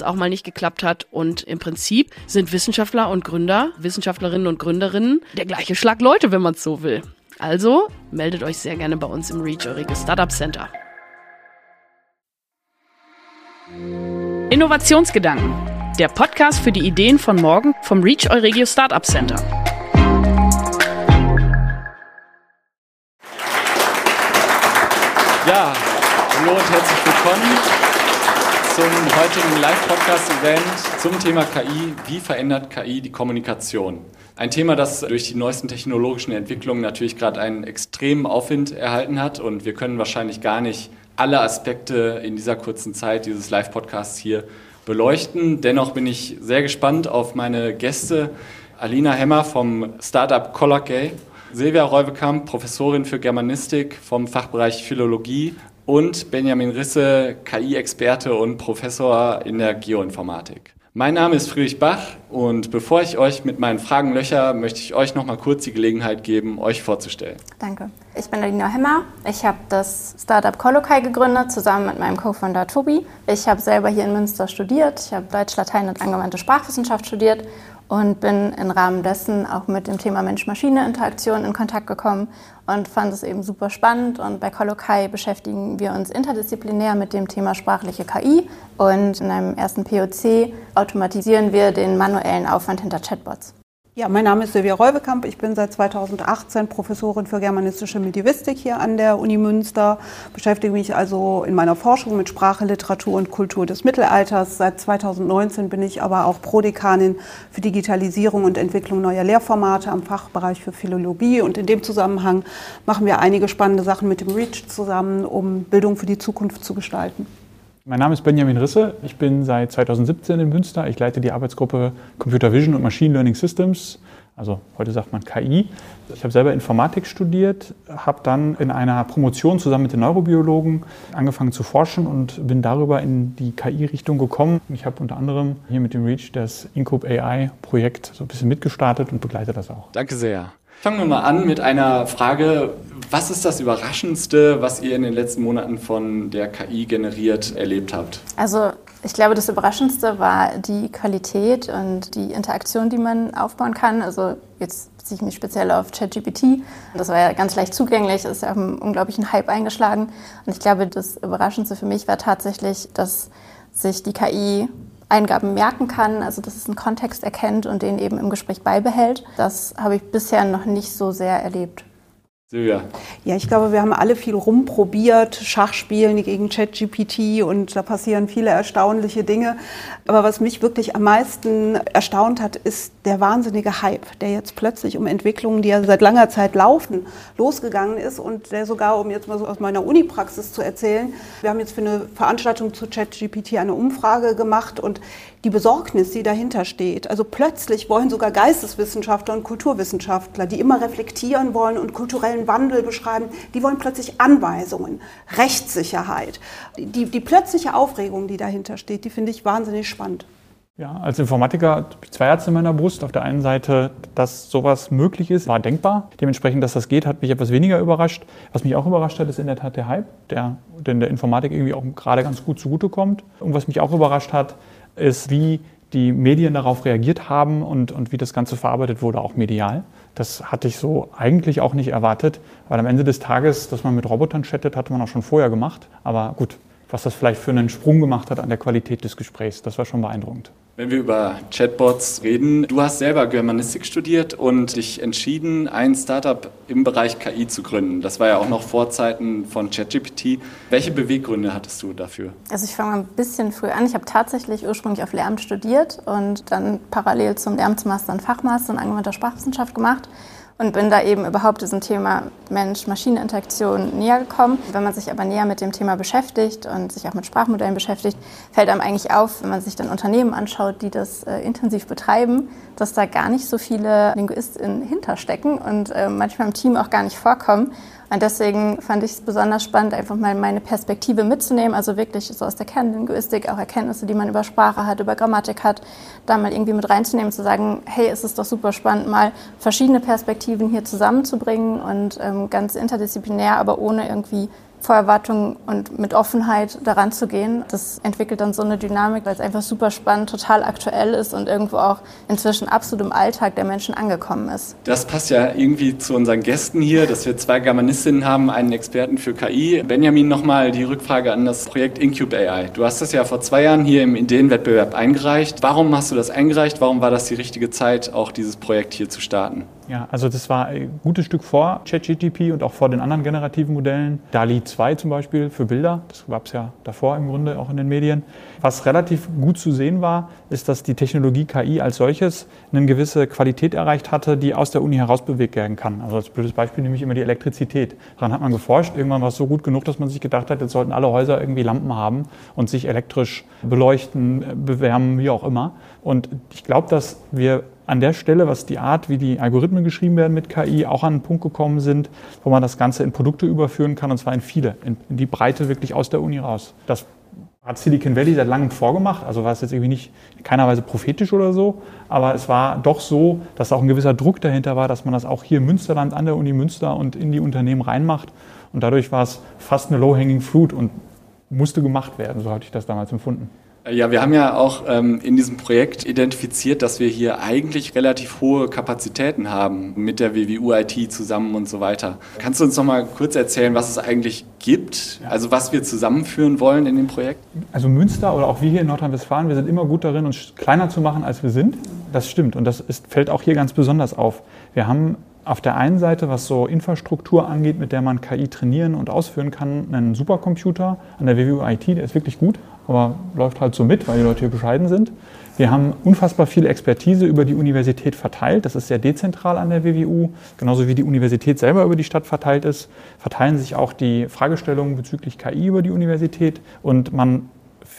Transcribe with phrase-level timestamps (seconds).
[0.00, 1.06] es auch mal nicht geklappt hat.
[1.10, 6.42] Und im Prinzip sind Wissenschaftler und Gründer, Wissenschaftlerinnen und Gründerinnen der gleiche Schlag Leute, wenn
[6.42, 7.02] man es so will.
[7.38, 10.68] Also meldet euch sehr gerne bei uns im Reach Eurige Startup Center.
[14.50, 15.54] Innovationsgedanken.
[15.98, 19.36] Der Podcast für die Ideen von morgen vom Reach Euregio Startup Center.
[25.46, 25.72] Ja,
[26.38, 28.09] hallo und herzlich willkommen
[28.74, 31.92] zum heutigen Live-Podcast-Event zum Thema KI.
[32.06, 33.98] Wie verändert KI die Kommunikation?
[34.36, 39.38] Ein Thema, das durch die neuesten technologischen Entwicklungen natürlich gerade einen extremen Aufwind erhalten hat
[39.40, 44.44] und wir können wahrscheinlich gar nicht alle Aspekte in dieser kurzen Zeit dieses Live-Podcasts hier
[44.86, 45.60] beleuchten.
[45.60, 48.30] Dennoch bin ich sehr gespannt auf meine Gäste.
[48.78, 51.12] Alina Hemmer vom Startup Colloquy,
[51.52, 55.54] Silvia Reuwekamp, Professorin für Germanistik vom Fachbereich Philologie
[55.90, 60.74] und Benjamin Risse, KI-Experte und Professor in der Geoinformatik.
[60.94, 64.94] Mein Name ist Friedrich Bach und bevor ich euch mit meinen Fragen löcher, möchte ich
[64.94, 67.36] euch noch mal kurz die Gelegenheit geben, euch vorzustellen.
[67.58, 67.90] Danke.
[68.16, 69.02] Ich bin Alina Hemmer.
[69.28, 73.04] Ich habe das Startup Colokai gegründet, zusammen mit meinem Co-Founder Tobi.
[73.26, 75.00] Ich habe selber hier in Münster studiert.
[75.06, 77.46] Ich habe Deutsch, Latein und angewandte Sprachwissenschaft studiert
[77.90, 82.28] und bin im Rahmen dessen auch mit dem Thema Mensch-Maschine-Interaktion in Kontakt gekommen
[82.66, 84.20] und fand es eben super spannend.
[84.20, 89.56] Und bei Kolokai beschäftigen wir uns interdisziplinär mit dem Thema sprachliche KI und in einem
[89.56, 93.54] ersten POC automatisieren wir den manuellen Aufwand hinter Chatbots.
[93.96, 95.24] Ja, mein Name ist Silvia Reubekamp.
[95.24, 99.98] Ich bin seit 2018 Professorin für germanistische Medievistik hier an der Uni Münster.
[100.32, 104.58] Beschäftige mich also in meiner Forschung mit Sprache, Literatur und Kultur des Mittelalters.
[104.58, 107.16] Seit 2019 bin ich aber auch Prodekanin
[107.50, 111.40] für Digitalisierung und Entwicklung neuer Lehrformate am Fachbereich für Philologie.
[111.40, 112.44] Und in dem Zusammenhang
[112.86, 116.74] machen wir einige spannende Sachen mit dem REACH zusammen, um Bildung für die Zukunft zu
[116.74, 117.26] gestalten.
[117.90, 118.94] Mein Name ist Benjamin Risse.
[119.02, 120.86] Ich bin seit 2017 in Münster.
[120.86, 121.90] Ich leite die Arbeitsgruppe
[122.20, 123.98] Computer Vision und Machine Learning Systems.
[124.36, 125.68] Also heute sagt man KI.
[126.14, 131.50] Ich habe selber Informatik studiert, habe dann in einer Promotion zusammen mit den Neurobiologen angefangen
[131.50, 134.60] zu forschen und bin darüber in die KI-Richtung gekommen.
[134.68, 139.10] Ich habe unter anderem hier mit dem REACH das Incup AI-Projekt so ein bisschen mitgestartet
[139.10, 139.88] und begleite das auch.
[139.90, 140.52] Danke sehr.
[140.80, 142.72] Fangen wir mal an mit einer Frage.
[143.10, 147.92] Was ist das Überraschendste, was ihr in den letzten Monaten von der KI generiert erlebt
[147.92, 148.20] habt?
[148.36, 148.70] Also
[149.02, 154.00] ich glaube, das Überraschendste war die Qualität und die Interaktion, die man aufbauen kann.
[154.00, 156.62] Also jetzt beziehe ich mich speziell auf ChatGPT.
[156.94, 160.08] Das war ja ganz leicht zugänglich, ist ja einen unglaublichen Hype eingeschlagen.
[160.46, 163.28] Und ich glaube, das Überraschendste für mich war tatsächlich, dass
[163.74, 164.66] sich die KI
[165.10, 169.24] Eingaben merken kann, also dass es einen Kontext erkennt und den eben im Gespräch beibehält.
[169.36, 171.84] Das habe ich bisher noch nicht so sehr erlebt.
[172.52, 172.82] Silvia.
[173.24, 178.50] Ja, ich glaube, wir haben alle viel rumprobiert, Schachspielen gegen ChatGPT und da passieren viele
[178.50, 179.56] erstaunliche Dinge.
[180.08, 184.96] Aber was mich wirklich am meisten erstaunt hat, ist der wahnsinnige Hype, der jetzt plötzlich
[184.96, 187.06] um Entwicklungen, die ja seit langer Zeit laufen,
[187.38, 191.50] losgegangen ist und der sogar, um jetzt mal so aus meiner Unipraxis zu erzählen, wir
[191.50, 195.00] haben jetzt für eine Veranstaltung zu ChatGPT eine Umfrage gemacht und
[195.44, 197.08] die Besorgnis, die dahinter steht.
[197.08, 203.26] Also plötzlich wollen sogar Geisteswissenschaftler und Kulturwissenschaftler, die immer reflektieren wollen und kulturellen Wandel beschreiben,
[203.54, 205.00] die wollen plötzlich Anweisungen,
[205.36, 206.40] Rechtssicherheit.
[206.78, 210.26] Die, die plötzliche Aufregung, die dahinter steht, die finde ich wahnsinnig spannend.
[210.80, 213.04] Ja, als Informatiker habe ich zwei Herzen in meiner Brust.
[213.04, 216.08] Auf der einen Seite, dass sowas möglich ist, war denkbar.
[216.22, 218.22] Dementsprechend, dass das geht, hat mich etwas weniger überrascht.
[218.54, 221.52] Was mich auch überrascht hat, ist in der Tat der Hype, der, in der Informatik
[221.52, 223.24] irgendwie auch gerade ganz gut zugutekommt.
[223.40, 224.54] Und was mich auch überrascht hat,
[225.00, 225.60] ist, wie
[225.92, 229.82] die Medien darauf reagiert haben und, und wie das Ganze verarbeitet wurde, auch medial.
[230.14, 233.94] Das hatte ich so eigentlich auch nicht erwartet, weil am Ende des Tages, dass man
[233.94, 235.88] mit Robotern chattet, hatte man auch schon vorher gemacht.
[236.04, 236.58] Aber gut,
[236.90, 239.84] was das vielleicht für einen Sprung gemacht hat an der Qualität des Gesprächs, das war
[239.84, 240.50] schon beeindruckend.
[240.80, 246.50] Wenn wir über Chatbots reden, du hast selber Germanistik studiert und dich entschieden, ein Startup
[246.68, 248.00] im Bereich KI zu gründen.
[248.00, 250.40] Das war ja auch noch vor Zeiten von ChatGPT.
[250.70, 252.32] Welche Beweggründe hattest du dafür?
[252.48, 253.84] Also ich fange mal ein bisschen früh an.
[253.84, 258.78] Ich habe tatsächlich ursprünglich auf Lehramt studiert und dann parallel zum Lehramtsmaster einen Fachmaster in
[258.78, 260.08] angewandter Sprachwissenschaft gemacht
[260.60, 264.58] und bin da eben überhaupt diesem Thema Mensch-Maschinen-Interaktion näher gekommen.
[264.72, 268.18] Wenn man sich aber näher mit dem Thema beschäftigt und sich auch mit Sprachmodellen beschäftigt,
[268.52, 272.50] fällt einem eigentlich auf, wenn man sich dann Unternehmen anschaut, die das äh, intensiv betreiben,
[272.76, 277.04] dass da gar nicht so viele LinguistInnen hinterstecken und äh, manchmal im Team auch gar
[277.04, 277.72] nicht vorkommen.
[278.12, 282.44] Und deswegen fand ich es besonders spannend, einfach mal meine Perspektive mitzunehmen, also wirklich so
[282.44, 285.80] aus der Kernlinguistik, auch Erkenntnisse, die man über Sprache hat, über Grammatik hat,
[286.26, 289.30] da mal irgendwie mit reinzunehmen, zu sagen, hey, es ist doch super spannend, mal
[289.60, 294.48] verschiedene Perspektiven hier zusammenzubringen und ähm, ganz interdisziplinär, aber ohne irgendwie
[294.80, 297.64] vor Erwartung und mit Offenheit daran zu gehen.
[297.70, 301.48] Das entwickelt dann so eine Dynamik, weil es einfach super spannend, total aktuell ist und
[301.48, 301.98] irgendwo auch
[302.28, 304.76] inzwischen absolut im Alltag der Menschen angekommen ist.
[304.84, 309.18] Das passt ja irgendwie zu unseren Gästen hier, dass wir zwei Germanistinnen haben, einen Experten
[309.18, 309.82] für KI.
[309.82, 312.70] Benjamin, nochmal die Rückfrage an das Projekt Incube AI.
[312.72, 315.62] Du hast das ja vor zwei Jahren hier im Ideenwettbewerb eingereicht.
[315.62, 316.80] Warum hast du das eingereicht?
[316.80, 319.66] Warum war das die richtige Zeit, auch dieses Projekt hier zu starten?
[319.90, 323.74] Ja, also das war ein gutes Stück vor ChatGTP und auch vor den anderen generativen
[323.74, 324.20] Modellen.
[324.30, 327.76] DALI 2 zum Beispiel für Bilder, das gab es ja davor im Grunde auch in
[327.76, 328.22] den Medien.
[328.60, 333.26] Was relativ gut zu sehen war, ist, dass die Technologie KI als solches eine gewisse
[333.26, 336.02] Qualität erreicht hatte, die aus der Uni herausbewegt werden kann.
[336.02, 337.96] Also als blödes Beispiel nehme ich immer die Elektrizität.
[338.14, 338.96] Daran hat man geforscht.
[338.96, 341.40] Irgendwann war es so gut genug, dass man sich gedacht hat, jetzt sollten alle Häuser
[341.40, 345.72] irgendwie Lampen haben und sich elektrisch beleuchten, bewärmen, wie auch immer.
[346.00, 350.16] Und ich glaube, dass wir an der Stelle, was die Art, wie die Algorithmen geschrieben
[350.16, 352.08] werden mit KI, auch an einen Punkt gekommen sind,
[352.44, 355.26] wo man das Ganze in Produkte überführen kann, und zwar in viele, in, in die
[355.26, 356.74] Breite wirklich aus der Uni raus.
[356.86, 357.06] Das
[357.64, 360.82] hat Silicon Valley seit langem vorgemacht, also war es jetzt irgendwie nicht in keiner Weise
[360.82, 364.88] prophetisch oder so, aber es war doch so, dass auch ein gewisser Druck dahinter war,
[364.88, 367.82] dass man das auch hier im Münsterland an der Uni Münster und in die Unternehmen
[367.82, 368.32] reinmacht.
[368.72, 370.90] Und dadurch war es fast eine low-hanging fruit und
[371.50, 373.50] musste gemacht werden, so hatte ich das damals empfunden.
[373.88, 378.42] Ja, wir haben ja auch ähm, in diesem Projekt identifiziert, dass wir hier eigentlich relativ
[378.42, 382.18] hohe Kapazitäten haben mit der WWU IT zusammen und so weiter.
[382.38, 386.60] Kannst du uns noch mal kurz erzählen, was es eigentlich gibt, also was wir zusammenführen
[386.60, 387.42] wollen in dem Projekt?
[387.72, 390.90] Also Münster oder auch wir hier in Nordrhein-Westfalen, wir sind immer gut darin, uns kleiner
[390.90, 391.78] zu machen, als wir sind.
[392.12, 394.42] Das stimmt und das ist, fällt auch hier ganz besonders auf.
[394.74, 398.94] Wir haben auf der einen Seite, was so Infrastruktur angeht, mit der man KI trainieren
[398.94, 402.58] und ausführen kann, einen Supercomputer an der WWU IT, der ist wirklich gut
[402.90, 405.12] aber läuft halt so mit, weil die Leute hier bescheiden sind.
[405.56, 408.64] Wir haben unfassbar viel Expertise über die Universität verteilt.
[408.64, 410.30] Das ist sehr dezentral an der WWU.
[410.56, 412.88] Genauso wie die Universität selber über die Stadt verteilt ist,
[413.18, 416.60] verteilen sich auch die Fragestellungen bezüglich KI über die Universität.
[416.82, 417.48] Und man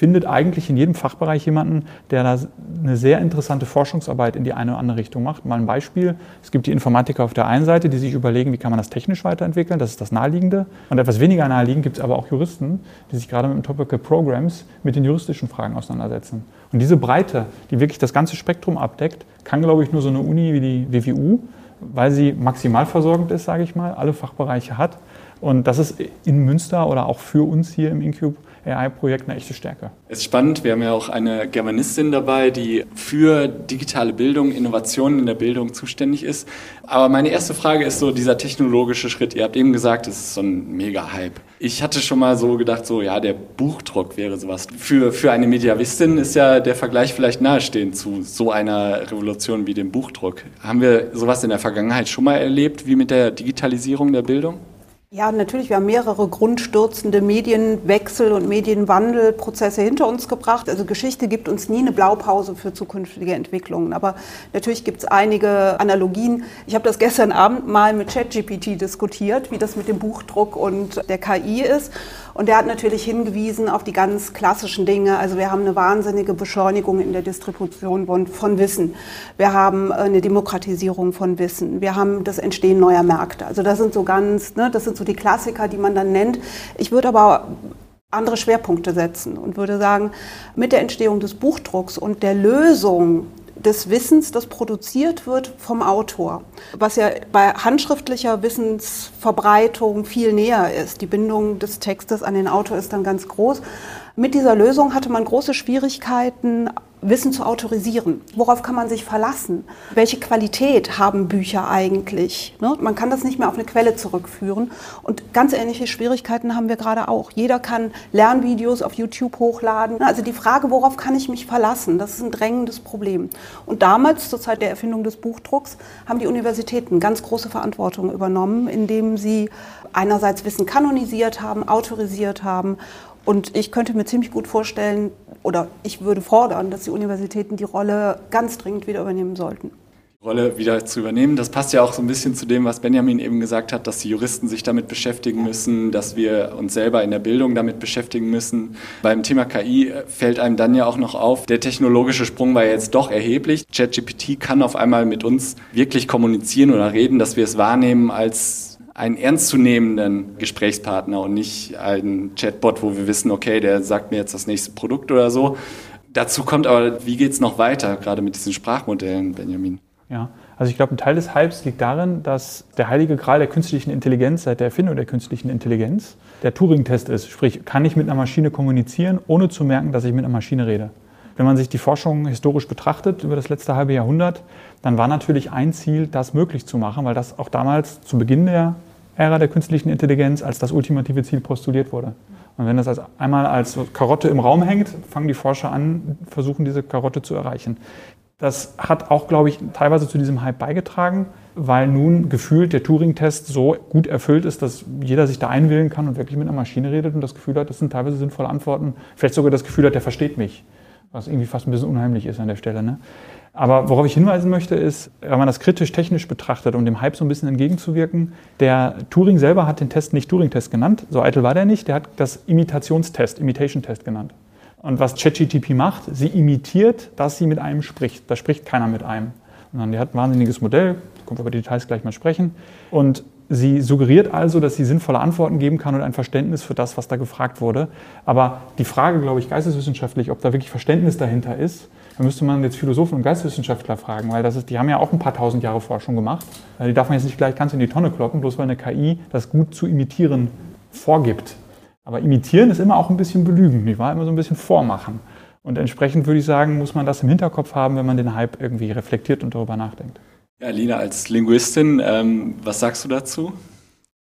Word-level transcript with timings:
findet 0.02 0.26
eigentlich 0.26 0.68
in 0.68 0.78
jedem 0.78 0.96
Fachbereich 0.96 1.46
jemanden, 1.46 1.86
der 2.10 2.24
da 2.24 2.36
eine 2.84 2.98
sehr 2.98 3.20
interessante 3.20 3.68
Forschungsarbeit 3.68 4.36
in 4.36 4.44
die 4.44 4.52
eine 4.52 4.72
oder 4.72 4.80
andere 4.80 4.98
Richtung 4.98 5.22
macht. 5.22 5.46
Mal 5.46 5.60
ein 5.60 5.68
Beispiel. 5.68 6.16
Es 6.42 6.50
gibt 6.50 6.66
die 6.66 6.72
Informatiker 6.72 7.24
auf 7.24 7.36
der 7.36 7.46
einen 7.46 7.66
Seite, 7.66 7.88
die 7.88 8.00
sich 8.00 8.14
überlegen, 8.14 8.52
wie 8.52 8.58
kann 8.58 8.72
man 8.72 8.80
das 8.80 8.90
technisch 8.90 9.24
weiterentwickeln. 9.24 9.78
Das 9.78 9.92
ist 9.92 10.02
das 10.02 10.12
Naheliegende. 10.12 10.66
Und 10.90 10.98
etwas 10.98 11.20
weniger 11.20 11.48
naheliegend 11.48 11.84
gibt 11.84 11.98
es 11.98 12.04
aber 12.04 12.18
auch 12.18 12.32
Juristen, 12.32 12.80
die 13.12 13.18
sich 13.18 13.30
gerade 13.30 13.48
mit 13.48 13.58
dem 13.58 13.62
Topical 13.62 14.00
Programs 14.00 14.66
mit 14.82 14.96
den 14.96 15.06
juristischen 15.06 15.48
Fragen 15.48 15.76
auseinandersetzen. 15.76 16.46
Und 16.74 16.80
diese 16.80 16.98
Breite, 16.98 17.46
die 17.70 17.80
wirklich 17.80 18.00
das 18.00 18.12
ganze 18.12 18.36
Spektrum 18.36 18.80
abdeckt, 18.80 19.24
kann, 19.44 19.62
glaube 19.62 19.84
ich, 19.84 19.92
nur 19.92 20.02
so 20.02 20.10
eine 20.10 20.22
Uni 20.22 20.52
wie 20.52 20.62
die 20.62 20.88
WWU, 20.90 21.42
weil 21.80 22.10
sie 22.10 22.34
maximal 22.34 22.88
versorgend 22.88 23.30
ist, 23.30 23.46
sage 23.46 23.62
ich 23.62 23.76
mal, 23.76 23.94
alle 23.94 24.14
Fachbereiche 24.14 24.80
hat. 24.80 24.98
Und 25.42 25.68
das 25.68 25.78
ist 25.78 26.02
in 26.26 26.40
Münster 26.40 26.88
oder 26.88 27.06
auch 27.06 27.20
für 27.20 27.48
uns 27.48 27.72
hier 27.72 27.92
im 27.92 28.02
Incube 28.02 28.38
AI-Projekt 28.66 29.28
eine 29.28 29.38
echte 29.38 29.54
Stärke. 29.54 29.92
Es 30.08 30.20
ist 30.20 30.26
spannend, 30.26 30.64
wir 30.64 30.74
haben 30.74 30.82
ja 30.82 30.92
auch 30.92 31.10
eine 31.10 31.48
Germanistin 31.48 32.12
dabei, 32.12 32.52
die 32.52 32.86
für 32.96 33.48
digitale 33.48 34.14
Bildung, 34.14 34.52
Innovationen 34.52 35.20
in 35.20 35.26
der 35.26 35.36
Bildung 35.36 35.74
zuständig 35.74 36.24
ist. 36.24 36.48
Aber 36.84 37.10
meine 37.10 37.30
erste 37.30 37.54
Frage 37.54 37.86
ist 37.86 38.00
so 38.00 38.12
dieser 38.12 38.38
technologische 38.38 39.10
Schritt. 39.10 39.34
Ihr 39.34 39.44
habt 39.44 39.56
eben 39.56 39.74
gesagt, 39.74 40.08
es 40.08 40.18
ist 40.18 40.34
so 40.36 40.42
ein 40.42 40.72
Mega-Hype. 40.76 41.40
Ich 41.60 41.82
hatte 41.82 42.00
schon 42.00 42.20
mal 42.20 42.38
so 42.38 42.58
gedacht, 42.58 42.86
so 42.86 43.02
ja, 43.02 43.20
der 43.20 43.34
Buchdruck 43.34 44.18
wäre 44.18 44.38
sowas. 44.38 44.68
Für, 44.78 45.12
für 45.12 45.32
eine 45.32 45.48
Mediavistin 45.48 46.18
ist 46.18 46.36
ja 46.36 46.60
der 46.60 46.76
Vergleich 46.76 47.14
vielleicht 47.14 47.42
nahestehend 47.42 47.96
zu 47.96 48.22
so 48.24 48.52
einer 48.52 49.12
Revolution 49.12 49.68
wie 49.68 49.74
dem 49.74 49.92
Buchdruck. 49.92 50.44
Haben 50.62 50.82
wir 50.82 51.12
sowas 51.14 51.44
in 51.44 51.50
der 51.50 51.60
Vergangenheit 51.60 52.10
schon 52.10 52.24
mal 52.24 52.38
erlebt, 52.38 52.88
wie 52.88 52.96
mit 52.96 53.12
der 53.12 53.32
Digitalisierung 53.32 54.12
der 54.12 54.22
Bildung? 54.24 54.60
Ja, 55.14 55.30
natürlich. 55.34 55.68
Wir 55.68 55.76
haben 55.76 55.88
mehrere 55.88 56.26
grundstürzende 56.26 57.20
Medienwechsel 57.20 58.32
und 58.32 58.48
Medienwandelprozesse 58.48 59.82
hinter 59.82 60.08
uns 60.08 60.30
gebracht. 60.30 60.70
Also 60.70 60.86
Geschichte 60.86 61.28
gibt 61.28 61.50
uns 61.50 61.68
nie 61.68 61.80
eine 61.80 61.92
Blaupause 61.92 62.56
für 62.56 62.74
zukünftige 62.74 63.34
Entwicklungen. 63.34 63.92
Aber 63.92 64.16
natürlich 64.54 64.86
gibt 64.86 65.00
es 65.00 65.06
einige 65.06 65.78
Analogien. 65.82 66.46
Ich 66.66 66.76
habe 66.76 66.86
das 66.86 66.98
gestern 66.98 67.34
Abend 67.34 67.68
mal 67.68 67.92
mit 67.92 68.08
ChatGPT 68.08 68.80
diskutiert, 68.80 69.52
wie 69.52 69.58
das 69.58 69.76
mit 69.76 69.90
dem 69.90 70.00
Buchdruck 70.00 70.56
und 70.56 71.02
der 71.10 71.18
KI 71.18 71.62
ist. 71.62 71.92
Und 72.34 72.48
der 72.48 72.58
hat 72.58 72.68
natürlich 72.68 73.04
hingewiesen 73.04 73.70
auf 73.70 73.84
die 73.84 73.94
ganz 73.94 74.34
klassischen 74.34 74.86
Dinge. 74.86 75.18
Also 75.18 75.38
wir 75.38 75.52
haben 75.52 75.62
eine 75.62 75.76
wahnsinnige 75.76 76.34
Beschleunigung 76.34 77.00
in 77.00 77.14
der 77.14 77.22
Distribution 77.22 78.28
von 78.28 78.58
Wissen. 78.58 78.96
Wir 79.38 79.54
haben 79.54 79.92
eine 79.92 80.22
Demokratisierung 80.22 81.14
von 81.14 81.40
Wissen. 81.40 81.82
Wir 81.82 81.96
haben 81.96 82.24
das 82.24 82.38
Entstehen 82.38 82.80
neuer 82.80 83.04
Märkte. 83.04 83.46
Also 83.46 83.64
das 83.64 83.78
sind 83.78 83.94
so 83.94 84.04
ganz, 84.04 84.56
ne, 84.56 84.70
das 84.72 84.86
sind 84.86 84.98
so 84.98 85.04
die 85.04 85.14
Klassiker, 85.14 85.68
die 85.68 85.78
man 85.78 85.96
dann 85.96 86.12
nennt. 86.12 86.40
Ich 86.78 86.92
würde 86.92 87.10
aber 87.10 87.48
andere 88.12 88.38
Schwerpunkte 88.38 88.94
setzen 88.94 89.38
und 89.38 89.56
würde 89.56 89.78
sagen, 89.78 90.12
mit 90.56 90.74
der 90.74 90.82
Entstehung 90.82 91.20
des 91.20 91.34
Buchdrucks 91.34 91.98
und 91.98 92.24
der 92.24 92.34
Lösung 92.34 93.28
des 93.62 93.90
Wissens, 93.90 94.32
das 94.32 94.48
produziert 94.48 95.28
wird 95.28 95.54
vom 95.58 95.82
Autor, 95.82 96.44
was 96.78 96.96
ja 96.96 97.10
bei 97.32 97.50
handschriftlicher 97.54 98.42
Wissensverbreitung 98.42 100.06
viel 100.06 100.34
näher 100.34 100.74
ist. 100.74 101.02
Die 101.02 101.06
Bindung 101.06 101.60
des 101.60 101.80
Textes 101.80 102.24
an 102.24 102.34
den 102.34 102.48
Autor 102.48 102.78
ist 102.78 102.94
dann 102.94 103.04
ganz 103.04 103.28
groß. 103.28 103.62
Mit 104.18 104.34
dieser 104.34 104.56
Lösung 104.56 104.94
hatte 104.94 105.10
man 105.10 105.24
große 105.24 105.54
Schwierigkeiten, 105.54 106.70
Wissen 107.02 107.32
zu 107.34 107.44
autorisieren. 107.44 108.22
Worauf 108.36 108.62
kann 108.62 108.76
man 108.76 108.88
sich 108.88 109.04
verlassen? 109.06 109.66
Welche 109.96 110.20
Qualität 110.20 111.00
haben 111.00 111.28
Bücher 111.28 111.68
eigentlich? 111.68 112.56
Ne? 112.60 112.78
Man 112.80 112.94
kann 112.94 113.10
das 113.10 113.24
nicht 113.24 113.40
mehr 113.40 113.48
auf 113.48 113.56
eine 113.56 113.64
Quelle 113.64 113.96
zurückführen. 113.96 114.70
Und 115.02 115.34
ganz 115.34 115.54
ähnliche 115.54 115.88
Schwierigkeiten 115.88 116.56
haben 116.56 116.70
wir 116.70 116.76
gerade 116.76 117.08
auch. 117.08 117.32
Jeder 117.32 117.58
kann 117.58 117.92
Lernvideos 118.12 118.84
auf 118.84 118.94
YouTube 118.94 119.40
hochladen. 119.40 120.02
Also 120.02 120.22
die 120.22 120.34
Frage, 120.34 120.70
worauf 120.70 120.96
kann 120.96 121.16
ich 121.16 121.28
mich 121.28 121.48
verlassen, 121.48 121.98
das 121.98 122.16
ist 122.16 122.22
ein 122.22 122.32
drängendes 122.32 122.82
Problem. 122.82 123.30
Und 123.66 123.82
damals, 123.82 124.30
zur 124.30 124.40
Zeit 124.40 124.62
der 124.62 124.70
Erfindung 124.70 125.04
des 125.04 125.16
Buchdrucks, 125.16 125.78
haben 126.06 126.20
die 126.20 126.28
Universitäten 126.28 127.00
ganz 127.00 127.24
große 127.24 127.50
Verantwortung 127.50 128.12
übernommen, 128.12 128.68
indem 128.68 129.18
sie 129.18 129.50
einerseits 129.94 130.46
Wissen 130.46 130.66
kanonisiert 130.66 131.42
haben, 131.42 131.68
autorisiert 131.68 132.44
haben 132.44 132.78
und 133.26 133.56
ich 133.56 133.72
könnte 133.72 133.94
mir 133.94 134.06
ziemlich 134.06 134.32
gut 134.32 134.48
vorstellen, 134.48 135.12
oder 135.44 135.68
ich 135.84 136.02
würde 136.02 136.22
fordern, 136.22 136.72
dass 136.72 136.84
die 136.84 136.92
Universitäten 136.92 137.56
die 137.56 137.64
Rolle 137.64 138.20
ganz 138.30 138.58
dringend 138.58 138.88
wieder 138.88 139.02
übernehmen 139.02 139.36
sollten. 139.36 139.72
Die 140.22 140.28
Rolle 140.28 140.56
wieder 140.60 140.86
zu 140.86 141.00
übernehmen, 141.00 141.36
das 141.36 141.50
passt 141.50 141.74
ja 141.74 141.82
auch 141.82 141.94
so 141.94 142.02
ein 142.04 142.08
bisschen 142.08 142.36
zu 142.36 142.46
dem, 142.46 142.64
was 142.64 142.80
Benjamin 142.80 143.18
eben 143.18 143.40
gesagt 143.40 143.74
hat, 143.74 143.88
dass 143.88 143.98
die 143.98 144.10
Juristen 144.10 144.48
sich 144.48 144.62
damit 144.62 144.88
beschäftigen 144.88 145.44
müssen, 145.44 145.92
dass 145.92 146.16
wir 146.16 146.54
uns 146.56 146.76
selber 146.76 147.04
in 147.04 147.10
der 147.10 147.18
Bildung 147.18 147.56
damit 147.56 147.80
beschäftigen 147.80 148.30
müssen. 148.30 148.76
Beim 149.02 149.24
Thema 149.24 149.46
KI 149.46 149.92
fällt 150.06 150.38
einem 150.38 150.58
dann 150.58 150.76
ja 150.76 150.86
auch 150.86 150.98
noch 150.98 151.16
auf, 151.16 151.48
der 151.48 151.60
technologische 151.60 152.26
Sprung 152.26 152.54
war 152.54 152.66
jetzt 152.66 152.94
doch 152.94 153.10
erheblich. 153.10 153.66
ChatGPT 153.76 154.40
kann 154.40 154.62
auf 154.62 154.76
einmal 154.76 155.08
mit 155.08 155.24
uns 155.24 155.56
wirklich 155.74 156.08
kommunizieren 156.08 156.72
oder 156.72 156.94
reden, 156.94 157.18
dass 157.18 157.36
wir 157.36 157.44
es 157.44 157.58
wahrnehmen 157.58 158.12
als 158.12 158.71
einen 159.02 159.18
ernstzunehmenden 159.18 160.38
Gesprächspartner 160.38 161.22
und 161.22 161.34
nicht 161.34 161.76
einen 161.76 162.36
Chatbot, 162.36 162.84
wo 162.84 162.96
wir 162.96 163.08
wissen, 163.08 163.32
okay, 163.32 163.60
der 163.60 163.82
sagt 163.82 164.12
mir 164.12 164.18
jetzt 164.18 164.36
das 164.36 164.46
nächste 164.46 164.74
Produkt 164.74 165.12
oder 165.12 165.32
so. 165.32 165.58
Dazu 166.14 166.44
kommt 166.44 166.68
aber, 166.68 167.04
wie 167.04 167.18
geht 167.18 167.32
es 167.32 167.40
noch 167.40 167.58
weiter, 167.58 167.96
gerade 167.96 168.22
mit 168.22 168.36
diesen 168.36 168.54
Sprachmodellen, 168.54 169.32
Benjamin? 169.32 169.80
Ja, 170.10 170.30
also 170.56 170.70
ich 170.70 170.76
glaube, 170.76 170.94
ein 170.94 170.98
Teil 170.98 171.16
des 171.16 171.34
Hypes 171.34 171.66
liegt 171.66 171.82
darin, 171.82 172.22
dass 172.22 172.66
der 172.78 172.90
heilige 172.90 173.16
Gral 173.16 173.40
der 173.40 173.48
künstlichen 173.48 173.90
Intelligenz 173.90 174.44
seit 174.44 174.60
der 174.60 174.66
Erfindung 174.68 174.96
der 174.96 175.06
künstlichen 175.06 175.50
Intelligenz 175.50 176.16
der 176.44 176.54
Turing-Test 176.54 177.10
ist. 177.10 177.28
Sprich, 177.28 177.66
kann 177.66 177.84
ich 177.86 177.96
mit 177.96 178.08
einer 178.08 178.16
Maschine 178.16 178.52
kommunizieren, 178.52 179.18
ohne 179.26 179.50
zu 179.50 179.64
merken, 179.64 179.92
dass 179.92 180.04
ich 180.04 180.14
mit 180.14 180.26
einer 180.26 180.32
Maschine 180.32 180.68
rede? 180.68 180.92
Wenn 181.38 181.48
man 181.48 181.58
sich 181.58 181.70
die 181.70 181.80
Forschung 181.80 182.28
historisch 182.28 182.68
betrachtet 182.68 183.24
über 183.24 183.36
das 183.36 183.50
letzte 183.50 183.76
halbe 183.76 183.94
Jahrhundert, 183.94 184.44
dann 184.84 185.00
war 185.00 185.08
natürlich 185.08 185.52
ein 185.52 185.74
Ziel, 185.74 186.06
das 186.06 186.36
möglich 186.36 186.68
zu 186.68 186.78
machen, 186.78 187.04
weil 187.04 187.16
das 187.16 187.40
auch 187.40 187.50
damals 187.50 188.02
zu 188.02 188.20
Beginn 188.20 188.46
der 188.46 188.76
Ära 189.22 189.38
der 189.38 189.48
künstlichen 189.48 189.90
Intelligenz 189.90 190.42
als 190.42 190.58
das 190.58 190.72
ultimative 190.72 191.22
Ziel 191.24 191.42
postuliert 191.42 191.94
wurde. 191.94 192.16
Und 192.58 192.66
wenn 192.66 192.76
das 192.76 192.88
als 192.88 193.02
einmal 193.20 193.46
als 193.46 193.78
Karotte 193.94 194.28
im 194.28 194.40
Raum 194.40 194.64
hängt, 194.64 194.90
fangen 195.10 195.28
die 195.28 195.34
Forscher 195.36 195.72
an, 195.72 196.18
versuchen 196.28 196.66
diese 196.66 196.82
Karotte 196.82 197.22
zu 197.22 197.36
erreichen. 197.36 197.78
Das 198.40 198.74
hat 198.80 199.12
auch, 199.12 199.28
glaube 199.28 199.50
ich, 199.50 199.60
teilweise 199.74 200.08
zu 200.08 200.18
diesem 200.18 200.42
Hype 200.42 200.58
beigetragen, 200.58 201.28
weil 201.54 201.88
nun 201.88 202.30
gefühlt 202.30 202.74
der 202.74 202.82
Turing-Test 202.82 203.46
so 203.46 203.76
gut 203.90 204.08
erfüllt 204.08 204.46
ist, 204.46 204.64
dass 204.64 204.84
jeder 205.02 205.28
sich 205.28 205.38
da 205.38 205.50
einwählen 205.50 205.92
kann 205.92 206.08
und 206.08 206.18
wirklich 206.18 206.38
mit 206.38 206.48
einer 206.48 206.56
Maschine 206.56 206.92
redet 206.92 207.14
und 207.14 207.22
das 207.22 207.36
Gefühl 207.36 207.54
hat, 207.56 207.70
das 207.70 207.78
sind 207.78 207.94
teilweise 207.94 208.18
sinnvolle 208.18 208.50
Antworten. 208.50 208.96
Vielleicht 209.16 209.36
sogar 209.36 209.52
das 209.52 209.64
Gefühl 209.64 209.86
hat, 209.86 209.94
der 209.94 210.02
versteht 210.02 210.40
mich, 210.40 210.64
was 211.12 211.28
irgendwie 211.28 211.46
fast 211.46 211.68
ein 211.68 211.72
bisschen 211.72 211.90
unheimlich 211.90 212.26
ist 212.26 212.40
an 212.40 212.48
der 212.48 212.56
Stelle. 212.56 212.82
Ne? 212.82 212.98
Aber 213.54 213.90
worauf 213.90 214.06
ich 214.06 214.14
hinweisen 214.14 214.50
möchte, 214.50 214.76
ist, 214.76 215.12
wenn 215.20 215.38
man 215.38 215.48
das 215.48 215.60
kritisch-technisch 215.60 216.28
betrachtet, 216.28 216.74
um 216.74 216.86
dem 216.86 217.02
Hype 217.02 217.18
so 217.18 217.26
ein 217.26 217.28
bisschen 217.28 217.50
entgegenzuwirken, 217.50 218.32
der 218.62 218.96
Turing 219.10 219.40
selber 219.40 219.68
hat 219.68 219.82
den 219.82 219.90
Test 219.90 220.14
nicht 220.14 220.30
Turing-Test 220.30 220.72
genannt, 220.72 221.06
so 221.10 221.22
eitel 221.22 221.44
war 221.44 221.54
der 221.54 221.66
nicht, 221.66 221.88
der 221.90 221.96
hat 221.96 222.10
das 222.16 222.44
Imitationstest, 222.48 223.40
Imitation-Test 223.40 224.06
genannt. 224.06 224.34
Und 224.82 225.00
was 225.00 225.16
ChatGTP 225.16 225.72
macht, 225.72 226.04
sie 226.12 226.28
imitiert, 226.28 227.10
dass 227.16 227.38
sie 227.38 227.46
mit 227.46 227.60
einem 227.60 227.82
spricht. 227.82 228.24
Da 228.32 228.36
spricht 228.36 228.66
keiner 228.66 228.88
mit 228.88 229.04
einem. 229.04 229.32
Und 229.74 229.92
die 229.92 230.00
hat 230.00 230.14
ein 230.14 230.18
wahnsinniges 230.18 230.60
Modell, 230.62 230.96
kommt 231.26 231.40
über 231.40 231.52
die 231.52 231.60
Details 231.60 231.88
gleich 231.88 232.04
mal 232.04 232.12
sprechen. 232.12 232.56
Und 232.90 233.24
sie 233.52 233.82
suggeriert 233.82 234.34
also, 234.34 234.60
dass 234.60 234.78
sie 234.78 234.86
sinnvolle 234.86 235.20
Antworten 235.20 235.60
geben 235.60 235.78
kann 235.78 235.94
und 235.94 236.02
ein 236.02 236.14
Verständnis 236.14 236.64
für 236.64 236.74
das, 236.74 236.98
was 236.98 237.08
da 237.08 237.18
gefragt 237.18 237.62
wurde. 237.62 237.90
Aber 238.26 238.62
die 238.78 238.86
Frage, 238.86 239.20
glaube 239.20 239.40
ich, 239.40 239.50
geisteswissenschaftlich, 239.50 240.32
ob 240.32 240.42
da 240.42 240.54
wirklich 240.54 240.72
Verständnis 240.72 241.18
dahinter 241.18 241.58
ist, 241.58 241.90
da 242.18 242.24
müsste 242.24 242.46
man 242.46 242.64
jetzt 242.64 242.78
Philosophen 242.78 243.16
und 243.16 243.24
Geisteswissenschaftler 243.24 243.98
fragen, 243.98 244.32
weil 244.32 244.42
das 244.42 244.56
ist, 244.56 244.70
die 244.70 244.80
haben 244.80 244.90
ja 244.90 244.98
auch 244.98 245.12
ein 245.12 245.20
paar 245.20 245.34
tausend 245.34 245.64
Jahre 245.64 245.82
Forschung 245.82 246.16
gemacht. 246.16 246.46
Also 246.80 246.88
die 246.88 246.94
darf 246.94 247.10
man 247.10 247.18
jetzt 247.18 247.26
nicht 247.26 247.38
gleich 247.38 247.56
ganz 247.56 247.74
in 247.74 247.80
die 247.80 247.88
Tonne 247.88 248.10
kloppen, 248.10 248.42
bloß 248.42 248.58
weil 248.58 248.64
eine 248.64 248.78
KI 248.78 249.20
das 249.32 249.50
gut 249.50 249.76
zu 249.76 249.86
imitieren 249.86 250.50
vorgibt. 250.90 251.56
Aber 252.06 252.20
imitieren 252.20 252.72
ist 252.72 252.80
immer 252.80 252.96
auch 252.96 253.10
ein 253.10 253.18
bisschen 253.18 253.44
belügen, 253.44 253.84
nicht 253.84 254.00
wahr? 254.00 254.12
Immer 254.12 254.26
so 254.26 254.32
ein 254.32 254.36
bisschen 254.36 254.56
vormachen. 254.56 255.20
Und 255.64 255.78
entsprechend 255.78 256.26
würde 256.26 256.40
ich 256.40 256.46
sagen, 256.46 256.78
muss 256.78 256.96
man 256.96 257.06
das 257.06 257.22
im 257.22 257.30
Hinterkopf 257.30 257.76
haben, 257.76 257.96
wenn 257.96 258.06
man 258.06 258.18
den 258.18 258.34
Hype 258.34 258.62
irgendwie 258.62 258.92
reflektiert 258.92 259.44
und 259.44 259.54
darüber 259.54 259.78
nachdenkt. 259.78 260.20
Ja, 260.62 260.70
Lina, 260.70 260.98
als 260.98 261.28
Linguistin, 261.30 262.00
ähm, 262.06 262.54
was 262.62 262.80
sagst 262.80 263.04
du 263.04 263.08
dazu? 263.08 263.52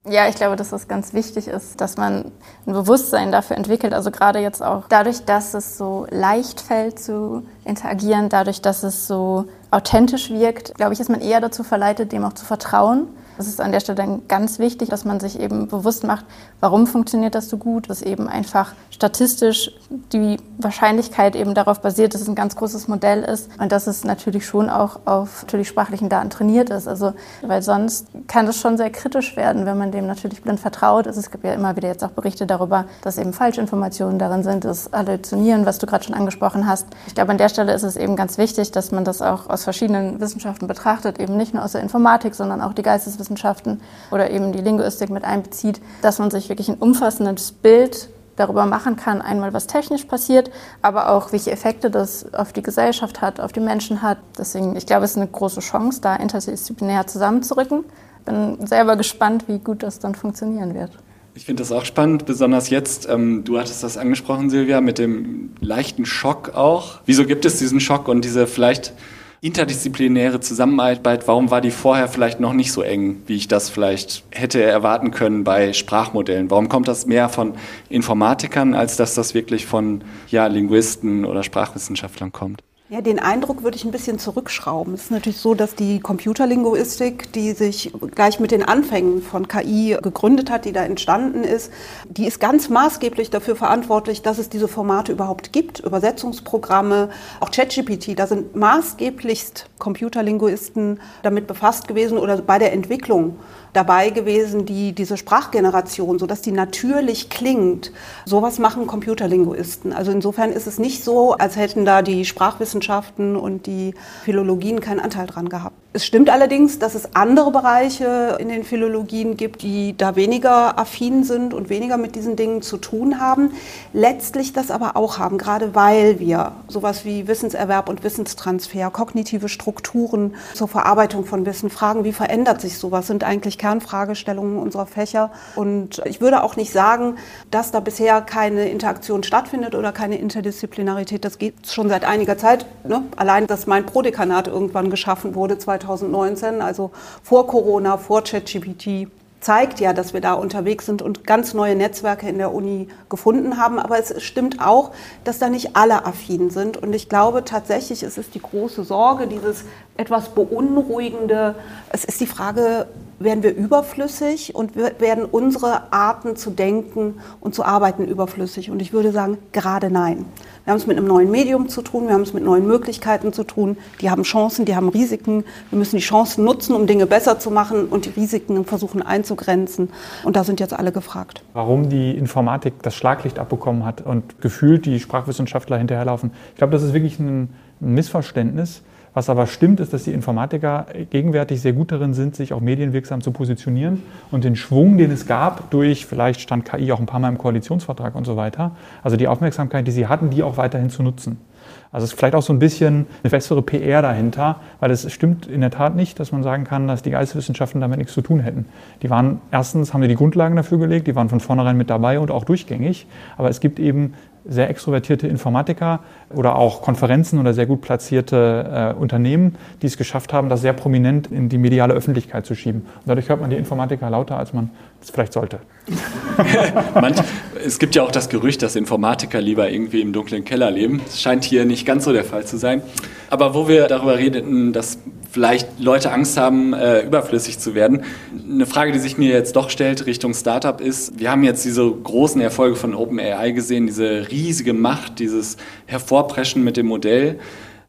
Ja, 0.09 0.27
ich 0.27 0.33
glaube, 0.33 0.55
dass 0.55 0.71
es 0.71 0.87
ganz 0.87 1.13
wichtig 1.13 1.47
ist, 1.47 1.79
dass 1.79 1.97
man 1.97 2.31
ein 2.65 2.73
Bewusstsein 2.73 3.31
dafür 3.31 3.57
entwickelt. 3.57 3.93
Also 3.93 4.09
gerade 4.09 4.39
jetzt 4.39 4.63
auch 4.63 4.85
dadurch, 4.89 5.23
dass 5.25 5.53
es 5.53 5.77
so 5.77 6.07
leicht 6.09 6.59
fällt 6.59 6.97
zu 6.97 7.43
interagieren, 7.63 8.29
dadurch, 8.29 8.59
dass 8.59 8.81
es 8.81 9.05
so 9.05 9.45
authentisch 9.69 10.31
wirkt, 10.31 10.73
glaube 10.73 10.93
ich, 10.93 10.99
ist 10.99 11.11
man 11.11 11.21
eher 11.21 11.41
dazu 11.41 11.63
verleitet, 11.63 12.11
dem 12.11 12.25
auch 12.25 12.33
zu 12.33 12.43
vertrauen 12.43 13.07
es 13.37 13.47
ist 13.47 13.61
an 13.61 13.71
der 13.71 13.79
Stelle 13.79 13.95
dann 13.95 14.27
ganz 14.27 14.59
wichtig, 14.59 14.89
dass 14.89 15.05
man 15.05 15.19
sich 15.19 15.39
eben 15.39 15.67
bewusst 15.67 16.03
macht, 16.03 16.25
warum 16.59 16.87
funktioniert 16.87 17.35
das 17.35 17.49
so 17.49 17.57
gut, 17.57 17.89
dass 17.89 18.01
eben 18.01 18.27
einfach 18.27 18.73
statistisch 18.89 19.71
die 20.13 20.37
Wahrscheinlichkeit 20.57 21.35
eben 21.35 21.53
darauf 21.53 21.81
basiert, 21.81 22.13
dass 22.13 22.21
es 22.21 22.27
ein 22.27 22.35
ganz 22.35 22.55
großes 22.55 22.87
Modell 22.87 23.23
ist 23.23 23.49
und 23.57 23.71
dass 23.71 23.87
es 23.87 24.03
natürlich 24.03 24.45
schon 24.45 24.69
auch 24.69 24.99
auf 25.05 25.41
natürlich 25.41 25.67
sprachlichen 25.67 26.09
Daten 26.09 26.29
trainiert 26.29 26.69
ist. 26.69 26.87
Also, 26.87 27.13
weil 27.41 27.61
sonst 27.61 28.07
kann 28.27 28.47
es 28.47 28.59
schon 28.59 28.77
sehr 28.77 28.89
kritisch 28.89 29.35
werden, 29.37 29.65
wenn 29.65 29.77
man 29.77 29.91
dem 29.91 30.05
natürlich 30.05 30.41
blind 30.43 30.59
vertraut. 30.59 31.07
Also, 31.07 31.19
es 31.19 31.31
gibt 31.31 31.43
ja 31.43 31.53
immer 31.53 31.75
wieder 31.75 31.87
jetzt 31.87 32.03
auch 32.03 32.11
Berichte 32.11 32.45
darüber, 32.45 32.85
dass 33.01 33.17
eben 33.17 33.33
Falschinformationen 33.33 34.19
darin 34.19 34.43
sind, 34.43 34.65
das 34.65 34.89
Halluzinieren, 34.91 35.65
was 35.65 35.79
du 35.79 35.87
gerade 35.87 36.03
schon 36.03 36.13
angesprochen 36.13 36.67
hast. 36.67 36.87
Ich 37.07 37.15
glaube, 37.15 37.31
an 37.31 37.37
der 37.37 37.49
Stelle 37.49 37.73
ist 37.73 37.83
es 37.83 37.95
eben 37.95 38.15
ganz 38.15 38.37
wichtig, 38.37 38.71
dass 38.71 38.91
man 38.91 39.03
das 39.03 39.21
auch 39.21 39.49
aus 39.49 39.63
verschiedenen 39.63 40.19
Wissenschaften 40.19 40.67
betrachtet, 40.67 41.19
eben 41.19 41.37
nicht 41.37 41.53
nur 41.53 41.63
aus 41.63 41.71
der 41.71 41.81
Informatik, 41.81 42.35
sondern 42.35 42.61
auch 42.61 42.73
die 42.73 42.83
Geisteswissenschaften 42.83 43.20
Naturwissenschaften 43.21 43.81
oder 44.11 44.29
eben 44.31 44.51
die 44.51 44.61
Linguistik 44.61 45.09
mit 45.09 45.23
einbezieht, 45.23 45.81
dass 46.01 46.19
man 46.19 46.31
sich 46.31 46.49
wirklich 46.49 46.69
ein 46.69 46.75
umfassendes 46.75 47.51
Bild 47.51 48.09
darüber 48.35 48.65
machen 48.65 48.95
kann, 48.95 49.21
einmal 49.21 49.53
was 49.53 49.67
technisch 49.67 50.05
passiert, 50.05 50.49
aber 50.81 51.09
auch 51.09 51.31
welche 51.31 51.51
Effekte 51.51 51.91
das 51.91 52.33
auf 52.33 52.53
die 52.53 52.63
Gesellschaft 52.63 53.21
hat, 53.21 53.39
auf 53.39 53.51
die 53.51 53.59
Menschen 53.59 54.01
hat. 54.01 54.17
Deswegen, 54.37 54.75
ich 54.75 54.85
glaube, 54.85 55.05
es 55.05 55.11
ist 55.11 55.17
eine 55.17 55.27
große 55.27 55.59
Chance, 55.59 56.01
da 56.01 56.15
interdisziplinär 56.15 57.05
zusammenzurücken. 57.07 57.83
Bin 58.25 58.65
selber 58.65 58.95
gespannt, 58.95 59.45
wie 59.47 59.59
gut 59.59 59.83
das 59.83 59.99
dann 59.99 60.15
funktionieren 60.15 60.73
wird. 60.73 60.91
Ich 61.33 61.45
finde 61.45 61.61
das 61.61 61.71
auch 61.71 61.85
spannend, 61.85 62.25
besonders 62.25 62.69
jetzt. 62.69 63.07
Ähm, 63.09 63.43
du 63.43 63.57
hattest 63.57 63.83
das 63.83 63.97
angesprochen, 63.97 64.49
Silvia, 64.49 64.81
mit 64.81 64.97
dem 64.97 65.51
leichten 65.59 66.05
Schock 66.05 66.55
auch. 66.55 66.99
Wieso 67.05 67.25
gibt 67.25 67.45
es 67.45 67.57
diesen 67.57 67.79
Schock 67.79 68.07
und 68.07 68.25
diese 68.25 68.47
vielleicht 68.47 68.93
interdisziplinäre 69.41 70.39
Zusammenarbeit, 70.39 71.27
warum 71.27 71.49
war 71.49 71.61
die 71.61 71.71
vorher 71.71 72.07
vielleicht 72.07 72.39
noch 72.39 72.53
nicht 72.53 72.71
so 72.71 72.83
eng, 72.83 73.23
wie 73.25 73.35
ich 73.35 73.47
das 73.47 73.71
vielleicht 73.71 74.23
hätte 74.29 74.61
erwarten 74.61 75.09
können 75.09 75.43
bei 75.43 75.73
Sprachmodellen? 75.73 76.51
Warum 76.51 76.69
kommt 76.69 76.87
das 76.87 77.07
mehr 77.07 77.27
von 77.27 77.55
Informatikern, 77.89 78.75
als 78.75 78.97
dass 78.97 79.15
das 79.15 79.33
wirklich 79.33 79.65
von 79.65 80.03
ja, 80.29 80.45
Linguisten 80.45 81.25
oder 81.25 81.41
Sprachwissenschaftlern 81.41 82.31
kommt? 82.31 82.61
Ja, 82.93 82.99
den 82.99 83.19
Eindruck 83.19 83.63
würde 83.63 83.77
ich 83.77 83.85
ein 83.85 83.91
bisschen 83.91 84.19
zurückschrauben. 84.19 84.95
Es 84.95 85.03
ist 85.03 85.11
natürlich 85.11 85.39
so, 85.39 85.53
dass 85.53 85.75
die 85.75 86.01
Computerlinguistik, 86.01 87.31
die 87.31 87.53
sich 87.53 87.93
gleich 88.13 88.41
mit 88.41 88.51
den 88.51 88.63
Anfängen 88.63 89.21
von 89.21 89.47
KI 89.47 89.97
gegründet 90.01 90.51
hat, 90.51 90.65
die 90.65 90.73
da 90.73 90.83
entstanden 90.83 91.45
ist, 91.45 91.71
die 92.09 92.27
ist 92.27 92.41
ganz 92.41 92.67
maßgeblich 92.67 93.29
dafür 93.29 93.55
verantwortlich, 93.55 94.23
dass 94.23 94.39
es 94.39 94.49
diese 94.49 94.67
Formate 94.67 95.13
überhaupt 95.13 95.53
gibt, 95.53 95.79
Übersetzungsprogramme, 95.79 97.11
auch 97.39 97.49
ChatGPT, 97.49 98.19
da 98.19 98.27
sind 98.27 98.57
maßgeblichst 98.57 99.69
Computerlinguisten 99.79 100.99
damit 101.23 101.47
befasst 101.47 101.87
gewesen 101.87 102.17
oder 102.17 102.41
bei 102.41 102.59
der 102.59 102.73
Entwicklung 102.73 103.39
dabei 103.73 104.09
gewesen, 104.09 104.65
die 104.65 104.93
diese 104.93 105.17
Sprachgeneration, 105.17 106.19
so 106.19 106.25
dass 106.25 106.41
die 106.41 106.51
natürlich 106.51 107.29
klingt. 107.29 107.91
Sowas 108.25 108.59
machen 108.59 108.87
Computerlinguisten. 108.87 109.93
Also 109.93 110.11
insofern 110.11 110.51
ist 110.51 110.67
es 110.67 110.79
nicht 110.79 111.03
so, 111.03 111.33
als 111.33 111.55
hätten 111.55 111.85
da 111.85 112.01
die 112.01 112.25
Sprachwissenschaften 112.25 113.35
und 113.35 113.65
die 113.67 113.93
Philologien 114.23 114.81
keinen 114.81 114.99
Anteil 114.99 115.27
dran 115.27 115.49
gehabt. 115.49 115.75
Es 115.93 116.05
stimmt 116.05 116.29
allerdings, 116.29 116.79
dass 116.79 116.95
es 116.95 117.15
andere 117.15 117.51
Bereiche 117.51 118.37
in 118.39 118.47
den 118.47 118.63
Philologien 118.63 119.35
gibt, 119.35 119.61
die 119.61 119.93
da 119.97 120.15
weniger 120.15 120.79
affin 120.79 121.25
sind 121.25 121.53
und 121.53 121.69
weniger 121.69 121.97
mit 121.97 122.15
diesen 122.15 122.37
Dingen 122.37 122.61
zu 122.61 122.77
tun 122.77 123.19
haben. 123.19 123.51
Letztlich 123.91 124.53
das 124.53 124.71
aber 124.71 124.95
auch 124.95 125.17
haben, 125.17 125.37
gerade 125.37 125.75
weil 125.75 126.17
wir 126.21 126.53
sowas 126.69 127.03
wie 127.03 127.27
Wissenserwerb 127.27 127.89
und 127.89 128.05
Wissenstransfer, 128.05 128.89
kognitive 128.89 129.49
Strukturen 129.49 130.35
zur 130.53 130.69
Verarbeitung 130.69 131.25
von 131.25 131.45
Wissen 131.45 131.69
fragen, 131.69 132.05
wie 132.05 132.13
verändert 132.13 132.61
sich 132.61 132.77
sowas, 132.77 133.07
sind 133.07 133.25
eigentlich 133.25 133.57
Kernfragestellungen 133.61 134.57
unserer 134.57 134.87
Fächer. 134.87 135.29
Und 135.55 136.01
ich 136.05 136.19
würde 136.19 136.41
auch 136.41 136.55
nicht 136.55 136.73
sagen, 136.73 137.17
dass 137.51 137.69
da 137.69 137.79
bisher 137.79 138.21
keine 138.21 138.67
Interaktion 138.69 139.21
stattfindet 139.21 139.75
oder 139.75 139.91
keine 139.91 140.17
Interdisziplinarität. 140.17 141.23
Das 141.23 141.37
geht 141.37 141.67
schon 141.67 141.87
seit 141.87 142.03
einiger 142.03 142.39
Zeit. 142.39 142.65
Ne? 142.83 143.03
Allein, 143.17 143.45
dass 143.45 143.67
mein 143.67 143.85
Prodekanat 143.85 144.47
irgendwann 144.47 144.89
geschaffen 144.89 145.35
wurde, 145.35 145.59
2019, 145.59 146.59
also 146.59 146.89
vor 147.21 147.45
Corona, 147.45 147.97
vor 147.97 148.23
ChatGPT, 148.23 149.11
zeigt 149.41 149.79
ja, 149.79 149.93
dass 149.93 150.13
wir 150.13 150.21
da 150.21 150.33
unterwegs 150.33 150.85
sind 150.85 151.01
und 151.01 151.25
ganz 151.25 151.53
neue 151.53 151.75
Netzwerke 151.75 152.29
in 152.29 152.37
der 152.37 152.53
Uni 152.53 152.87
gefunden 153.09 153.57
haben. 153.57 153.79
Aber 153.79 153.99
es 153.99 154.23
stimmt 154.23 154.59
auch, 154.61 154.91
dass 155.23 155.39
da 155.39 155.49
nicht 155.49 155.75
alle 155.75 156.05
affin 156.05 156.49
sind. 156.49 156.77
Und 156.77 156.93
ich 156.93 157.09
glaube 157.09 157.43
tatsächlich, 157.43 158.01
es 158.01 158.17
ist 158.17 158.33
die 158.33 158.41
große 158.41 158.83
Sorge, 158.83 159.27
dieses 159.27 159.65
etwas 159.97 160.29
beunruhigende. 160.29 161.55
Es 161.89 162.05
ist 162.05 162.21
die 162.21 162.27
Frage, 162.27 162.87
werden 163.23 163.43
wir 163.43 163.55
überflüssig 163.55 164.55
und 164.55 164.75
werden 164.75 165.25
unsere 165.25 165.91
Arten 165.91 166.35
zu 166.35 166.49
denken 166.49 167.15
und 167.39 167.55
zu 167.55 167.63
arbeiten 167.63 168.05
überflüssig? 168.05 168.71
Und 168.71 168.81
ich 168.81 168.93
würde 168.93 169.11
sagen, 169.11 169.37
gerade 169.51 169.89
nein. 169.89 170.25
Wir 170.63 170.71
haben 170.71 170.77
es 170.77 170.85
mit 170.85 170.97
einem 170.97 171.07
neuen 171.07 171.31
Medium 171.31 171.69
zu 171.69 171.81
tun, 171.81 172.07
wir 172.07 172.13
haben 172.13 172.21
es 172.21 172.33
mit 172.33 172.43
neuen 172.43 172.67
Möglichkeiten 172.67 173.33
zu 173.33 173.43
tun. 173.43 173.77
Die 173.99 174.11
haben 174.11 174.23
Chancen, 174.23 174.65
die 174.65 174.75
haben 174.75 174.89
Risiken. 174.89 175.43
Wir 175.69 175.79
müssen 175.79 175.95
die 175.95 176.03
Chancen 176.03 176.45
nutzen, 176.45 176.75
um 176.75 176.85
Dinge 176.85 177.07
besser 177.07 177.39
zu 177.39 177.49
machen 177.49 177.87
und 177.87 178.05
die 178.05 178.09
Risiken 178.09 178.63
versuchen 178.65 179.01
einzugrenzen. 179.01 179.89
Und 180.23 180.35
da 180.35 180.43
sind 180.43 180.59
jetzt 180.59 180.73
alle 180.73 180.91
gefragt. 180.91 181.43
Warum 181.53 181.89
die 181.89 182.11
Informatik 182.11 182.83
das 182.83 182.95
Schlaglicht 182.95 183.39
abbekommen 183.39 183.85
hat 183.85 184.01
und 184.01 184.39
gefühlt 184.41 184.85
die 184.85 184.99
Sprachwissenschaftler 184.99 185.77
hinterherlaufen, 185.77 186.31
ich 186.51 186.57
glaube, 186.57 186.73
das 186.73 186.83
ist 186.83 186.93
wirklich 186.93 187.19
ein 187.19 187.49
Missverständnis. 187.79 188.83
Was 189.13 189.29
aber 189.29 189.45
stimmt, 189.45 189.81
ist, 189.81 189.91
dass 189.91 190.05
die 190.05 190.13
Informatiker 190.13 190.85
gegenwärtig 191.09 191.59
sehr 191.59 191.73
gut 191.73 191.91
darin 191.91 192.13
sind, 192.13 192.35
sich 192.35 192.53
auch 192.53 192.61
medienwirksam 192.61 193.21
zu 193.21 193.31
positionieren 193.31 194.03
und 194.31 194.45
den 194.45 194.55
Schwung, 194.55 194.97
den 194.97 195.11
es 195.11 195.27
gab 195.27 195.69
durch, 195.69 196.05
vielleicht 196.05 196.39
stand 196.39 196.63
KI 196.63 196.93
auch 196.93 196.99
ein 196.99 197.07
paar 197.07 197.19
Mal 197.19 197.27
im 197.27 197.37
Koalitionsvertrag 197.37 198.15
und 198.15 198.25
so 198.25 198.37
weiter, 198.37 198.71
also 199.03 199.17
die 199.17 199.27
Aufmerksamkeit, 199.27 199.85
die 199.85 199.91
sie 199.91 200.07
hatten, 200.07 200.29
die 200.29 200.43
auch 200.43 200.55
weiterhin 200.55 200.89
zu 200.89 201.03
nutzen. 201.03 201.39
Also 201.91 202.05
es 202.05 202.11
ist 202.11 202.17
vielleicht 202.17 202.35
auch 202.35 202.41
so 202.41 202.53
ein 202.53 202.59
bisschen 202.59 203.05
eine 203.21 203.31
bessere 203.31 203.61
PR 203.61 204.01
dahinter, 204.01 204.61
weil 204.79 204.91
es 204.91 205.11
stimmt 205.11 205.45
in 205.45 205.59
der 205.59 205.71
Tat 205.71 205.95
nicht, 205.95 206.19
dass 206.21 206.31
man 206.31 206.41
sagen 206.41 206.63
kann, 206.63 206.87
dass 206.87 207.01
die 207.01 207.11
Geisteswissenschaften 207.11 207.81
damit 207.81 207.97
nichts 207.97 208.13
zu 208.13 208.21
tun 208.21 208.39
hätten. 208.39 208.65
Die 209.01 209.09
waren 209.09 209.41
erstens, 209.51 209.93
haben 209.93 210.01
die 210.01 210.07
die 210.07 210.15
Grundlagen 210.15 210.55
dafür 210.55 210.77
gelegt, 210.77 211.07
die 211.07 211.15
waren 211.15 211.27
von 211.27 211.41
vornherein 211.41 211.75
mit 211.75 211.89
dabei 211.89 212.19
und 212.19 212.31
auch 212.31 212.45
durchgängig. 212.45 213.07
Aber 213.37 213.49
es 213.49 213.59
gibt 213.59 213.77
eben 213.77 214.13
sehr 214.45 214.69
extrovertierte 214.69 215.27
Informatiker 215.27 215.99
oder 216.29 216.55
auch 216.55 216.81
Konferenzen 216.81 217.39
oder 217.39 217.53
sehr 217.53 217.65
gut 217.65 217.81
platzierte 217.81 218.93
äh, 218.95 218.99
Unternehmen, 218.99 219.55
die 219.81 219.87
es 219.87 219.97
geschafft 219.97 220.33
haben, 220.33 220.49
das 220.49 220.61
sehr 220.61 220.73
prominent 220.73 221.27
in 221.27 221.49
die 221.49 221.57
mediale 221.57 221.93
Öffentlichkeit 221.93 222.45
zu 222.45 222.55
schieben. 222.55 222.81
Und 222.81 223.07
dadurch 223.07 223.29
hört 223.29 223.41
man 223.41 223.49
die 223.49 223.55
Informatiker 223.55 224.09
lauter, 224.09 224.37
als 224.37 224.53
man 224.53 224.69
es 225.01 225.11
vielleicht 225.11 225.33
sollte. 225.33 225.59
Manch, 226.95 227.17
es 227.65 227.79
gibt 227.79 227.95
ja 227.95 228.03
auch 228.03 228.11
das 228.11 228.29
Gerücht, 228.29 228.61
dass 228.61 228.75
Informatiker 228.75 229.41
lieber 229.41 229.69
irgendwie 229.69 230.01
im 230.01 230.13
dunklen 230.13 230.43
Keller 230.43 230.71
leben. 230.71 231.01
Das 231.05 231.21
scheint 231.21 231.43
hier 231.43 231.65
nicht 231.65 231.85
ganz 231.85 232.05
so 232.05 232.13
der 232.13 232.23
Fall 232.23 232.45
zu 232.45 232.57
sein. 232.57 232.81
Aber 233.29 233.53
wo 233.53 233.67
wir 233.67 233.87
darüber 233.87 234.17
redeten, 234.17 234.73
dass 234.73 234.99
vielleicht 235.31 235.79
Leute 235.79 236.11
Angst 236.11 236.37
haben, 236.37 236.73
äh, 236.73 237.01
überflüssig 237.01 237.57
zu 237.57 237.73
werden. 237.73 238.03
Eine 238.49 238.65
Frage, 238.65 238.91
die 238.91 238.99
sich 238.99 239.17
mir 239.17 239.29
jetzt 239.29 239.55
doch 239.55 239.69
stellt 239.69 240.05
Richtung 240.05 240.33
Startup 240.33 240.79
ist, 240.79 241.19
wir 241.19 241.31
haben 241.31 241.43
jetzt 241.43 241.63
diese 241.65 241.89
großen 241.89 242.41
Erfolge 242.41 242.75
von 242.75 242.93
OpenAI 242.93 243.51
gesehen, 243.51 243.87
diese 243.87 244.29
riesige 244.29 244.73
Macht, 244.73 245.19
dieses 245.19 245.57
Hervorpreschen 245.85 246.63
mit 246.63 246.77
dem 246.77 246.87
Modell. 246.87 247.39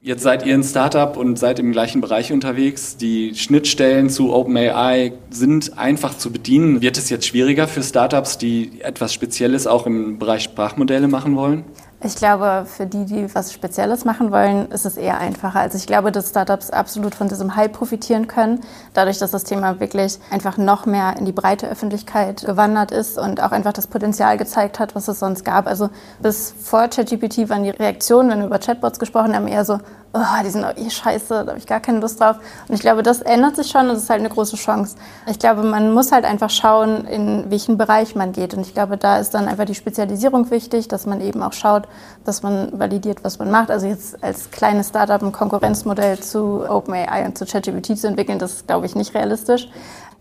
Jetzt 0.04 0.24
seid 0.24 0.44
ihr 0.44 0.54
ein 0.54 0.64
Startup 0.64 1.16
und 1.16 1.38
seid 1.38 1.60
im 1.60 1.70
gleichen 1.70 2.00
Bereich 2.00 2.32
unterwegs. 2.32 2.96
Die 2.96 3.36
Schnittstellen 3.36 4.10
zu 4.10 4.32
OpenAI 4.32 5.12
sind 5.30 5.78
einfach 5.78 6.18
zu 6.18 6.32
bedienen. 6.32 6.80
Wird 6.80 6.98
es 6.98 7.08
jetzt 7.08 7.24
schwieriger 7.24 7.68
für 7.68 7.84
Startups, 7.84 8.36
die 8.36 8.80
etwas 8.80 9.14
Spezielles 9.14 9.68
auch 9.68 9.86
im 9.86 10.18
Bereich 10.18 10.42
Sprachmodelle 10.42 11.06
machen 11.06 11.36
wollen? 11.36 11.64
Ich 12.04 12.16
glaube, 12.16 12.66
für 12.66 12.84
die, 12.84 13.04
die 13.04 13.32
was 13.32 13.52
Spezielles 13.52 14.04
machen 14.04 14.32
wollen, 14.32 14.72
ist 14.72 14.84
es 14.84 14.96
eher 14.96 15.18
einfacher. 15.18 15.60
Also 15.60 15.78
ich 15.78 15.86
glaube, 15.86 16.10
dass 16.10 16.30
Startups 16.30 16.70
absolut 16.70 17.14
von 17.14 17.28
diesem 17.28 17.54
Hype 17.54 17.74
profitieren 17.74 18.26
können, 18.26 18.60
dadurch, 18.92 19.18
dass 19.18 19.30
das 19.30 19.44
Thema 19.44 19.78
wirklich 19.78 20.18
einfach 20.28 20.58
noch 20.58 20.84
mehr 20.84 21.14
in 21.16 21.26
die 21.26 21.32
breite 21.32 21.68
Öffentlichkeit 21.68 22.44
gewandert 22.44 22.90
ist 22.90 23.18
und 23.18 23.40
auch 23.40 23.52
einfach 23.52 23.72
das 23.72 23.86
Potenzial 23.86 24.36
gezeigt 24.36 24.80
hat, 24.80 24.96
was 24.96 25.06
es 25.06 25.20
sonst 25.20 25.44
gab. 25.44 25.68
Also 25.68 25.90
bis 26.20 26.52
vor 26.60 26.88
ChatGPT 26.88 27.48
waren 27.48 27.62
die 27.62 27.70
Reaktionen, 27.70 28.30
wenn 28.30 28.38
wir 28.40 28.46
über 28.46 28.58
Chatbots 28.58 28.98
gesprochen 28.98 29.36
haben, 29.36 29.46
eher 29.46 29.64
so, 29.64 29.78
oh, 30.14 30.42
die 30.44 30.50
sind 30.50 30.64
eh 30.76 30.90
scheiße, 30.90 31.44
da 31.44 31.46
habe 31.48 31.58
ich 31.58 31.66
gar 31.66 31.80
keine 31.80 32.00
Lust 32.00 32.20
drauf. 32.20 32.36
Und 32.68 32.74
ich 32.74 32.80
glaube, 32.80 33.02
das 33.02 33.20
ändert 33.22 33.56
sich 33.56 33.68
schon 33.68 33.88
und 33.88 33.96
es 33.96 34.04
ist 34.04 34.10
halt 34.10 34.20
eine 34.20 34.28
große 34.28 34.56
Chance. 34.56 34.96
Ich 35.26 35.38
glaube, 35.38 35.62
man 35.62 35.92
muss 35.92 36.12
halt 36.12 36.24
einfach 36.24 36.50
schauen, 36.50 37.06
in 37.06 37.50
welchen 37.50 37.78
Bereich 37.78 38.14
man 38.14 38.32
geht. 38.32 38.54
Und 38.54 38.60
ich 38.60 38.74
glaube, 38.74 38.96
da 38.96 39.18
ist 39.18 39.30
dann 39.30 39.48
einfach 39.48 39.64
die 39.64 39.74
Spezialisierung 39.74 40.50
wichtig, 40.50 40.88
dass 40.88 41.06
man 41.06 41.20
eben 41.20 41.42
auch 41.42 41.52
schaut, 41.52 41.88
dass 42.24 42.42
man 42.42 42.78
validiert, 42.78 43.24
was 43.24 43.38
man 43.38 43.50
macht. 43.50 43.70
Also 43.70 43.86
jetzt 43.86 44.22
als 44.22 44.50
kleines 44.50 44.88
Startup 44.88 45.22
ein 45.22 45.32
Konkurrenzmodell 45.32 46.20
zu 46.20 46.64
OpenAI 46.68 47.24
und 47.24 47.38
zu 47.38 47.46
ChatGPT 47.46 47.98
zu 47.98 48.08
entwickeln, 48.08 48.38
das 48.38 48.52
ist, 48.52 48.66
glaube 48.66 48.86
ich, 48.86 48.94
nicht 48.94 49.14
realistisch 49.14 49.68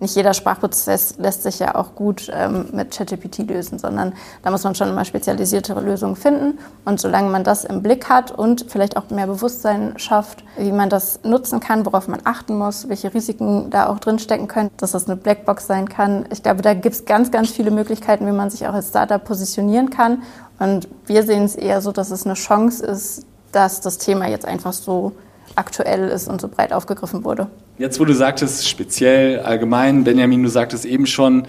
nicht 0.02 0.16
jeder 0.16 0.34
Sprachprozess 0.34 1.16
lässt 1.20 1.44
sich 1.44 1.60
ja 1.60 1.76
auch 1.76 1.94
gut 1.94 2.30
ähm, 2.34 2.66
mit 2.74 2.92
ChatGPT 2.92 3.48
lösen, 3.48 3.78
sondern 3.78 4.14
da 4.42 4.50
muss 4.50 4.64
man 4.64 4.74
schon 4.74 4.90
immer 4.90 5.06
spezialisiertere 5.06 5.80
Lösungen 5.80 6.16
finden. 6.16 6.58
Und 6.86 7.00
solange 7.00 7.30
man 7.30 7.44
das 7.44 7.64
im 7.64 7.84
Blick 7.84 8.10
hat 8.10 8.32
und 8.32 8.66
vielleicht 8.68 8.98
auch 8.98 9.10
mehr 9.12 9.28
Bewusstsein 9.28 9.94
schafft, 9.98 10.44
wie 10.58 10.72
man 10.72 10.90
das 10.90 11.20
nutzen 11.24 11.60
kann, 11.60 11.86
worauf 11.86 12.08
man 12.08 12.20
achten 12.24 12.58
muss, 12.58 12.90
welche 12.90 13.14
Risiken 13.14 13.70
da 13.70 13.88
auch 13.88 14.00
drinstecken 14.00 14.48
können, 14.48 14.72
dass 14.78 14.92
das 14.92 15.06
eine 15.06 15.18
Blackbox 15.18 15.68
sein 15.68 15.88
kann. 15.88 16.26
Ich 16.32 16.42
glaube, 16.42 16.64
da 16.64 16.74
gibt 16.74 16.96
es 16.96 17.06
ganz, 17.06 17.30
ganz 17.30 17.52
viele 17.52 17.70
Möglichkeiten, 17.70 18.26
wie 18.26 18.32
man 18.32 18.50
sich 18.50 18.68
auch 18.68 18.74
als 18.74 18.90
Startup 18.90 19.24
positionieren 19.24 19.92
kann. 19.92 20.24
Und 20.58 20.88
wir 21.06 21.22
sehen 21.24 21.44
es 21.44 21.56
eher 21.56 21.80
so, 21.82 21.92
dass 21.92 22.10
es 22.10 22.26
eine 22.26 22.34
Chance 22.34 22.84
ist, 22.84 23.26
dass 23.52 23.82
das 23.82 24.00
Thema 24.00 24.28
jetzt 24.28 24.46
einfach 24.46 24.74
so 24.74 25.12
aktuell 25.56 26.10
ist 26.10 26.28
und 26.28 26.42
so 26.42 26.48
breit 26.48 26.74
aufgegriffen 26.74 27.24
wurde. 27.24 27.48
Jetzt, 27.78 28.00
wo 28.00 28.06
du 28.06 28.14
sagtest, 28.14 28.68
speziell 28.68 29.40
allgemein, 29.40 30.04
Benjamin, 30.04 30.44
du 30.44 30.50
sagtest 30.50 30.86
eben 30.86 31.06
schon, 31.06 31.48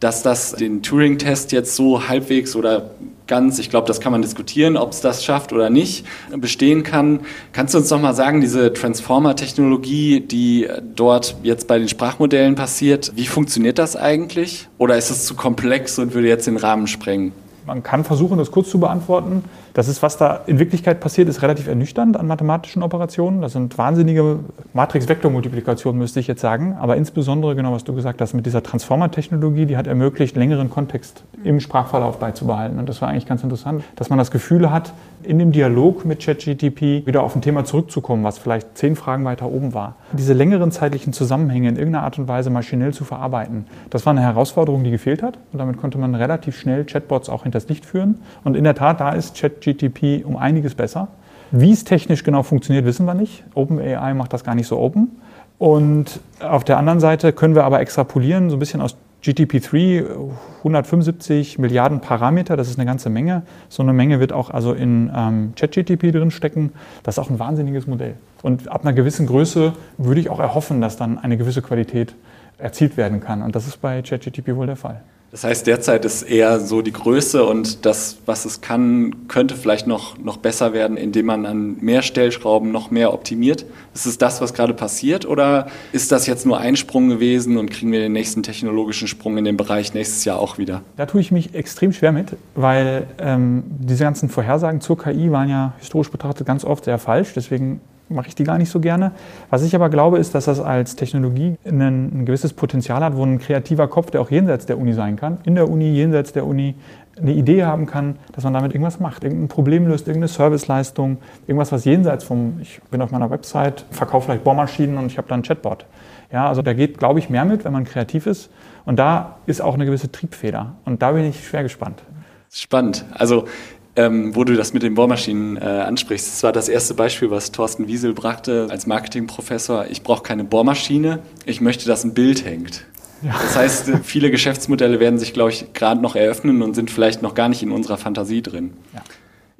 dass 0.00 0.22
das 0.22 0.52
den 0.52 0.82
Turing-Test 0.82 1.52
jetzt 1.52 1.76
so 1.76 2.08
halbwegs 2.08 2.56
oder 2.56 2.90
ganz, 3.28 3.58
ich 3.58 3.70
glaube, 3.70 3.86
das 3.86 4.00
kann 4.00 4.10
man 4.12 4.20
diskutieren, 4.20 4.76
ob 4.76 4.90
es 4.90 5.00
das 5.00 5.24
schafft 5.24 5.52
oder 5.52 5.70
nicht, 5.70 6.04
bestehen 6.36 6.82
kann. 6.82 7.20
Kannst 7.52 7.72
du 7.72 7.78
uns 7.78 7.88
noch 7.88 8.00
mal 8.00 8.14
sagen, 8.14 8.40
diese 8.40 8.72
Transformer-Technologie, 8.72 10.20
die 10.20 10.68
dort 10.96 11.36
jetzt 11.42 11.68
bei 11.68 11.78
den 11.78 11.88
Sprachmodellen 11.88 12.56
passiert, 12.56 13.12
wie 13.14 13.26
funktioniert 13.26 13.78
das 13.78 13.94
eigentlich? 13.94 14.68
Oder 14.76 14.98
ist 14.98 15.10
es 15.10 15.24
zu 15.24 15.34
komplex 15.34 15.98
und 15.98 16.14
würde 16.14 16.28
jetzt 16.28 16.46
den 16.46 16.56
Rahmen 16.56 16.88
sprengen? 16.88 17.32
Man 17.64 17.84
kann 17.84 18.02
versuchen, 18.02 18.38
das 18.38 18.50
kurz 18.50 18.70
zu 18.70 18.80
beantworten. 18.80 19.44
Das 19.74 19.88
ist, 19.88 20.02
was 20.02 20.18
da 20.18 20.40
in 20.46 20.58
Wirklichkeit 20.58 21.00
passiert, 21.00 21.28
ist 21.28 21.42
relativ 21.42 21.66
ernüchternd 21.66 22.16
an 22.16 22.26
mathematischen 22.26 22.82
Operationen. 22.82 23.40
Das 23.40 23.52
sind 23.52 23.78
wahnsinnige 23.78 24.40
Matrix-Vektor-Multiplikationen, 24.74 25.98
müsste 25.98 26.20
ich 26.20 26.26
jetzt 26.26 26.40
sagen. 26.40 26.76
Aber 26.78 26.96
insbesondere, 26.96 27.56
genau 27.56 27.72
was 27.72 27.84
du 27.84 27.94
gesagt 27.94 28.20
hast, 28.20 28.34
mit 28.34 28.44
dieser 28.44 28.62
Transformer-Technologie, 28.62 29.66
die 29.66 29.76
hat 29.76 29.86
ermöglicht, 29.86 30.36
längeren 30.36 30.68
Kontext 30.68 31.24
im 31.42 31.60
Sprachverlauf 31.60 32.18
beizubehalten. 32.18 32.78
Und 32.78 32.88
das 32.88 33.00
war 33.00 33.08
eigentlich 33.08 33.26
ganz 33.26 33.42
interessant, 33.42 33.82
dass 33.96 34.10
man 34.10 34.18
das 34.18 34.30
Gefühl 34.30 34.70
hat, 34.70 34.92
in 35.22 35.38
dem 35.38 35.52
Dialog 35.52 36.04
mit 36.04 36.20
ChatGTP 36.20 37.06
wieder 37.06 37.22
auf 37.22 37.36
ein 37.36 37.42
Thema 37.42 37.64
zurückzukommen, 37.64 38.24
was 38.24 38.38
vielleicht 38.38 38.76
zehn 38.76 38.96
Fragen 38.96 39.24
weiter 39.24 39.46
oben 39.46 39.72
war. 39.72 39.96
Diese 40.12 40.32
längeren 40.32 40.72
zeitlichen 40.72 41.12
Zusammenhänge 41.12 41.68
in 41.68 41.76
irgendeiner 41.76 42.04
Art 42.04 42.18
und 42.18 42.28
Weise 42.28 42.50
maschinell 42.50 42.92
zu 42.92 43.04
verarbeiten, 43.04 43.66
das 43.90 44.04
war 44.04 44.10
eine 44.10 44.22
Herausforderung, 44.22 44.84
die 44.84 44.90
gefehlt 44.90 45.22
hat. 45.22 45.38
Und 45.52 45.58
damit 45.58 45.76
konnte 45.78 45.98
man 45.98 46.14
relativ 46.14 46.58
schnell 46.58 46.84
Chatbots 46.84 47.28
auch 47.28 47.44
hinters 47.44 47.68
Licht 47.68 47.86
führen. 47.86 48.20
Und 48.44 48.56
in 48.56 48.64
der 48.64 48.74
Tat, 48.74 49.00
da 49.00 49.10
ist 49.10 49.36
ChatGTP 49.62 50.22
GTP 50.22 50.24
um 50.26 50.36
einiges 50.36 50.74
besser. 50.74 51.08
Wie 51.50 51.70
es 51.70 51.84
technisch 51.84 52.24
genau 52.24 52.42
funktioniert, 52.42 52.86
wissen 52.86 53.04
wir 53.04 53.14
nicht. 53.14 53.44
OpenAI 53.54 54.14
macht 54.14 54.32
das 54.32 54.42
gar 54.42 54.54
nicht 54.54 54.66
so 54.66 54.78
open. 54.78 55.10
Und 55.58 56.20
auf 56.40 56.64
der 56.64 56.78
anderen 56.78 56.98
Seite 56.98 57.32
können 57.32 57.54
wir 57.54 57.64
aber 57.64 57.80
extrapolieren, 57.80 58.50
so 58.50 58.56
ein 58.56 58.58
bisschen 58.58 58.80
aus 58.80 58.96
GTP3, 59.22 60.04
175 60.58 61.58
Milliarden 61.58 62.00
Parameter, 62.00 62.56
das 62.56 62.68
ist 62.68 62.78
eine 62.78 62.86
ganze 62.86 63.08
Menge. 63.08 63.42
So 63.68 63.82
eine 63.84 63.92
Menge 63.92 64.18
wird 64.18 64.32
auch 64.32 64.50
also 64.50 64.72
in 64.72 65.12
ähm, 65.14 65.52
ChatGTP 65.54 66.10
drinstecken. 66.10 66.72
Das 67.04 67.16
ist 67.16 67.18
auch 67.20 67.30
ein 67.30 67.38
wahnsinniges 67.38 67.86
Modell. 67.86 68.14
Und 68.42 68.66
ab 68.68 68.80
einer 68.82 68.92
gewissen 68.92 69.26
Größe 69.26 69.74
würde 69.98 70.20
ich 70.20 70.28
auch 70.28 70.40
erhoffen, 70.40 70.80
dass 70.80 70.96
dann 70.96 71.18
eine 71.18 71.36
gewisse 71.36 71.62
Qualität 71.62 72.16
erzielt 72.58 72.96
werden 72.96 73.20
kann. 73.20 73.42
Und 73.42 73.54
das 73.54 73.68
ist 73.68 73.80
bei 73.80 74.02
ChatGTP 74.02 74.56
wohl 74.56 74.66
der 74.66 74.76
Fall. 74.76 75.02
Das 75.32 75.44
heißt, 75.44 75.66
derzeit 75.66 76.04
ist 76.04 76.24
eher 76.24 76.60
so 76.60 76.82
die 76.82 76.92
Größe 76.92 77.42
und 77.42 77.86
das, 77.86 78.18
was 78.26 78.44
es 78.44 78.60
kann, 78.60 79.28
könnte 79.28 79.56
vielleicht 79.56 79.86
noch, 79.86 80.18
noch 80.18 80.36
besser 80.36 80.74
werden, 80.74 80.98
indem 80.98 81.24
man 81.24 81.46
an 81.46 81.78
mehr 81.80 82.02
Stellschrauben 82.02 82.70
noch 82.70 82.90
mehr 82.90 83.14
optimiert. 83.14 83.64
Ist 83.94 84.04
es 84.04 84.18
das, 84.18 84.42
was 84.42 84.52
gerade 84.52 84.74
passiert 84.74 85.24
oder 85.24 85.68
ist 85.92 86.12
das 86.12 86.26
jetzt 86.26 86.44
nur 86.44 86.58
ein 86.58 86.76
Sprung 86.76 87.08
gewesen 87.08 87.56
und 87.56 87.70
kriegen 87.70 87.92
wir 87.92 88.00
den 88.00 88.12
nächsten 88.12 88.42
technologischen 88.42 89.08
Sprung 89.08 89.38
in 89.38 89.46
dem 89.46 89.56
Bereich 89.56 89.94
nächstes 89.94 90.26
Jahr 90.26 90.38
auch 90.38 90.58
wieder? 90.58 90.82
Da 90.96 91.06
tue 91.06 91.22
ich 91.22 91.32
mich 91.32 91.54
extrem 91.54 91.94
schwer 91.94 92.12
mit, 92.12 92.36
weil 92.54 93.06
ähm, 93.18 93.64
diese 93.66 94.04
ganzen 94.04 94.28
Vorhersagen 94.28 94.82
zur 94.82 94.98
KI 94.98 95.32
waren 95.32 95.48
ja 95.48 95.72
historisch 95.78 96.10
betrachtet 96.10 96.46
ganz 96.46 96.62
oft 96.62 96.84
sehr 96.84 96.98
falsch. 96.98 97.32
Deswegen 97.34 97.80
mache 98.12 98.28
ich 98.28 98.34
die 98.34 98.44
gar 98.44 98.58
nicht 98.58 98.70
so 98.70 98.80
gerne. 98.80 99.12
Was 99.50 99.62
ich 99.62 99.74
aber 99.74 99.88
glaube, 99.88 100.18
ist, 100.18 100.34
dass 100.34 100.46
das 100.46 100.60
als 100.60 100.96
Technologie 100.96 101.56
ein, 101.64 101.80
ein, 101.80 102.24
gewisses 102.26 102.52
Potenzial 102.52 103.02
hat, 103.02 103.16
wo 103.16 103.24
ein 103.24 103.38
kreativer 103.38 103.88
Kopf, 103.88 104.10
der 104.10 104.20
auch 104.20 104.30
jenseits 104.30 104.66
der 104.66 104.78
Uni 104.78 104.92
sein 104.92 105.16
kann, 105.16 105.38
in 105.44 105.54
der 105.54 105.68
Uni, 105.68 105.90
jenseits 105.90 106.32
der 106.32 106.46
Uni, 106.46 106.74
eine 107.20 107.32
Idee 107.32 107.64
haben 107.64 107.86
kann, 107.86 108.16
dass 108.32 108.44
man 108.44 108.54
damit 108.54 108.72
irgendwas 108.72 108.98
macht, 108.98 109.22
irgendein 109.24 109.48
Problem 109.48 109.86
löst, 109.86 110.08
irgendeine 110.08 110.28
Serviceleistung, 110.28 111.18
irgendwas, 111.46 111.70
was 111.70 111.84
jenseits 111.84 112.24
vom, 112.24 112.58
ich 112.62 112.80
bin 112.90 113.02
auf 113.02 113.10
meiner 113.10 113.30
Website, 113.30 113.84
verkaufe 113.90 114.26
vielleicht 114.26 114.44
Bohrmaschinen 114.44 114.96
und 114.96 115.06
ich 115.06 115.18
habe 115.18 115.28
da 115.28 115.34
ein 115.34 115.42
Chatbot. 115.42 115.84
Ja, 116.32 116.48
also 116.48 116.62
da 116.62 116.72
geht, 116.72 116.98
glaube 116.98 117.18
ich, 117.18 117.28
mehr 117.28 117.44
mit, 117.44 117.64
wenn 117.64 117.72
man 117.72 117.84
kreativ 117.84 118.26
ist. 118.26 118.50
Und 118.86 118.98
da 118.98 119.36
ist 119.46 119.60
auch 119.60 119.74
eine 119.74 119.84
gewisse 119.84 120.10
Triebfeder. 120.10 120.76
Und 120.84 121.02
da 121.02 121.12
bin 121.12 121.24
ich 121.24 121.46
schwer 121.46 121.62
gespannt. 121.62 122.02
Spannend. 122.50 123.04
Also 123.12 123.44
ähm, 123.96 124.34
wo 124.34 124.44
du 124.44 124.54
das 124.54 124.72
mit 124.72 124.82
den 124.82 124.94
Bohrmaschinen 124.94 125.56
äh, 125.56 125.60
ansprichst. 125.60 126.28
Das 126.28 126.42
war 126.42 126.52
das 126.52 126.68
erste 126.68 126.94
Beispiel, 126.94 127.30
was 127.30 127.52
Thorsten 127.52 127.88
Wiesel 127.88 128.14
brachte 128.14 128.68
als 128.70 128.86
Marketingprofessor. 128.86 129.86
Ich 129.90 130.02
brauche 130.02 130.22
keine 130.22 130.44
Bohrmaschine, 130.44 131.20
ich 131.44 131.60
möchte, 131.60 131.86
dass 131.86 132.04
ein 132.04 132.14
Bild 132.14 132.44
hängt. 132.44 132.84
Ja. 133.22 133.32
Das 133.40 133.56
heißt, 133.56 133.90
viele 134.02 134.30
Geschäftsmodelle 134.30 134.98
werden 134.98 135.18
sich, 135.18 135.32
glaube 135.32 135.50
ich, 135.50 135.72
gerade 135.74 136.00
noch 136.00 136.16
eröffnen 136.16 136.62
und 136.62 136.74
sind 136.74 136.90
vielleicht 136.90 137.22
noch 137.22 137.34
gar 137.34 137.48
nicht 137.48 137.62
in 137.62 137.70
unserer 137.70 137.96
Fantasie 137.96 138.42
drin. 138.42 138.72
Ja. 138.92 139.02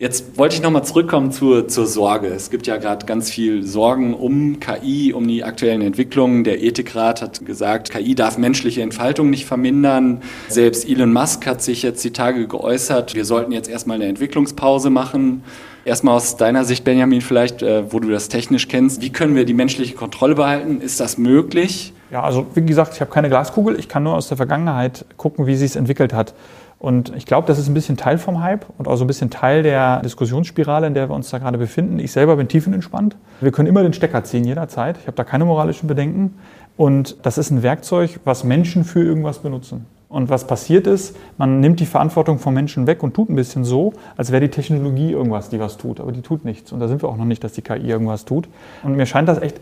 Jetzt 0.03 0.37
wollte 0.37 0.57
ich 0.57 0.63
nochmal 0.63 0.83
zurückkommen 0.83 1.31
zur, 1.31 1.69
zur 1.69 1.87
Sorge. 1.87 2.27
Es 2.27 2.51
gibt 2.51 2.67
ja 2.67 2.77
gerade 2.77 3.07
ganz 3.07 3.31
viel 3.31 3.63
Sorgen 3.63 4.15
um 4.15 4.59
KI, 4.59 5.13
um 5.13 5.29
die 5.29 5.45
aktuellen 5.45 5.81
Entwicklungen. 5.81 6.43
Der 6.43 6.61
Ethikrat 6.61 7.23
hat 7.23 7.47
gesagt, 7.47 7.93
KI 7.93 8.17
darf 8.17 8.37
menschliche 8.37 8.83
Entfaltung 8.83 9.31
nicht 9.31 9.47
vermindern. 9.47 10.21
Selbst 10.49 10.89
Elon 10.89 11.13
Musk 11.13 11.47
hat 11.47 11.63
sich 11.63 11.85
jetzt 11.85 12.03
die 12.03 12.11
Tage 12.11 12.49
geäußert, 12.49 13.15
wir 13.15 13.25
sollten 13.25 13.53
jetzt 13.53 13.69
erstmal 13.69 13.95
eine 13.95 14.07
Entwicklungspause 14.07 14.91
machen. 14.91 15.45
Erstmal 15.85 16.17
aus 16.17 16.37
deiner 16.37 16.65
Sicht, 16.65 16.83
Benjamin, 16.83 17.21
vielleicht, 17.21 17.63
äh, 17.63 17.93
wo 17.93 18.01
du 18.01 18.11
das 18.11 18.29
technisch 18.29 18.67
kennst. 18.67 19.03
Wie 19.03 19.11
können 19.11 19.37
wir 19.37 19.45
die 19.45 19.55
menschliche 19.55 19.95
Kontrolle 19.95 20.35
behalten? 20.35 20.81
Ist 20.81 20.99
das 20.99 21.17
möglich? 21.17 21.93
Ja, 22.11 22.25
also 22.25 22.47
wie 22.55 22.63
gesagt, 22.63 22.95
ich 22.95 23.01
habe 23.01 23.11
keine 23.13 23.29
Glaskugel. 23.29 23.79
Ich 23.79 23.89
kann 23.89 24.03
nur 24.03 24.15
aus 24.15 24.27
der 24.27 24.37
Vergangenheit 24.37 25.05
gucken, 25.17 25.47
wie 25.47 25.55
sich 25.55 25.71
es 25.71 25.77
entwickelt 25.77 26.13
hat. 26.13 26.35
Und 26.83 27.15
ich 27.17 27.27
glaube, 27.27 27.47
das 27.47 27.61
ist 27.61 27.69
ein 27.69 27.75
bisschen 27.75 27.97
Teil 27.97 28.19
vom 28.19 28.43
Hype 28.43 28.67
und 28.77 28.89
auch 28.89 28.97
so 28.97 29.05
ein 29.05 29.07
bisschen 29.07 29.31
Teil 29.31 29.63
der 29.63 30.01
Diskussionsspirale, 30.01 30.89
in 30.89 30.95
der 30.95 31.09
wir 31.09 31.15
uns 31.15 31.31
da 31.31 31.39
gerade 31.39 31.57
befinden. 31.57 32.01
Ich 32.01 32.11
selber 32.11 32.35
bin 32.35 32.49
tiefenentspannt. 32.49 33.15
Wir 33.41 33.53
können 33.53 33.69
immer 33.69 33.85
den 33.85 33.93
Stecker 33.93 34.25
ziehen, 34.25 34.43
jederzeit. 34.43 34.99
Ich 34.99 35.07
habe 35.07 35.17
da 35.17 35.23
keine 35.23 35.45
moralischen 35.45 35.87
Bedenken. 35.87 36.35
Und 36.77 37.25
das 37.25 37.39
ist 37.39 37.53
ein 37.53 37.63
Werkzeug, 37.63 38.19
was 38.25 38.43
Menschen 38.43 38.83
für 38.83 39.01
irgendwas 39.01 39.39
benutzen. 39.39 39.87
Und 40.09 40.29
was 40.29 40.49
passiert 40.49 40.89
ist, 40.89 41.17
man 41.39 41.61
nimmt 41.61 41.79
die 41.79 41.87
Verantwortung 41.87 42.41
vom 42.41 42.53
Menschen 42.53 42.89
weg 42.89 43.05
und 43.05 43.15
tut 43.15 43.31
ein 43.31 43.37
bisschen 43.37 43.65
so, 43.65 43.93
als 44.17 44.33
wäre 44.33 44.41
die 44.41 44.51
Technologie 44.51 45.13
irgendwas, 45.13 45.51
die 45.51 45.61
was 45.61 45.77
tut. 45.77 46.01
Aber 46.01 46.11
die 46.11 46.23
tut 46.23 46.45
nichts. 46.45 46.73
Und 46.73 46.81
da 46.81 46.89
sind 46.89 47.01
wir 47.01 47.09
auch 47.09 47.17
noch 47.17 47.27
nicht, 47.27 47.45
dass 47.45 47.53
die 47.53 47.63
KI 47.63 47.89
irgendwas 47.89 48.25
tut. 48.25 48.49
Und 48.83 48.97
mir 48.97 49.07
scheint 49.07 49.29
das 49.29 49.41
echt 49.41 49.61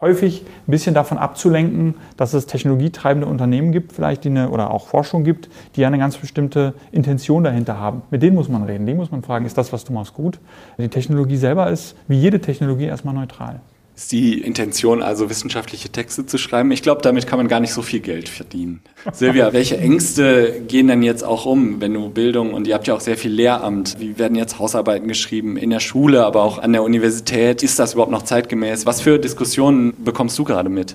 häufig 0.00 0.42
ein 0.66 0.70
bisschen 0.70 0.94
davon 0.94 1.16
abzulenken, 1.18 1.94
dass 2.16 2.34
es 2.34 2.46
technologietreibende 2.46 3.26
Unternehmen 3.26 3.72
gibt, 3.72 3.92
vielleicht 3.92 4.24
die 4.24 4.28
eine, 4.28 4.50
oder 4.50 4.70
auch 4.70 4.88
Forschung 4.88 5.24
gibt, 5.24 5.48
die 5.74 5.86
eine 5.86 5.98
ganz 5.98 6.18
bestimmte 6.18 6.74
Intention 6.92 7.44
dahinter 7.44 7.80
haben. 7.80 8.02
Mit 8.10 8.22
denen 8.22 8.36
muss 8.36 8.48
man 8.48 8.64
reden, 8.64 8.86
die 8.86 8.94
muss 8.94 9.10
man 9.10 9.22
fragen, 9.22 9.46
ist 9.46 9.56
das, 9.56 9.72
was 9.72 9.84
du 9.84 9.92
machst, 9.92 10.14
gut? 10.14 10.38
Die 10.78 10.88
Technologie 10.88 11.36
selber 11.36 11.70
ist, 11.70 11.96
wie 12.08 12.18
jede 12.18 12.40
Technologie, 12.40 12.84
erstmal 12.84 13.14
neutral. 13.14 13.60
Ist 13.96 14.12
die 14.12 14.42
Intention 14.42 15.02
also, 15.02 15.30
wissenschaftliche 15.30 15.88
Texte 15.88 16.26
zu 16.26 16.36
schreiben? 16.36 16.70
Ich 16.70 16.82
glaube, 16.82 17.00
damit 17.00 17.26
kann 17.26 17.38
man 17.38 17.48
gar 17.48 17.60
nicht 17.60 17.72
so 17.72 17.80
viel 17.80 18.00
Geld 18.00 18.28
verdienen. 18.28 18.82
Silvia, 19.10 19.52
welche 19.54 19.78
Ängste 19.78 20.60
gehen 20.68 20.88
denn 20.88 21.02
jetzt 21.02 21.24
auch 21.24 21.46
um, 21.46 21.80
wenn 21.80 21.94
du 21.94 22.10
Bildung 22.10 22.52
und 22.52 22.66
ihr 22.66 22.74
habt 22.74 22.86
ja 22.86 22.94
auch 22.94 23.00
sehr 23.00 23.16
viel 23.16 23.32
Lehramt. 23.32 23.96
Wie 23.98 24.18
werden 24.18 24.36
jetzt 24.36 24.58
Hausarbeiten 24.58 25.08
geschrieben 25.08 25.56
in 25.56 25.70
der 25.70 25.80
Schule, 25.80 26.26
aber 26.26 26.42
auch 26.42 26.58
an 26.58 26.74
der 26.74 26.82
Universität? 26.82 27.62
Ist 27.62 27.78
das 27.78 27.94
überhaupt 27.94 28.12
noch 28.12 28.22
zeitgemäß? 28.22 28.84
Was 28.84 29.00
für 29.00 29.18
Diskussionen 29.18 29.94
bekommst 30.04 30.38
du 30.38 30.44
gerade 30.44 30.68
mit? 30.68 30.94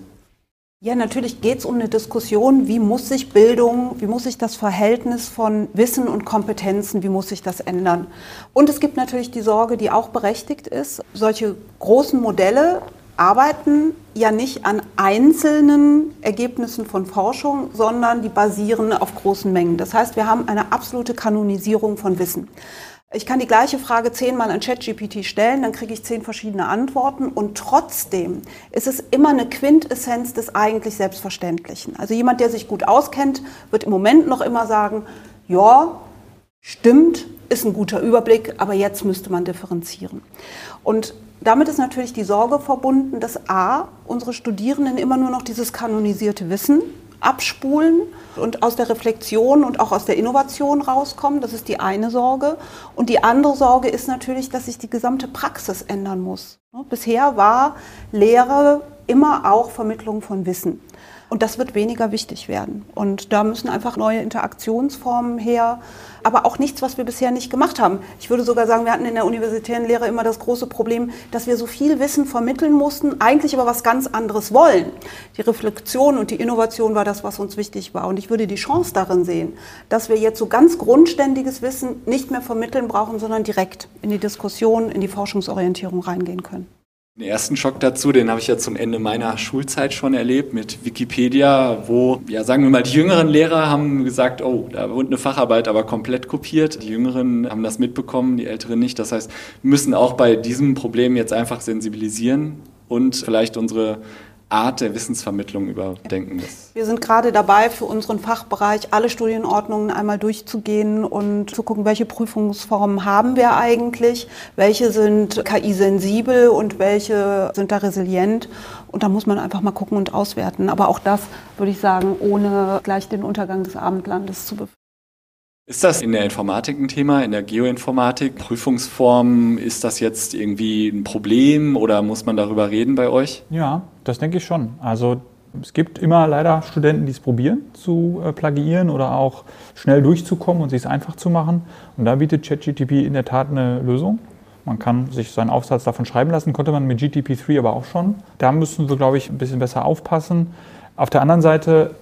Ja, 0.84 0.96
natürlich 0.96 1.42
geht 1.42 1.60
es 1.60 1.66
um 1.66 1.76
eine 1.76 1.90
Diskussion, 1.90 2.68
wie 2.68 2.80
muss 2.80 3.08
sich 3.08 3.30
Bildung, 3.30 3.98
wie 4.00 4.08
muss 4.08 4.24
sich 4.24 4.40
das 4.40 4.56
Verhältnis 4.56 5.30
von 5.30 5.68
Wissen 5.74 6.08
und 6.08 6.26
Kompetenzen, 6.26 7.04
wie 7.04 7.10
muss 7.10 7.30
sich 7.30 7.44
das 7.44 7.60
ändern. 7.60 8.08
Und 8.54 8.68
es 8.68 8.80
gibt 8.80 8.98
natürlich 8.98 9.30
die 9.30 9.42
Sorge, 9.42 9.78
die 9.78 9.92
auch 9.92 10.10
berechtigt 10.10 10.66
ist, 10.66 11.04
solche 11.14 11.56
großen 11.78 12.20
Modelle 12.20 12.82
arbeiten 13.16 13.94
ja 14.16 14.32
nicht 14.32 14.66
an 14.66 14.82
einzelnen 14.96 16.16
Ergebnissen 16.22 16.88
von 16.88 17.06
Forschung, 17.06 17.70
sondern 17.76 18.24
die 18.24 18.30
basieren 18.30 18.92
auf 18.92 19.14
großen 19.14 19.54
Mengen. 19.54 19.78
Das 19.78 19.94
heißt, 19.94 20.16
wir 20.16 20.26
haben 20.26 20.48
eine 20.48 20.72
absolute 20.72 21.14
Kanonisierung 21.14 21.98
von 21.98 22.18
Wissen. 22.18 22.48
Ich 23.14 23.26
kann 23.26 23.40
die 23.40 23.48
gleiche 23.48 23.78
Frage 23.78 24.14
zehnmal 24.14 24.52
an 24.52 24.62
ChatGPT 24.62 25.26
stellen, 25.26 25.64
dann 25.64 25.74
kriege 25.74 25.92
ich 25.92 26.02
zehn 26.02 26.22
verschiedene 26.22 26.68
Antworten 26.68 27.28
und 27.28 27.58
trotzdem 27.58 28.42
ist 28.72 28.88
es 28.88 29.04
immer 29.12 29.30
eine 29.30 29.50
Quintessenz 29.50 30.34
des 30.34 30.56
eigentlich 30.56 30.96
Selbstverständlichen. 30.96 31.98
Also 31.98 32.14
jemand, 32.14 32.40
der 32.40 32.50
sich 32.50 32.70
gut 32.70 32.88
auskennt, 32.88 33.42
wird 33.70 33.84
im 33.84 33.90
Moment 33.90 34.28
noch 34.28 34.40
immer 34.40 34.66
sagen, 34.66 35.06
ja, 35.50 36.00
stimmt, 36.62 37.28
ist 37.50 37.66
ein 37.66 37.74
guter 37.74 38.00
Überblick, 38.00 38.54
aber 38.60 38.74
jetzt 38.74 39.04
müsste 39.04 39.30
man 39.30 39.44
differenzieren. 39.44 40.22
Und 40.82 41.14
damit 41.42 41.68
ist 41.68 41.80
natürlich 41.80 42.14
die 42.14 42.24
Sorge 42.24 42.60
verbunden, 42.60 43.20
dass 43.20 43.50
a, 43.50 43.90
unsere 44.08 44.32
Studierenden 44.32 44.98
immer 44.98 45.18
nur 45.18 45.32
noch 45.32 45.42
dieses 45.42 45.74
kanonisierte 45.74 46.50
Wissen 46.50 46.82
abspulen 47.22 48.02
und 48.36 48.64
aus 48.64 48.76
der 48.76 48.90
Reflexion 48.90 49.64
und 49.64 49.80
auch 49.80 49.92
aus 49.92 50.06
der 50.06 50.18
Innovation 50.18 50.82
rauskommen. 50.82 51.40
Das 51.40 51.54
ist 51.54 51.68
die 51.68 51.80
eine 51.80 52.12
Sorge. 52.12 52.58
Und 52.96 53.10
die 53.10 53.24
andere 53.24 53.56
Sorge 53.56 53.88
ist 53.88 54.08
natürlich, 54.08 54.50
dass 54.50 54.66
sich 54.66 54.78
die 54.78 54.90
gesamte 54.90 55.28
Praxis 55.28 55.82
ändern 55.84 56.20
muss. 56.22 56.60
Bisher 56.90 57.38
war 57.38 57.76
Lehre 58.12 58.82
immer 59.08 59.52
auch 59.52 59.72
Vermittlung 59.72 60.22
von 60.22 60.46
Wissen. 60.46 60.82
Und 61.32 61.42
das 61.44 61.58
wird 61.58 61.76
weniger 61.76 62.12
wichtig 62.12 62.50
werden. 62.50 62.84
Und 62.94 63.32
da 63.32 63.46
müssen 63.46 63.70
einfach 63.70 63.96
neue 63.96 64.20
Interaktionsformen 64.20 65.38
her, 65.38 65.80
aber 66.24 66.46
auch 66.46 66.60
nichts, 66.60 66.82
was 66.82 66.98
wir 66.98 67.06
bisher 67.06 67.32
nicht 67.32 67.50
gemacht 67.50 67.80
haben. 67.80 68.00
Ich 68.20 68.30
würde 68.30 68.44
sogar 68.44 68.68
sagen, 68.68 68.84
wir 68.84 68.92
hatten 68.92 69.06
in 69.06 69.14
der 69.14 69.26
universitären 69.26 69.86
Lehre 69.86 70.10
immer 70.10 70.26
das 70.26 70.40
große 70.40 70.68
Problem, 70.68 71.12
dass 71.32 71.48
wir 71.48 71.56
so 71.56 71.68
viel 71.68 72.02
Wissen 72.02 72.26
vermitteln 72.26 72.74
mussten, 72.74 73.22
eigentlich 73.22 73.58
aber 73.58 73.66
was 73.66 73.82
ganz 73.82 74.08
anderes 74.08 74.54
wollen. 74.54 74.88
Die 75.38 75.42
Reflexion 75.42 76.18
und 76.18 76.32
die 76.32 76.36
Innovation 76.36 76.96
war 76.96 77.06
das, 77.06 77.24
was 77.24 77.40
uns 77.40 77.56
wichtig 77.56 77.94
war. 77.94 78.10
Und 78.10 78.20
ich 78.20 78.30
würde 78.30 78.46
die 78.46 78.56
Chance 78.56 78.92
darin 78.94 79.24
sehen, 79.24 79.54
dass 79.88 80.10
wir 80.10 80.18
jetzt 80.18 80.38
so 80.38 80.48
ganz 80.48 80.78
grundständiges 80.78 81.62
Wissen 81.62 82.02
nicht 82.06 82.30
mehr 82.30 82.42
vermitteln 82.42 82.90
brauchen, 82.90 83.20
sondern 83.20 83.46
direkt 83.46 83.88
in 84.02 84.10
die 84.10 84.18
Diskussion, 84.18 84.92
in 84.92 85.00
die 85.00 85.08
Forschungsorientierung 85.08 86.02
reingehen 86.02 86.44
können. 86.44 86.81
Den 87.18 87.28
ersten 87.28 87.58
Schock 87.58 87.82
dazu, 87.82 88.14
den 88.14 88.30
habe 88.30 88.40
ich 88.40 88.48
ja 88.48 88.58
zum 88.58 88.78
Ende 88.78 88.98
meiner 88.98 89.38
Schulzeit 89.38 89.94
schon 89.94 90.14
erlebt 90.14 90.54
mit 90.54 90.86
Wikipedia, 90.86 91.84
wo, 91.86 92.22
ja, 92.30 92.46
sagen 92.46 92.64
wir 92.64 92.70
mal, 92.70 92.84
die 92.84 92.94
jüngeren 92.94 93.28
Lehrer 93.28 93.70
haben 93.70 94.06
gesagt, 94.06 94.42
oh, 94.42 94.70
da 94.72 94.90
wurde 94.90 95.10
eine 95.10 95.18
Facharbeit 95.18 95.68
aber 95.68 95.84
komplett 95.84 96.30
kopiert. 96.30 96.82
Die 96.82 96.88
Jüngeren 96.88 97.50
haben 97.50 97.64
das 97.64 97.80
mitbekommen, 97.80 98.38
die 98.38 98.46
Älteren 98.46 98.80
nicht. 98.80 98.98
Das 98.98 99.12
heißt, 99.12 99.30
wir 99.62 99.70
müssen 99.70 99.94
auch 99.94 100.14
bei 100.14 100.38
diesem 100.38 100.74
Problem 100.74 101.18
jetzt 101.18 101.34
einfach 101.34 101.60
sensibilisieren 101.60 102.62
und 102.88 103.18
vielleicht 103.18 103.58
unsere 103.58 103.98
Art 104.52 104.82
der 104.82 104.94
Wissensvermittlung 104.94 105.68
überdenken. 105.68 106.42
Wir 106.74 106.86
sind 106.86 107.02
gerade 107.02 107.32
dabei, 107.32 107.70
für 107.70 107.86
unseren 107.86 108.20
Fachbereich 108.20 108.90
alle 108.92 109.10
Studienordnungen 109.10 109.92
einmal 109.92 110.18
durchzugehen 110.18 111.04
und 111.06 111.54
zu 111.56 111.64
gucken, 111.64 111.86
welche 111.86 112.06
Prüfungsformen 112.06 113.06
haben 113.06 113.36
wir 113.36 113.56
eigentlich, 113.56 114.28
welche 114.56 114.92
sind 114.92 115.44
KI-sensibel 115.46 116.50
und 116.50 116.80
welche 116.80 117.52
sind 117.56 117.72
da 117.72 117.78
resilient. 117.78 118.50
Und 118.88 119.04
da 119.04 119.10
muss 119.10 119.26
man 119.26 119.40
einfach 119.40 119.62
mal 119.62 119.72
gucken 119.72 119.98
und 119.98 120.14
auswerten. 120.14 120.70
Aber 120.70 120.90
auch 120.90 121.00
das 121.00 121.22
würde 121.58 121.72
ich 121.72 121.80
sagen, 121.80 122.16
ohne 122.20 122.82
gleich 122.84 123.08
den 123.08 123.24
Untergang 123.24 123.64
des 123.64 123.76
Abendlandes 123.76 124.46
zu 124.46 124.56
befürchten. 124.56 124.81
Ist 125.72 125.86
das 125.86 126.02
in 126.02 126.12
der 126.12 126.26
Informatik 126.26 126.78
ein 126.78 126.90
Thema, 126.90 127.24
in 127.24 127.32
der 127.32 127.44
Geoinformatik? 127.44 128.36
Prüfungsformen, 128.36 129.58
ist 129.58 129.86
das 129.86 130.02
jetzt 130.02 130.34
irgendwie 130.34 130.90
ein 130.90 131.06
Problem 131.06 131.78
oder 131.78 132.02
muss 132.02 132.26
man 132.26 132.36
darüber 132.36 132.72
reden 132.72 132.96
bei 132.96 133.08
euch? 133.08 133.44
Ja, 133.50 133.84
das 134.04 134.20
denke 134.20 134.36
ich 134.36 134.44
schon. 134.44 134.74
Also 134.82 135.22
es 135.62 135.72
gibt 135.72 135.98
immer 135.98 136.28
leider 136.28 136.62
Studenten, 136.64 137.06
die 137.06 137.14
es 137.14 137.22
probieren 137.22 137.62
zu 137.72 138.22
äh, 138.22 138.34
plagiieren 138.34 138.90
oder 138.90 139.14
auch 139.14 139.46
schnell 139.74 140.02
durchzukommen 140.02 140.62
und 140.62 140.72
sich 140.72 140.82
es 140.82 140.86
einfach 140.86 141.16
zu 141.16 141.30
machen. 141.30 141.62
Und 141.96 142.04
da 142.04 142.16
bietet 142.16 142.46
ChatGTP 142.46 143.06
in 143.06 143.14
der 143.14 143.24
Tat 143.24 143.50
eine 143.50 143.80
Lösung. 143.80 144.20
Man 144.66 144.78
kann 144.78 145.10
sich 145.12 145.32
seinen 145.32 145.50
Aufsatz 145.50 145.86
davon 145.86 146.06
schreiben 146.06 146.32
lassen, 146.32 146.52
konnte 146.52 146.74
man 146.74 146.86
mit 146.86 147.00
GTP3 147.00 147.60
aber 147.60 147.74
auch 147.74 147.86
schon. 147.86 148.16
Da 148.40 148.52
müssen 148.52 148.90
wir, 148.90 148.98
glaube 148.98 149.18
ich, 149.18 149.30
ein 149.30 149.38
bisschen 149.38 149.60
besser 149.60 149.86
aufpassen. 149.86 150.48
Auf 150.98 151.10
der 151.10 151.22
anderen 151.22 151.42
Seite 151.42 151.96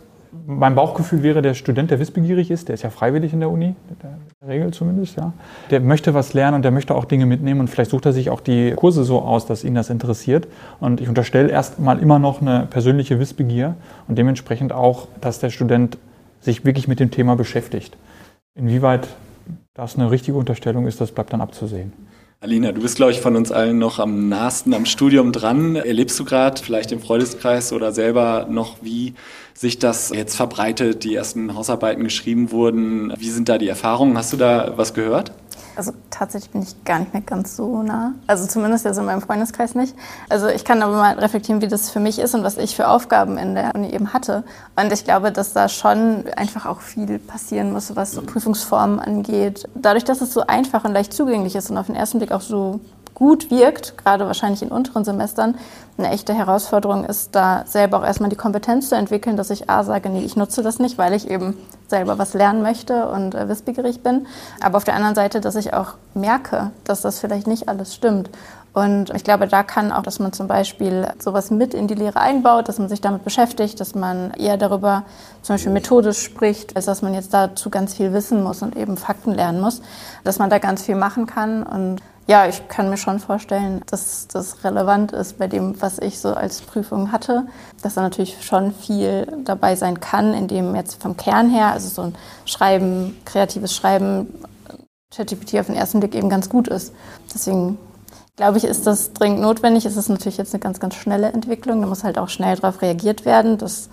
mein 0.45 0.75
Bauchgefühl 0.75 1.23
wäre, 1.23 1.41
der 1.41 1.53
Student, 1.53 1.91
der 1.91 1.99
wissbegierig 1.99 2.51
ist, 2.51 2.67
der 2.67 2.75
ist 2.75 2.83
ja 2.83 2.89
freiwillig 2.89 3.33
in 3.33 3.39
der 3.39 3.49
Uni, 3.49 3.75
in 3.89 3.95
der 4.41 4.47
Regel 4.47 4.71
zumindest, 4.71 5.17
ja. 5.17 5.33
Der 5.71 5.79
möchte 5.79 6.13
was 6.13 6.33
lernen 6.33 6.55
und 6.55 6.61
der 6.63 6.71
möchte 6.71 6.93
auch 6.95 7.05
Dinge 7.05 7.25
mitnehmen 7.25 7.59
und 7.59 7.67
vielleicht 7.67 7.91
sucht 7.91 8.05
er 8.05 8.13
sich 8.13 8.29
auch 8.29 8.41
die 8.41 8.73
Kurse 8.75 9.03
so 9.03 9.21
aus, 9.21 9.45
dass 9.45 9.63
ihn 9.63 9.75
das 9.75 9.89
interessiert. 9.89 10.47
Und 10.79 11.01
ich 11.01 11.09
unterstelle 11.09 11.49
erstmal 11.49 11.99
immer 11.99 12.19
noch 12.19 12.41
eine 12.41 12.67
persönliche 12.69 13.19
Wissbegier 13.19 13.75
und 14.07 14.17
dementsprechend 14.17 14.71
auch, 14.71 15.07
dass 15.21 15.39
der 15.39 15.49
Student 15.49 15.97
sich 16.41 16.63
wirklich 16.65 16.87
mit 16.87 16.99
dem 16.99 17.11
Thema 17.11 17.35
beschäftigt. 17.35 17.97
Inwieweit 18.55 19.07
das 19.73 19.95
eine 19.95 20.11
richtige 20.11 20.37
Unterstellung 20.37 20.87
ist, 20.87 21.01
das 21.01 21.11
bleibt 21.11 21.33
dann 21.33 21.41
abzusehen. 21.41 21.93
Alina, 22.41 22.71
du 22.71 22.79
bist, 22.79 22.95
glaube 22.95 23.11
ich, 23.11 23.19
von 23.19 23.35
uns 23.35 23.51
allen 23.51 23.79
noch 23.79 23.99
am 23.99 24.29
nahesten 24.29 24.73
am 24.73 24.85
Studium 24.85 25.33
dran. 25.33 25.75
Erlebst 25.75 26.17
du 26.17 26.23
gerade 26.23 26.63
vielleicht 26.63 26.93
im 26.93 27.01
Freundeskreis 27.01 27.73
oder 27.73 27.91
selber 27.91 28.47
noch, 28.49 28.77
wie 28.81 29.13
sich 29.53 29.77
das 29.77 30.11
jetzt 30.11 30.37
verbreitet, 30.37 31.03
die 31.03 31.15
ersten 31.15 31.53
Hausarbeiten 31.53 32.05
geschrieben 32.05 32.51
wurden? 32.51 33.11
Wie 33.17 33.29
sind 33.29 33.49
da 33.49 33.57
die 33.57 33.67
Erfahrungen? 33.67 34.17
Hast 34.17 34.31
du 34.31 34.37
da 34.37 34.71
was 34.77 34.93
gehört? 34.93 35.33
Also 35.75 35.93
tatsächlich 36.09 36.51
bin 36.51 36.61
ich 36.61 36.83
gar 36.83 36.99
nicht 36.99 37.13
mehr 37.13 37.21
ganz 37.21 37.55
so 37.55 37.81
nah. 37.83 38.13
Also 38.27 38.47
zumindest 38.47 38.85
jetzt 38.85 38.97
in 38.97 39.05
meinem 39.05 39.21
Freundeskreis 39.21 39.75
nicht. 39.75 39.95
Also 40.29 40.47
ich 40.47 40.65
kann 40.65 40.81
aber 40.81 40.95
mal 40.95 41.17
reflektieren, 41.17 41.61
wie 41.61 41.67
das 41.67 41.89
für 41.89 41.99
mich 41.99 42.19
ist 42.19 42.35
und 42.35 42.43
was 42.43 42.57
ich 42.57 42.75
für 42.75 42.87
Aufgaben 42.87 43.37
in 43.37 43.55
der 43.55 43.75
Uni 43.75 43.89
eben 43.89 44.13
hatte. 44.13 44.43
Und 44.75 44.91
ich 44.91 45.03
glaube, 45.03 45.31
dass 45.31 45.53
da 45.53 45.69
schon 45.69 46.25
einfach 46.35 46.65
auch 46.65 46.81
viel 46.81 47.19
passieren 47.19 47.71
muss, 47.71 47.95
was 47.95 48.11
so 48.11 48.21
Prüfungsformen 48.21 48.99
angeht. 48.99 49.67
Dadurch, 49.75 50.03
dass 50.03 50.21
es 50.21 50.33
so 50.33 50.45
einfach 50.47 50.83
und 50.85 50.93
leicht 50.93 51.13
zugänglich 51.13 51.55
ist 51.55 51.69
und 51.69 51.77
auf 51.77 51.87
den 51.87 51.95
ersten 51.95 52.19
Blick 52.19 52.31
auch 52.31 52.41
so 52.41 52.79
gut 53.19 53.51
wirkt, 53.51 53.97
gerade 53.97 54.25
wahrscheinlich 54.25 54.63
in 54.63 54.69
unteren 54.69 55.03
Semestern, 55.03 55.55
eine 55.97 56.09
echte 56.09 56.33
Herausforderung 56.33 57.03
ist, 57.03 57.35
da 57.35 57.63
selber 57.65 57.99
auch 57.99 58.05
erstmal 58.05 58.29
die 58.29 58.37
Kompetenz 58.37 58.87
zu 58.87 58.95
entwickeln, 58.95 59.35
dass 59.35 59.49
ich 59.49 59.69
A 59.69 59.83
sage, 59.83 60.09
nee, 60.09 60.23
ich 60.23 60.37
nutze 60.37 60.63
das 60.63 60.79
nicht, 60.79 60.97
weil 60.97 61.13
ich 61.13 61.29
eben 61.29 61.57
selber 61.87 62.17
was 62.17 62.33
lernen 62.33 62.61
möchte 62.61 63.09
und 63.09 63.35
äh, 63.35 63.49
wissbegierig 63.49 64.01
bin. 64.01 64.25
Aber 64.61 64.77
auf 64.77 64.85
der 64.85 64.95
anderen 64.95 65.15
Seite, 65.15 65.41
dass 65.41 65.55
ich 65.57 65.73
auch 65.73 65.95
merke, 66.13 66.71
dass 66.85 67.01
das 67.01 67.19
vielleicht 67.19 67.47
nicht 67.47 67.67
alles 67.67 67.93
stimmt. 67.93 68.29
Und 68.71 69.09
ich 69.15 69.23
glaube, 69.23 69.47
da 69.47 69.63
kann 69.63 69.91
auch, 69.91 70.03
dass 70.03 70.19
man 70.19 70.31
zum 70.31 70.47
Beispiel 70.47 71.07
sowas 71.17 71.51
mit 71.51 71.73
in 71.73 71.87
die 71.87 71.95
Lehre 71.95 72.21
einbaut, 72.21 72.69
dass 72.69 72.79
man 72.79 72.87
sich 72.87 73.01
damit 73.01 73.25
beschäftigt, 73.25 73.79
dass 73.79 73.95
man 73.95 74.31
eher 74.31 74.57
darüber 74.57 75.03
zum 75.41 75.55
Beispiel 75.55 75.73
methodisch 75.73 76.21
spricht, 76.21 76.75
als 76.75 76.85
dass 76.85 77.01
man 77.01 77.13
jetzt 77.13 77.33
dazu 77.33 77.69
ganz 77.69 77.95
viel 77.95 78.13
wissen 78.13 78.43
muss 78.43 78.61
und 78.61 78.77
eben 78.77 78.95
Fakten 78.95 79.33
lernen 79.33 79.59
muss, 79.59 79.81
dass 80.23 80.39
man 80.39 80.49
da 80.49 80.59
ganz 80.59 80.83
viel 80.83 80.95
machen 80.95 81.25
kann. 81.25 81.63
Und 81.63 82.01
ja, 82.29 82.45
ich 82.45 82.67
kann 82.67 82.91
mir 82.91 82.97
schon 82.97 83.19
vorstellen, 83.19 83.81
dass 83.87 84.27
das 84.27 84.63
relevant 84.63 85.13
ist 85.13 85.39
bei 85.39 85.47
dem, 85.47 85.81
was 85.81 85.97
ich 85.97 86.19
so 86.19 86.35
als 86.35 86.61
Prüfung 86.61 87.11
hatte, 87.11 87.47
dass 87.81 87.95
da 87.95 88.01
natürlich 88.01 88.45
schon 88.45 88.71
viel 88.71 89.25
dabei 89.45 89.75
sein 89.75 89.99
kann, 89.99 90.35
in 90.35 90.47
dem 90.47 90.75
jetzt 90.75 91.01
vom 91.01 91.17
Kern 91.17 91.49
her, 91.49 91.71
also 91.71 91.89
so 91.89 92.03
ein 92.03 92.15
Schreiben, 92.45 93.17
kreatives 93.25 93.75
Schreiben, 93.75 94.31
ChatGPT 95.11 95.55
auf 95.55 95.65
den 95.65 95.75
ersten 95.75 96.01
Blick 96.01 96.13
eben 96.13 96.29
ganz 96.29 96.49
gut 96.49 96.67
ist. 96.67 96.93
Deswegen 97.33 97.79
glaube 98.35 98.59
ich, 98.59 98.63
ist 98.63 98.85
das 98.85 99.13
dringend 99.13 99.41
notwendig. 99.41 99.87
Es 99.87 99.97
ist 99.97 100.09
natürlich 100.09 100.37
jetzt 100.37 100.53
eine 100.53 100.61
ganz, 100.61 100.79
ganz 100.79 100.93
schnelle 100.93 101.31
Entwicklung. 101.31 101.81
Da 101.81 101.87
muss 101.87 102.03
halt 102.03 102.19
auch 102.19 102.29
schnell 102.29 102.57
darauf 102.57 102.83
reagiert 102.83 103.25
werden. 103.25 103.57
Das 103.57 103.89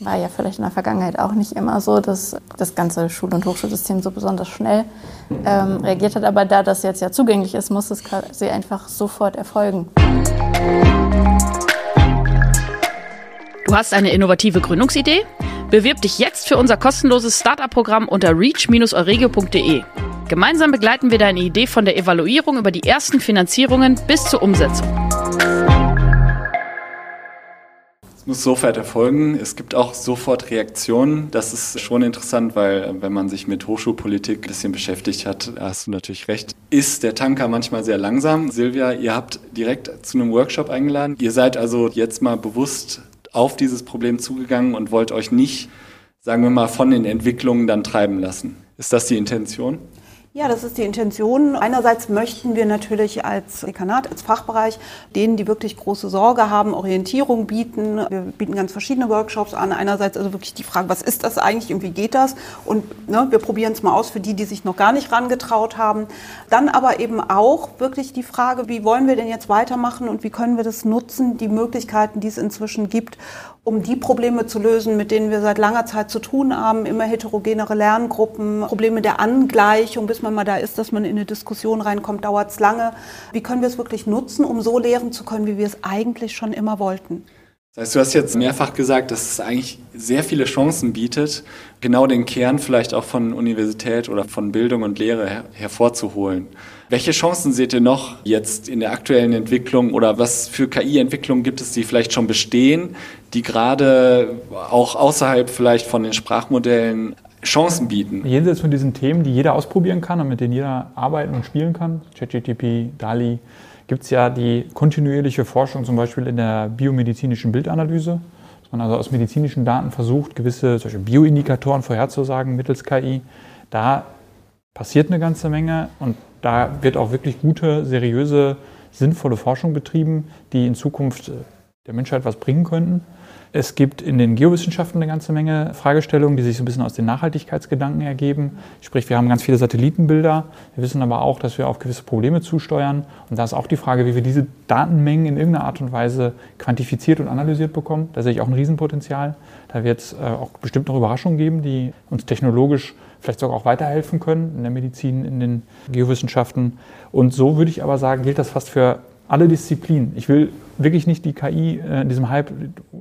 war 0.00 0.16
ja 0.16 0.28
vielleicht 0.28 0.58
in 0.58 0.64
der 0.64 0.70
Vergangenheit 0.70 1.18
auch 1.18 1.32
nicht 1.32 1.52
immer 1.52 1.80
so, 1.80 2.00
dass 2.00 2.36
das 2.56 2.74
ganze 2.74 3.10
Schul- 3.10 3.32
und 3.34 3.44
Hochschulsystem 3.44 4.02
so 4.02 4.10
besonders 4.10 4.48
schnell 4.48 4.84
ähm, 5.44 5.76
reagiert 5.78 6.16
hat. 6.16 6.24
Aber 6.24 6.44
da 6.44 6.62
das 6.62 6.82
jetzt 6.82 7.00
ja 7.00 7.12
zugänglich 7.12 7.54
ist, 7.54 7.70
muss 7.70 7.90
es 7.90 8.02
quasi 8.02 8.46
einfach 8.46 8.88
sofort 8.88 9.36
erfolgen. 9.36 9.88
Du 13.66 13.74
hast 13.74 13.94
eine 13.94 14.10
innovative 14.10 14.60
Gründungsidee? 14.60 15.24
Bewirb 15.70 16.02
dich 16.02 16.18
jetzt 16.18 16.48
für 16.48 16.58
unser 16.58 16.76
kostenloses 16.76 17.40
Startup-Programm 17.40 18.08
unter 18.08 18.38
reach-euregio.de. 18.38 19.82
Gemeinsam 20.28 20.70
begleiten 20.70 21.10
wir 21.10 21.18
deine 21.18 21.40
Idee 21.40 21.66
von 21.66 21.84
der 21.84 21.96
Evaluierung 21.96 22.58
über 22.58 22.70
die 22.70 22.82
ersten 22.82 23.20
Finanzierungen 23.20 23.98
bis 24.06 24.24
zur 24.24 24.42
Umsetzung. 24.42 24.88
Es 28.22 28.26
muss 28.28 28.44
sofort 28.44 28.76
erfolgen. 28.76 29.34
Es 29.34 29.56
gibt 29.56 29.74
auch 29.74 29.94
sofort 29.94 30.52
Reaktionen. 30.52 31.32
Das 31.32 31.52
ist 31.52 31.80
schon 31.80 32.02
interessant, 32.02 32.54
weil 32.54 32.84
äh, 32.84 33.02
wenn 33.02 33.12
man 33.12 33.28
sich 33.28 33.48
mit 33.48 33.66
Hochschulpolitik 33.66 34.44
ein 34.44 34.46
bisschen 34.46 34.70
beschäftigt 34.70 35.26
hat, 35.26 35.50
hast 35.58 35.88
du 35.88 35.90
natürlich 35.90 36.28
recht, 36.28 36.54
ist 36.70 37.02
der 37.02 37.16
Tanker 37.16 37.48
manchmal 37.48 37.82
sehr 37.82 37.98
langsam. 37.98 38.52
Silvia, 38.52 38.92
ihr 38.92 39.12
habt 39.12 39.40
direkt 39.56 40.06
zu 40.06 40.18
einem 40.18 40.30
Workshop 40.30 40.70
eingeladen. 40.70 41.16
Ihr 41.18 41.32
seid 41.32 41.56
also 41.56 41.88
jetzt 41.88 42.22
mal 42.22 42.36
bewusst 42.36 43.00
auf 43.32 43.56
dieses 43.56 43.82
Problem 43.82 44.20
zugegangen 44.20 44.76
und 44.76 44.92
wollt 44.92 45.10
euch 45.10 45.32
nicht, 45.32 45.68
sagen 46.20 46.44
wir 46.44 46.50
mal, 46.50 46.68
von 46.68 46.92
den 46.92 47.04
Entwicklungen 47.04 47.66
dann 47.66 47.82
treiben 47.82 48.20
lassen. 48.20 48.54
Ist 48.78 48.92
das 48.92 49.06
die 49.06 49.16
Intention? 49.16 49.80
Ja, 50.34 50.48
das 50.48 50.64
ist 50.64 50.78
die 50.78 50.82
Intention. 50.82 51.56
Einerseits 51.56 52.08
möchten 52.08 52.56
wir 52.56 52.64
natürlich 52.64 53.22
als 53.22 53.60
Dekanat, 53.60 54.10
als 54.10 54.22
Fachbereich 54.22 54.78
denen, 55.14 55.36
die 55.36 55.46
wirklich 55.46 55.76
große 55.76 56.08
Sorge 56.08 56.48
haben, 56.48 56.72
Orientierung 56.72 57.46
bieten. 57.46 57.98
Wir 58.08 58.20
bieten 58.22 58.54
ganz 58.54 58.72
verschiedene 58.72 59.10
Workshops 59.10 59.52
an. 59.52 59.72
Einerseits 59.72 60.16
also 60.16 60.32
wirklich 60.32 60.54
die 60.54 60.62
Frage, 60.62 60.88
was 60.88 61.02
ist 61.02 61.24
das 61.24 61.36
eigentlich 61.36 61.74
und 61.74 61.82
wie 61.82 61.90
geht 61.90 62.14
das? 62.14 62.34
Und 62.64 63.10
ne, 63.10 63.26
wir 63.28 63.40
probieren 63.40 63.74
es 63.74 63.82
mal 63.82 63.92
aus 63.92 64.08
für 64.08 64.20
die, 64.20 64.32
die 64.32 64.46
sich 64.46 64.64
noch 64.64 64.74
gar 64.74 64.92
nicht 64.92 65.12
rangetraut 65.12 65.76
haben. 65.76 66.06
Dann 66.48 66.70
aber 66.70 66.98
eben 66.98 67.20
auch 67.20 67.68
wirklich 67.78 68.14
die 68.14 68.22
Frage, 68.22 68.68
wie 68.68 68.84
wollen 68.84 69.06
wir 69.08 69.16
denn 69.16 69.28
jetzt 69.28 69.50
weitermachen 69.50 70.08
und 70.08 70.24
wie 70.24 70.30
können 70.30 70.56
wir 70.56 70.64
das 70.64 70.86
nutzen, 70.86 71.36
die 71.36 71.48
Möglichkeiten, 71.48 72.20
die 72.20 72.28
es 72.28 72.38
inzwischen 72.38 72.88
gibt, 72.88 73.18
um 73.64 73.82
die 73.82 73.94
Probleme 73.94 74.46
zu 74.46 74.58
lösen, 74.58 74.96
mit 74.96 75.12
denen 75.12 75.30
wir 75.30 75.40
seit 75.40 75.56
langer 75.56 75.86
Zeit 75.86 76.10
zu 76.10 76.18
tun 76.18 76.56
haben, 76.56 76.84
immer 76.84 77.04
heterogenere 77.04 77.74
Lerngruppen, 77.74 78.62
Probleme 78.62 79.02
der 79.02 79.20
Angleichung, 79.20 80.06
bis 80.06 80.20
man 80.20 80.34
mal 80.34 80.44
da 80.44 80.56
ist, 80.56 80.78
dass 80.78 80.90
man 80.90 81.04
in 81.04 81.12
eine 81.12 81.26
Diskussion 81.26 81.80
reinkommt, 81.80 82.24
dauert 82.24 82.50
es 82.50 82.58
lange. 82.58 82.92
Wie 83.32 83.42
können 83.42 83.60
wir 83.60 83.68
es 83.68 83.78
wirklich 83.78 84.06
nutzen, 84.06 84.44
um 84.44 84.62
so 84.62 84.80
lehren 84.80 85.12
zu 85.12 85.24
können, 85.24 85.46
wie 85.46 85.58
wir 85.58 85.66
es 85.66 85.78
eigentlich 85.82 86.34
schon 86.34 86.52
immer 86.52 86.80
wollten? 86.80 87.24
Das 87.74 87.84
heißt, 87.84 87.94
du 87.94 88.00
hast 88.00 88.12
jetzt 88.12 88.36
mehrfach 88.36 88.74
gesagt, 88.74 89.10
dass 89.12 89.32
es 89.32 89.40
eigentlich 89.40 89.78
sehr 89.94 90.22
viele 90.22 90.44
Chancen 90.44 90.92
bietet, 90.92 91.42
genau 91.80 92.06
den 92.06 92.26
Kern 92.26 92.58
vielleicht 92.58 92.92
auch 92.92 93.04
von 93.04 93.32
Universität 93.32 94.10
oder 94.10 94.24
von 94.24 94.52
Bildung 94.52 94.82
und 94.82 94.98
Lehre 94.98 95.26
her 95.26 95.44
hervorzuholen. 95.54 96.48
Welche 96.90 97.12
Chancen 97.12 97.54
seht 97.54 97.72
ihr 97.72 97.80
noch 97.80 98.16
jetzt 98.24 98.68
in 98.68 98.80
der 98.80 98.92
aktuellen 98.92 99.32
Entwicklung 99.32 99.94
oder 99.94 100.18
was 100.18 100.48
für 100.48 100.68
KI-Entwicklungen 100.68 101.42
gibt 101.44 101.62
es, 101.62 101.72
die 101.72 101.84
vielleicht 101.84 102.12
schon 102.12 102.26
bestehen, 102.26 102.94
die 103.32 103.40
gerade 103.40 104.36
auch 104.70 104.94
außerhalb 104.94 105.48
vielleicht 105.48 105.86
von 105.86 106.02
den 106.02 106.12
Sprachmodellen 106.12 107.16
Chancen 107.42 107.88
bieten? 107.88 108.26
Jenseits 108.26 108.60
von 108.60 108.70
diesen 108.70 108.92
Themen, 108.92 109.24
die 109.24 109.34
jeder 109.34 109.54
ausprobieren 109.54 110.02
kann 110.02 110.20
und 110.20 110.28
mit 110.28 110.42
denen 110.42 110.52
jeder 110.52 110.90
arbeiten 110.94 111.34
und 111.34 111.46
spielen 111.46 111.72
kann, 111.72 112.02
ChatGTP, 112.18 112.90
DALI, 112.98 113.38
gibt 113.92 114.04
es 114.04 114.10
ja 114.10 114.30
die 114.30 114.64
kontinuierliche 114.72 115.44
Forschung 115.44 115.84
zum 115.84 115.96
Beispiel 115.96 116.26
in 116.26 116.38
der 116.38 116.70
biomedizinischen 116.70 117.52
Bildanalyse, 117.52 118.22
dass 118.62 118.72
man 118.72 118.80
also 118.80 118.96
aus 118.96 119.10
medizinischen 119.10 119.66
Daten 119.66 119.90
versucht, 119.90 120.34
gewisse 120.34 120.78
solche 120.78 120.98
Bioindikatoren 120.98 121.82
vorherzusagen 121.82 122.56
mittels 122.56 122.84
KI. 122.84 123.20
Da 123.68 124.06
passiert 124.72 125.08
eine 125.10 125.18
ganze 125.18 125.50
Menge 125.50 125.90
und 126.00 126.16
da 126.40 126.70
wird 126.80 126.96
auch 126.96 127.12
wirklich 127.12 127.42
gute, 127.42 127.84
seriöse, 127.84 128.56
sinnvolle 128.92 129.36
Forschung 129.36 129.74
betrieben, 129.74 130.28
die 130.54 130.66
in 130.66 130.74
Zukunft 130.74 131.30
der 131.86 131.92
Menschheit 131.92 132.24
was 132.24 132.36
bringen 132.36 132.64
könnten. 132.64 133.02
Es 133.54 133.74
gibt 133.74 134.00
in 134.00 134.16
den 134.16 134.34
Geowissenschaften 134.34 134.96
eine 134.96 135.06
ganze 135.06 135.30
Menge 135.30 135.74
Fragestellungen, 135.74 136.38
die 136.38 136.42
sich 136.42 136.56
so 136.56 136.62
ein 136.62 136.64
bisschen 136.64 136.80
aus 136.80 136.94
den 136.94 137.04
Nachhaltigkeitsgedanken 137.04 138.00
ergeben. 138.00 138.52
Sprich, 138.80 139.10
wir 139.10 139.18
haben 139.18 139.28
ganz 139.28 139.42
viele 139.42 139.58
Satellitenbilder. 139.58 140.44
Wir 140.74 140.82
wissen 140.82 141.02
aber 141.02 141.20
auch, 141.20 141.38
dass 141.38 141.58
wir 141.58 141.68
auf 141.68 141.78
gewisse 141.78 142.02
Probleme 142.02 142.40
zusteuern. 142.40 143.04
Und 143.28 143.38
da 143.38 143.44
ist 143.44 143.52
auch 143.52 143.66
die 143.66 143.76
Frage, 143.76 144.06
wie 144.06 144.14
wir 144.14 144.22
diese 144.22 144.46
Datenmengen 144.68 145.26
in 145.26 145.36
irgendeiner 145.36 145.66
Art 145.66 145.82
und 145.82 145.92
Weise 145.92 146.32
quantifiziert 146.56 147.20
und 147.20 147.28
analysiert 147.28 147.74
bekommen. 147.74 148.08
Da 148.14 148.22
sehe 148.22 148.32
ich 148.32 148.40
auch 148.40 148.48
ein 148.48 148.54
Riesenpotenzial. 148.54 149.34
Da 149.68 149.84
wird 149.84 149.98
es 149.98 150.14
äh, 150.14 150.16
auch 150.24 150.52
bestimmt 150.52 150.88
noch 150.88 150.96
Überraschungen 150.96 151.36
geben, 151.36 151.60
die 151.60 151.92
uns 152.08 152.24
technologisch 152.24 152.94
vielleicht 153.20 153.40
sogar 153.40 153.54
auch 153.54 153.66
weiterhelfen 153.66 154.18
können 154.18 154.54
in 154.56 154.62
der 154.62 154.72
Medizin, 154.72 155.26
in 155.26 155.40
den 155.40 155.62
Geowissenschaften. 155.90 156.78
Und 157.12 157.34
so 157.34 157.58
würde 157.58 157.70
ich 157.70 157.82
aber 157.82 157.98
sagen, 157.98 158.22
gilt 158.22 158.38
das 158.38 158.48
fast 158.48 158.70
für 158.70 159.00
alle 159.28 159.48
Disziplinen. 159.48 160.12
Ich 160.16 160.28
will 160.28 160.52
wirklich 160.78 161.06
nicht 161.06 161.24
die 161.24 161.32
KI 161.32 161.78
äh, 161.78 162.02
in 162.02 162.08
diesem 162.08 162.28
Hype 162.28 162.52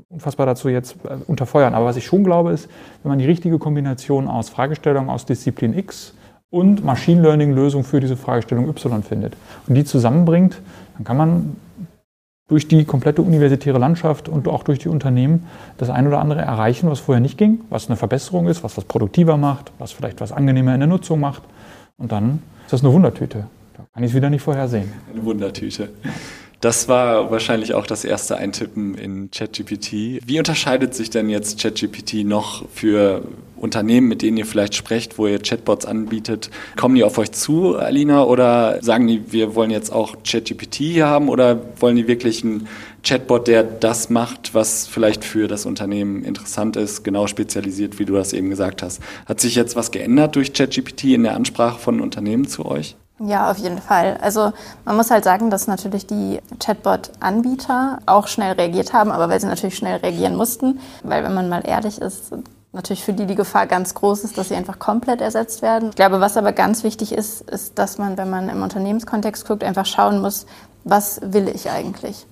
unfassbar 0.10 0.45
dazu 0.45 0.69
jetzt 0.69 0.95
äh, 1.03 1.15
unterfeuern. 1.27 1.73
Aber 1.73 1.86
was 1.86 1.97
ich 1.97 2.05
schon 2.05 2.23
glaube, 2.23 2.51
ist, 2.51 2.69
wenn 3.03 3.10
man 3.10 3.19
die 3.19 3.25
richtige 3.25 3.60
Kombination 3.60 4.27
aus 4.27 4.49
Fragestellungen 4.49 5.10
aus 5.10 5.25
Disziplin 5.25 5.77
X 5.77 6.13
und 6.49 6.84
Machine 6.84 7.21
Learning 7.21 7.53
Lösung 7.53 7.84
für 7.84 7.99
diese 7.99 8.17
Fragestellung 8.17 8.67
Y 8.69 9.03
findet 9.03 9.36
und 9.67 9.75
die 9.75 9.84
zusammenbringt, 9.84 10.62
dann 10.95 11.03
kann 11.03 11.17
man 11.17 11.55
durch 12.47 12.67
die 12.67 12.84
komplette 12.84 13.21
universitäre 13.21 13.77
Landschaft 13.77 14.27
und 14.27 14.49
auch 14.49 14.63
durch 14.63 14.77
die 14.77 14.89
Unternehmen 14.89 15.47
das 15.77 15.89
ein 15.89 16.05
oder 16.05 16.19
andere 16.19 16.41
erreichen, 16.41 16.89
was 16.89 16.99
vorher 16.99 17.21
nicht 17.21 17.38
ging, 17.38 17.62
was 17.69 17.88
eine 17.88 17.95
Verbesserung 17.95 18.47
ist, 18.49 18.62
was 18.62 18.75
was 18.75 18.84
produktiver 18.84 19.38
macht, 19.38 19.71
was 19.79 19.93
vielleicht 19.93 20.19
was 20.19 20.34
angenehmer 20.34 20.73
in 20.73 20.81
der 20.81 20.89
Nutzung 20.89 21.21
macht. 21.21 21.43
Und 21.97 22.12
dann 22.12 22.41
ist 22.65 22.73
das 22.73 22.84
eine 22.84 22.91
Wundertüte. 22.91 23.45
Kann 23.93 24.03
ich 24.03 24.11
es 24.11 24.15
wieder 24.15 24.29
nicht 24.29 24.41
vorhersehen. 24.41 24.91
Eine 25.11 25.23
Wundertüte. 25.23 25.89
Das 26.61 26.87
war 26.87 27.31
wahrscheinlich 27.31 27.73
auch 27.73 27.87
das 27.87 28.05
erste 28.05 28.37
Eintippen 28.37 28.93
in 28.93 29.31
ChatGPT. 29.31 30.21
Wie 30.27 30.37
unterscheidet 30.37 30.93
sich 30.93 31.09
denn 31.09 31.27
jetzt 31.27 31.59
ChatGPT 31.59 32.23
noch 32.23 32.69
für 32.69 33.23
Unternehmen, 33.57 34.07
mit 34.07 34.21
denen 34.21 34.37
ihr 34.37 34.45
vielleicht 34.45 34.75
sprecht, 34.75 35.17
wo 35.17 35.25
ihr 35.25 35.39
Chatbots 35.39 35.87
anbietet? 35.87 36.51
Kommen 36.75 36.93
die 36.93 37.03
auf 37.03 37.17
euch 37.17 37.31
zu, 37.31 37.77
Alina, 37.77 38.25
oder 38.25 38.77
sagen 38.83 39.07
die, 39.07 39.31
wir 39.31 39.55
wollen 39.55 39.71
jetzt 39.71 39.91
auch 39.91 40.17
ChatGPT 40.23 40.75
hier 40.75 41.07
haben 41.07 41.29
oder 41.29 41.59
wollen 41.79 41.95
die 41.95 42.07
wirklich 42.07 42.43
einen 42.43 42.67
Chatbot, 43.03 43.47
der 43.47 43.63
das 43.63 44.11
macht, 44.11 44.53
was 44.53 44.85
vielleicht 44.85 45.25
für 45.25 45.47
das 45.47 45.65
Unternehmen 45.65 46.23
interessant 46.23 46.75
ist, 46.75 47.03
genau 47.03 47.25
spezialisiert, 47.25 47.97
wie 47.97 48.05
du 48.05 48.13
das 48.13 48.33
eben 48.33 48.51
gesagt 48.51 48.83
hast? 48.83 49.01
Hat 49.25 49.39
sich 49.39 49.55
jetzt 49.55 49.75
was 49.75 49.89
geändert 49.89 50.35
durch 50.35 50.53
ChatGPT 50.53 51.05
in 51.05 51.23
der 51.23 51.35
Ansprache 51.35 51.79
von 51.79 52.01
Unternehmen 52.01 52.47
zu 52.47 52.67
euch? 52.67 52.95
Ja, 53.23 53.51
auf 53.51 53.57
jeden 53.57 53.79
Fall. 53.79 54.17
Also 54.21 54.51
man 54.84 54.95
muss 54.95 55.12
halt 55.12 55.23
sagen, 55.23 55.49
dass 55.49 55.67
natürlich 55.67 56.07
die 56.07 56.41
Chatbot-Anbieter 56.60 57.99
auch 58.05 58.27
schnell 58.27 58.53
reagiert 58.53 58.93
haben, 58.93 59.12
aber 59.12 59.29
weil 59.29 59.39
sie 59.39 59.47
natürlich 59.47 59.77
schnell 59.77 59.97
reagieren 59.97 60.36
mussten, 60.36 60.79
weil 61.03 61.23
wenn 61.23 61.34
man 61.34 61.47
mal 61.47 61.62
ehrlich 61.65 62.01
ist, 62.01 62.34
natürlich 62.71 63.03
für 63.03 63.13
die 63.13 63.25
die 63.25 63.36
Gefahr 63.36 63.67
ganz 63.67 63.93
groß 63.93 64.23
ist, 64.23 64.38
dass 64.38 64.49
sie 64.49 64.55
einfach 64.55 64.79
komplett 64.79 65.21
ersetzt 65.21 65.62
werden. 65.62 65.89
Ich 65.89 65.95
glaube, 65.95 66.19
was 66.19 66.38
aber 66.38 66.51
ganz 66.51 66.84
wichtig 66.84 67.12
ist, 67.12 67.41
ist, 67.41 67.77
dass 67.77 67.97
man, 67.97 68.17
wenn 68.17 68.29
man 68.29 68.49
im 68.49 68.63
Unternehmenskontext 68.63 69.45
guckt, 69.47 69.63
einfach 69.63 69.86
schauen 69.86 70.21
muss, 70.21 70.45
was 70.84 71.19
will 71.23 71.47
ich 71.47 71.69
eigentlich? 71.69 72.25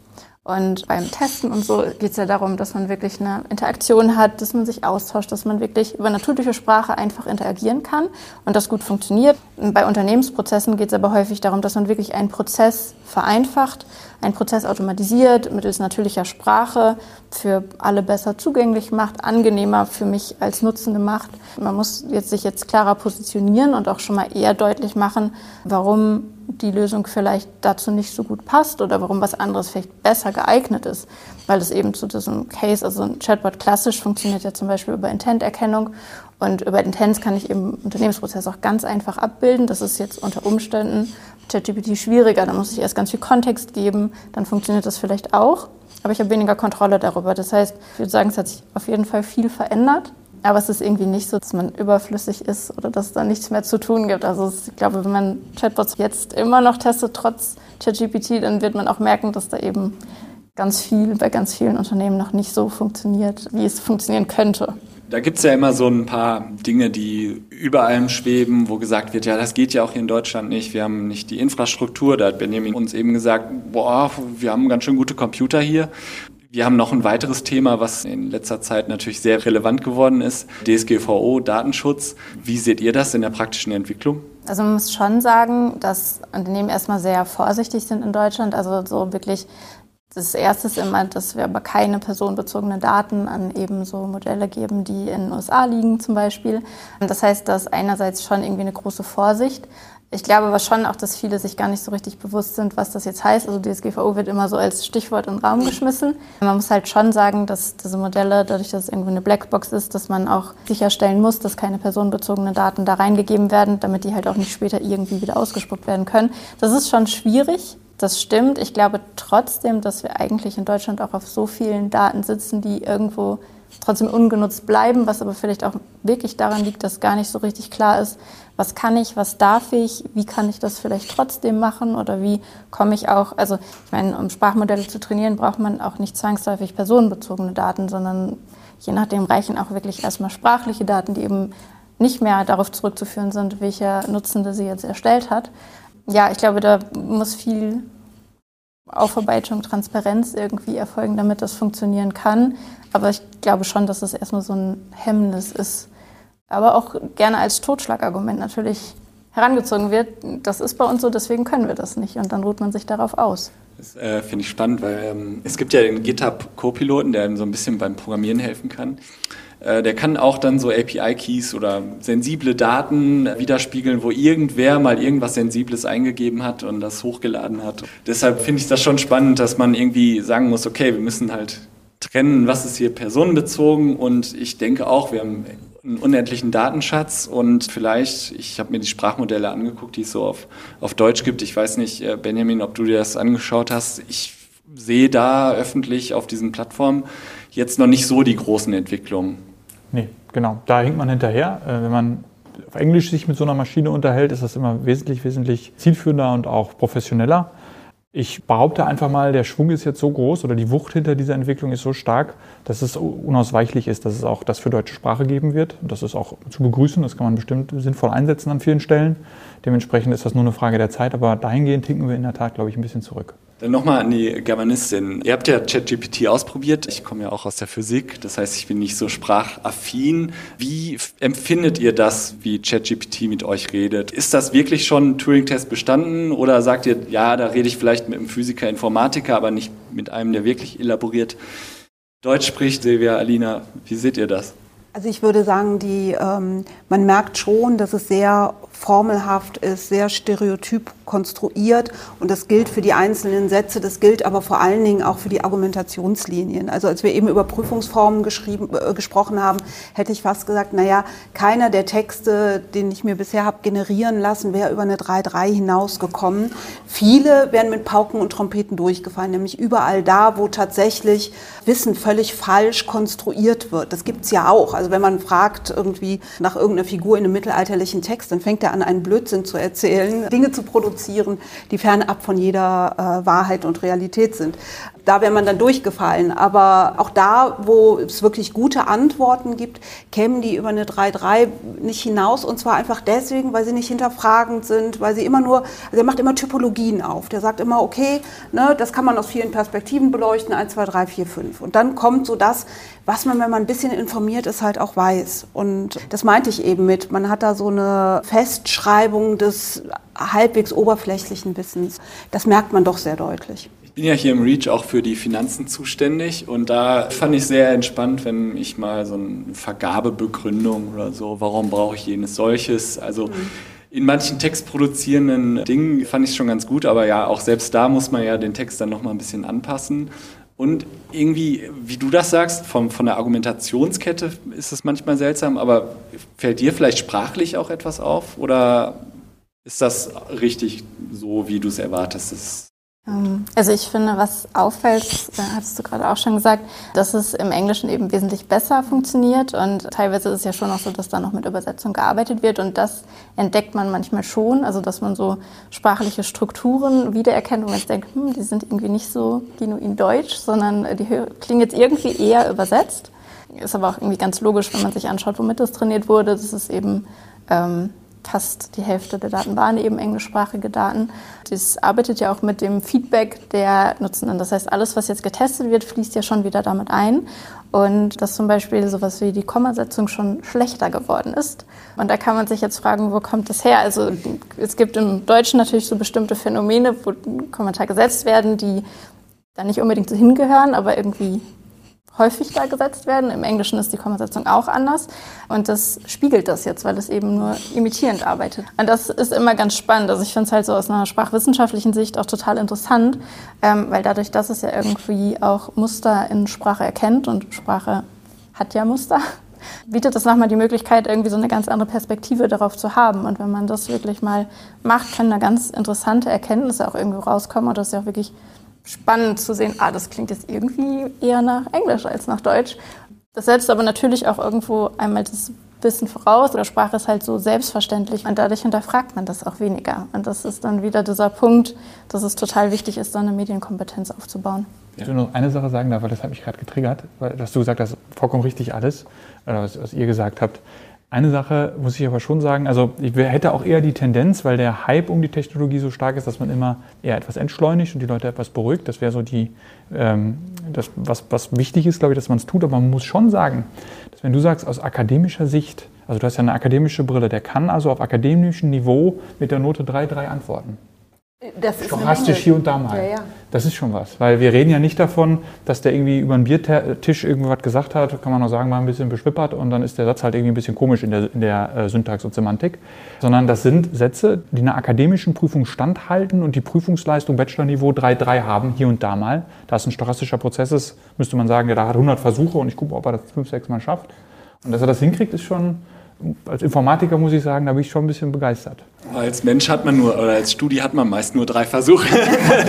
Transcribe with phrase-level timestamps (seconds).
[0.49, 4.41] Und beim Testen und so geht es ja darum, dass man wirklich eine Interaktion hat,
[4.41, 8.07] dass man sich austauscht, dass man wirklich über natürliche Sprache einfach interagieren kann
[8.45, 9.37] und das gut funktioniert.
[9.57, 13.85] Bei Unternehmensprozessen geht es aber häufig darum, dass man wirklich einen Prozess vereinfacht,
[14.21, 16.97] einen Prozess automatisiert, mittels natürlicher Sprache
[17.29, 21.29] für alle besser zugänglich macht, angenehmer für mich als Nutzende macht.
[21.59, 26.23] Man muss jetzt sich jetzt klarer positionieren und auch schon mal eher deutlich machen, warum
[26.49, 30.85] die Lösung vielleicht dazu nicht so gut passt oder warum was anderes vielleicht besser geeignet
[30.85, 31.07] ist.
[31.47, 35.09] Weil es eben zu diesem Case, also ein Chatbot klassisch funktioniert ja zum Beispiel über
[35.09, 35.91] Intent-Erkennung
[36.39, 39.67] und über Intents kann ich eben Unternehmensprozess auch ganz einfach abbilden.
[39.67, 41.13] Das ist jetzt unter Umständen
[41.49, 42.45] ChatGPT schwieriger.
[42.45, 45.67] Da muss ich erst ganz viel Kontext geben, dann funktioniert das vielleicht auch.
[46.01, 47.33] Aber ich habe weniger Kontrolle darüber.
[47.33, 50.13] Das heißt, ich würde sagen, es hat sich auf jeden Fall viel verändert.
[50.41, 53.63] Aber es ist irgendwie nicht so, dass man überflüssig ist oder dass da nichts mehr
[53.63, 54.23] zu tun gibt.
[54.23, 58.87] Also ich glaube, wenn man Chatbots jetzt immer noch testet, trotz ChatGPT, dann wird man
[58.87, 59.97] auch merken, dass da eben
[60.55, 64.73] ganz viel bei ganz vielen Unternehmen noch nicht so funktioniert, wie es funktionieren könnte.
[65.09, 69.13] Da gibt es ja immer so ein paar Dinge, die über allem schweben, wo gesagt
[69.13, 70.75] wird, ja, das geht ja auch hier in Deutschland nicht.
[70.75, 72.15] Wir haben nicht die Infrastruktur.
[72.15, 75.89] Da hat Benjamin uns eben gesagt, boah, wir haben ganz schön gute Computer hier.
[76.51, 80.49] Wir haben noch ein weiteres Thema, was in letzter Zeit natürlich sehr relevant geworden ist,
[80.65, 82.15] DSGVO, Datenschutz.
[82.43, 84.23] Wie seht ihr das in der praktischen Entwicklung?
[84.47, 88.55] Also man muss schon sagen, dass Unternehmen erstmal sehr vorsichtig sind in Deutschland.
[88.55, 89.45] Also so wirklich
[90.15, 94.83] das erste ist immer, dass wir aber keine personenbezogenen Daten an eben so Modelle geben,
[94.83, 96.63] die in den USA liegen zum Beispiel.
[96.99, 99.67] Das heißt, dass einerseits schon irgendwie eine große Vorsicht.
[100.11, 102.89] Ich glaube aber schon auch, dass viele sich gar nicht so richtig bewusst sind, was
[102.89, 103.47] das jetzt heißt.
[103.47, 106.15] Also DSGVO wird immer so als Stichwort in den Raum geschmissen.
[106.39, 109.93] Man muss halt schon sagen, dass diese Modelle, dadurch, dass es irgendwie eine Blackbox ist,
[109.93, 114.27] dass man auch sicherstellen muss, dass keine personenbezogenen Daten da reingegeben werden, damit die halt
[114.27, 116.31] auch nicht später irgendwie wieder ausgespuckt werden können.
[116.59, 117.77] Das ist schon schwierig.
[117.99, 118.57] Das stimmt.
[118.57, 122.81] Ich glaube trotzdem, dass wir eigentlich in Deutschland auch auf so vielen Daten sitzen, die
[122.81, 123.37] irgendwo
[123.81, 127.69] trotzdem ungenutzt bleiben, was aber vielleicht auch wirklich daran liegt, dass gar nicht so richtig
[127.69, 128.17] klar ist,
[128.59, 132.41] was kann ich, was darf ich, wie kann ich das vielleicht trotzdem machen oder wie
[132.71, 136.75] komme ich auch, also ich meine, um Sprachmodelle zu trainieren, braucht man auch nicht zwangsläufig
[136.75, 138.35] personenbezogene Daten, sondern
[138.81, 141.53] je nachdem reichen auch wirklich erstmal sprachliche Daten, die eben
[141.99, 145.51] nicht mehr darauf zurückzuführen sind, welcher Nutzende sie jetzt erstellt hat.
[146.05, 147.81] Ja, ich glaube, da muss viel
[148.89, 152.55] Aufarbeitung, Transparenz irgendwie erfolgen, damit das funktionieren kann.
[152.91, 155.87] Aber ich glaube schon, dass es erstmal so ein Hemmnis ist,
[156.49, 158.95] aber auch gerne als Totschlagargument natürlich
[159.31, 160.07] herangezogen wird.
[160.43, 162.17] Das ist bei uns so, deswegen können wir das nicht.
[162.17, 163.51] Und dann ruht man sich darauf aus.
[163.77, 167.37] Das äh, finde ich spannend, weil ähm, es gibt ja den GitHub Co-Piloten, der einem
[167.37, 168.97] so ein bisschen beim Programmieren helfen kann.
[169.61, 175.35] Äh, der kann auch dann so API-Keys oder sensible Daten widerspiegeln, wo irgendwer mal irgendwas
[175.35, 177.83] Sensibles eingegeben hat und das hochgeladen hat.
[178.07, 181.61] Deshalb finde ich das schon spannend, dass man irgendwie sagen muss, okay, wir müssen halt
[181.99, 185.45] trennen, was ist hier personenbezogen und ich denke auch, wir haben
[185.83, 190.47] einen unendlichen Datenschatz und vielleicht, ich habe mir die Sprachmodelle angeguckt, die es so auf,
[190.81, 191.41] auf Deutsch gibt.
[191.41, 194.03] Ich weiß nicht, äh, Benjamin, ob du dir das angeschaut hast.
[194.09, 194.33] Ich
[194.75, 197.03] sehe da öffentlich auf diesen Plattformen
[197.51, 199.37] jetzt noch nicht so die großen Entwicklungen.
[199.91, 200.61] Nee, genau.
[200.65, 201.61] Da hinkt man hinterher.
[201.65, 202.23] Äh, wenn man
[202.67, 206.45] auf Englisch sich mit so einer Maschine unterhält, ist das immer wesentlich, wesentlich zielführender und
[206.45, 207.51] auch professioneller.
[208.11, 211.35] Ich behaupte einfach mal, der Schwung ist jetzt so groß oder die Wucht hinter dieser
[211.35, 215.27] Entwicklung ist so stark, dass es unausweichlich ist, dass es auch das für deutsche Sprache
[215.27, 215.77] geben wird.
[215.83, 219.15] Und das ist auch zu begrüßen, das kann man bestimmt sinnvoll einsetzen an vielen Stellen.
[219.63, 222.55] Dementsprechend ist das nur eine Frage der Zeit, aber dahingehend hinken wir in der Tat,
[222.55, 223.35] glaube ich, ein bisschen zurück.
[223.59, 225.21] Dann nochmal an die Germanistin.
[225.21, 226.87] Ihr habt ja ChatGPT ausprobiert.
[226.87, 230.31] Ich komme ja auch aus der Physik, das heißt, ich bin nicht so sprachaffin.
[230.57, 234.11] Wie empfindet ihr das, wie ChatGPT mit euch redet?
[234.11, 238.07] Ist das wirklich schon ein Turing-Test bestanden oder sagt ihr, ja, da rede ich vielleicht
[238.07, 241.35] mit einem Physiker, Informatiker, aber nicht mit einem, der wirklich elaboriert
[242.21, 242.83] Deutsch spricht?
[242.83, 244.53] Silvia, Alina, wie seht ihr das?
[244.93, 250.09] Also ich würde sagen, die, ähm, man merkt schon, dass es sehr formelhaft ist, sehr
[250.09, 255.01] stereotyp konstruiert und das gilt für die einzelnen Sätze, das gilt aber vor allen Dingen
[255.01, 256.69] auch für die Argumentationslinien.
[256.69, 259.57] Also als wir eben über Prüfungsformen äh, gesprochen haben,
[259.93, 264.53] hätte ich fast gesagt, naja, keiner der Texte, den ich mir bisher habe generieren lassen,
[264.53, 266.51] wäre über eine 3.3 hinausgekommen.
[266.85, 271.33] Viele werden mit Pauken und Trompeten durchgefallen, nämlich überall da, wo tatsächlich
[271.65, 273.93] Wissen völlig falsch konstruiert wird.
[273.93, 274.75] Das gibt es ja auch.
[274.75, 278.73] Also wenn man fragt irgendwie nach irgendeiner Figur in einem mittelalterlichen Text, dann fängt er
[278.73, 283.81] an, einen Blödsinn zu erzählen, Dinge zu produzieren, die fernab von jeder äh, Wahrheit und
[283.81, 284.57] Realität sind.
[285.05, 286.31] Da wäre man dann durchgefallen.
[286.31, 289.79] Aber auch da, wo es wirklich gute Antworten gibt,
[290.11, 291.47] kämen die über eine 3.3
[291.81, 292.45] nicht hinaus.
[292.45, 296.03] Und zwar einfach deswegen, weil sie nicht hinterfragend sind, weil sie immer nur, also er
[296.03, 297.29] macht immer Typologien auf.
[297.29, 298.21] Der sagt immer, okay,
[298.51, 301.61] ne, das kann man aus vielen Perspektiven beleuchten, 1, 2, 3, 4, 5.
[301.61, 302.65] Und dann kommt so das,
[303.05, 305.47] was man, wenn man ein bisschen informiert ist, halt auch weiß.
[305.53, 309.83] Und das meinte ich eben mit, man hat da so eine Festschreibung des
[310.19, 311.99] halbwegs oberflächlichen Wissens.
[312.31, 313.69] Das merkt man doch sehr deutlich.
[313.83, 317.45] Ich bin ja hier im REACH auch für die Finanzen zuständig und da fand ich
[317.45, 322.97] sehr entspannt, wenn ich mal so eine Vergabebegründung oder so, warum brauche ich jenes solches,
[322.97, 323.49] also mhm.
[323.91, 327.89] In manchen textproduzierenden Dingen fand ich es schon ganz gut, aber ja, auch selbst da
[327.89, 330.11] muss man ja den Text dann nochmal ein bisschen anpassen.
[330.57, 335.95] Und irgendwie, wie du das sagst, vom, von der Argumentationskette ist es manchmal seltsam, aber
[336.37, 338.37] fällt dir vielleicht sprachlich auch etwas auf?
[338.37, 339.07] Oder
[339.69, 340.09] ist das
[340.41, 342.69] richtig so, wie du es erwartest?
[343.07, 345.05] Ähm, also ich finde, was auffällt,
[345.53, 346.63] hattest du gerade auch schon gesagt,
[346.95, 350.79] dass es im Englischen eben wesentlich besser funktioniert und teilweise ist es ja schon auch
[350.79, 353.03] so, dass da noch mit Übersetzung gearbeitet wird und das
[353.35, 355.37] entdeckt man manchmal schon, also dass man so
[355.69, 360.97] sprachliche Strukturen wiedererkennt, man jetzt denkt, hm, die sind irgendwie nicht so genuin deutsch, sondern
[360.97, 361.05] die
[361.39, 363.11] klingen jetzt irgendwie eher übersetzt.
[363.55, 366.31] Ist aber auch irgendwie ganz logisch, wenn man sich anschaut, womit das trainiert wurde.
[366.31, 367.07] Das ist eben
[367.49, 367.91] ähm,
[368.31, 371.09] fast die Hälfte der Daten waren eben englischsprachige Daten.
[371.49, 374.37] Das arbeitet ja auch mit dem Feedback der Nutzenden.
[374.37, 377.27] Das heißt, alles, was jetzt getestet wird, fließt ja schon wieder damit ein.
[377.71, 381.65] Und dass zum Beispiel sowas wie die Kommasetzung schon schlechter geworden ist.
[381.97, 383.79] Und da kann man sich jetzt fragen, wo kommt das her?
[383.79, 384.11] Also
[384.57, 387.13] es gibt im Deutschen natürlich so bestimmte Phänomene, wo
[387.51, 388.83] Kommentare gesetzt werden, die
[389.53, 391.41] da nicht unbedingt so hingehören, aber irgendwie
[392.19, 393.31] häufig da gesetzt werden.
[393.31, 395.07] Im Englischen ist die Kommasetzung auch anders.
[395.47, 398.65] Und das spiegelt das jetzt, weil es eben nur imitierend arbeitet.
[398.77, 400.09] Und das ist immer ganz spannend.
[400.09, 403.17] Also ich finde es halt so aus einer sprachwissenschaftlichen Sicht auch total interessant,
[403.61, 408.03] ähm, weil dadurch, dass es ja irgendwie auch Muster in Sprache erkennt und Sprache
[408.53, 409.19] hat ja Muster,
[409.87, 413.25] bietet das nochmal die Möglichkeit, irgendwie so eine ganz andere Perspektive darauf zu haben.
[413.25, 414.47] Und wenn man das wirklich mal
[414.83, 417.69] macht, können da ganz interessante Erkenntnisse auch irgendwie rauskommen.
[417.69, 418.33] Und das ist ja auch wirklich
[418.89, 422.75] spannend zu sehen, ah, das klingt jetzt irgendwie eher nach Englisch als nach Deutsch.
[423.33, 427.37] Das setzt aber natürlich auch irgendwo einmal das Wissen voraus oder Sprache ist halt so
[427.37, 430.07] selbstverständlich und dadurch hinterfragt man das auch weniger.
[430.11, 431.75] Und das ist dann wieder dieser Punkt,
[432.09, 434.65] dass es total wichtig ist, so eine Medienkompetenz aufzubauen.
[434.97, 437.59] Ich will nur eine Sache sagen, weil das hat mich gerade getriggert, weil dass du
[437.59, 439.05] gesagt hast, vollkommen richtig alles,
[439.45, 440.59] oder was, was ihr gesagt habt.
[441.11, 444.57] Eine Sache muss ich aber schon sagen, also ich hätte auch eher die Tendenz, weil
[444.57, 447.99] der Hype um die Technologie so stark ist, dass man immer eher etwas entschleunigt und
[447.99, 448.87] die Leute etwas beruhigt.
[448.87, 449.51] Das wäre so die,
[449.91, 450.37] ähm,
[450.71, 452.63] das, was, was wichtig ist, glaube ich, dass man es tut.
[452.63, 453.63] Aber man muss schon sagen,
[454.11, 457.41] dass wenn du sagst, aus akademischer Sicht, also du hast ja eine akademische Brille, der
[457.41, 460.77] kann also auf akademischem Niveau mit der Note 3,3 antworten.
[461.61, 462.97] Das ist Stochastisch hier und da mal.
[462.97, 463.17] Ja, ja.
[463.49, 464.19] Das ist schon was.
[464.19, 468.21] Weil wir reden ja nicht davon, dass der irgendwie über einen Biertisch irgendwas gesagt hat,
[468.21, 470.51] kann man auch sagen, mal ein bisschen beschwippert und dann ist der Satz halt irgendwie
[470.51, 472.77] ein bisschen komisch in der, in der äh, Syntax und Semantik.
[473.21, 478.73] Sondern das sind Sätze, die einer akademischen Prüfung standhalten und die Prüfungsleistung Bachelorniveau 3.3 haben,
[478.75, 479.43] hier und da mal.
[479.67, 482.67] Da es ein stochastischer Prozess ist, müsste man sagen, ja, da hat 100 Versuche und
[482.67, 484.09] ich gucke, ob er das 5, 6 Mal schafft.
[484.65, 485.77] Und dass er das hinkriegt, ist schon
[486.45, 488.83] als Informatiker muss ich sagen, da bin ich schon ein bisschen begeistert.
[489.13, 492.07] Als Mensch hat man nur, oder als Studie hat man meist nur drei Versuche.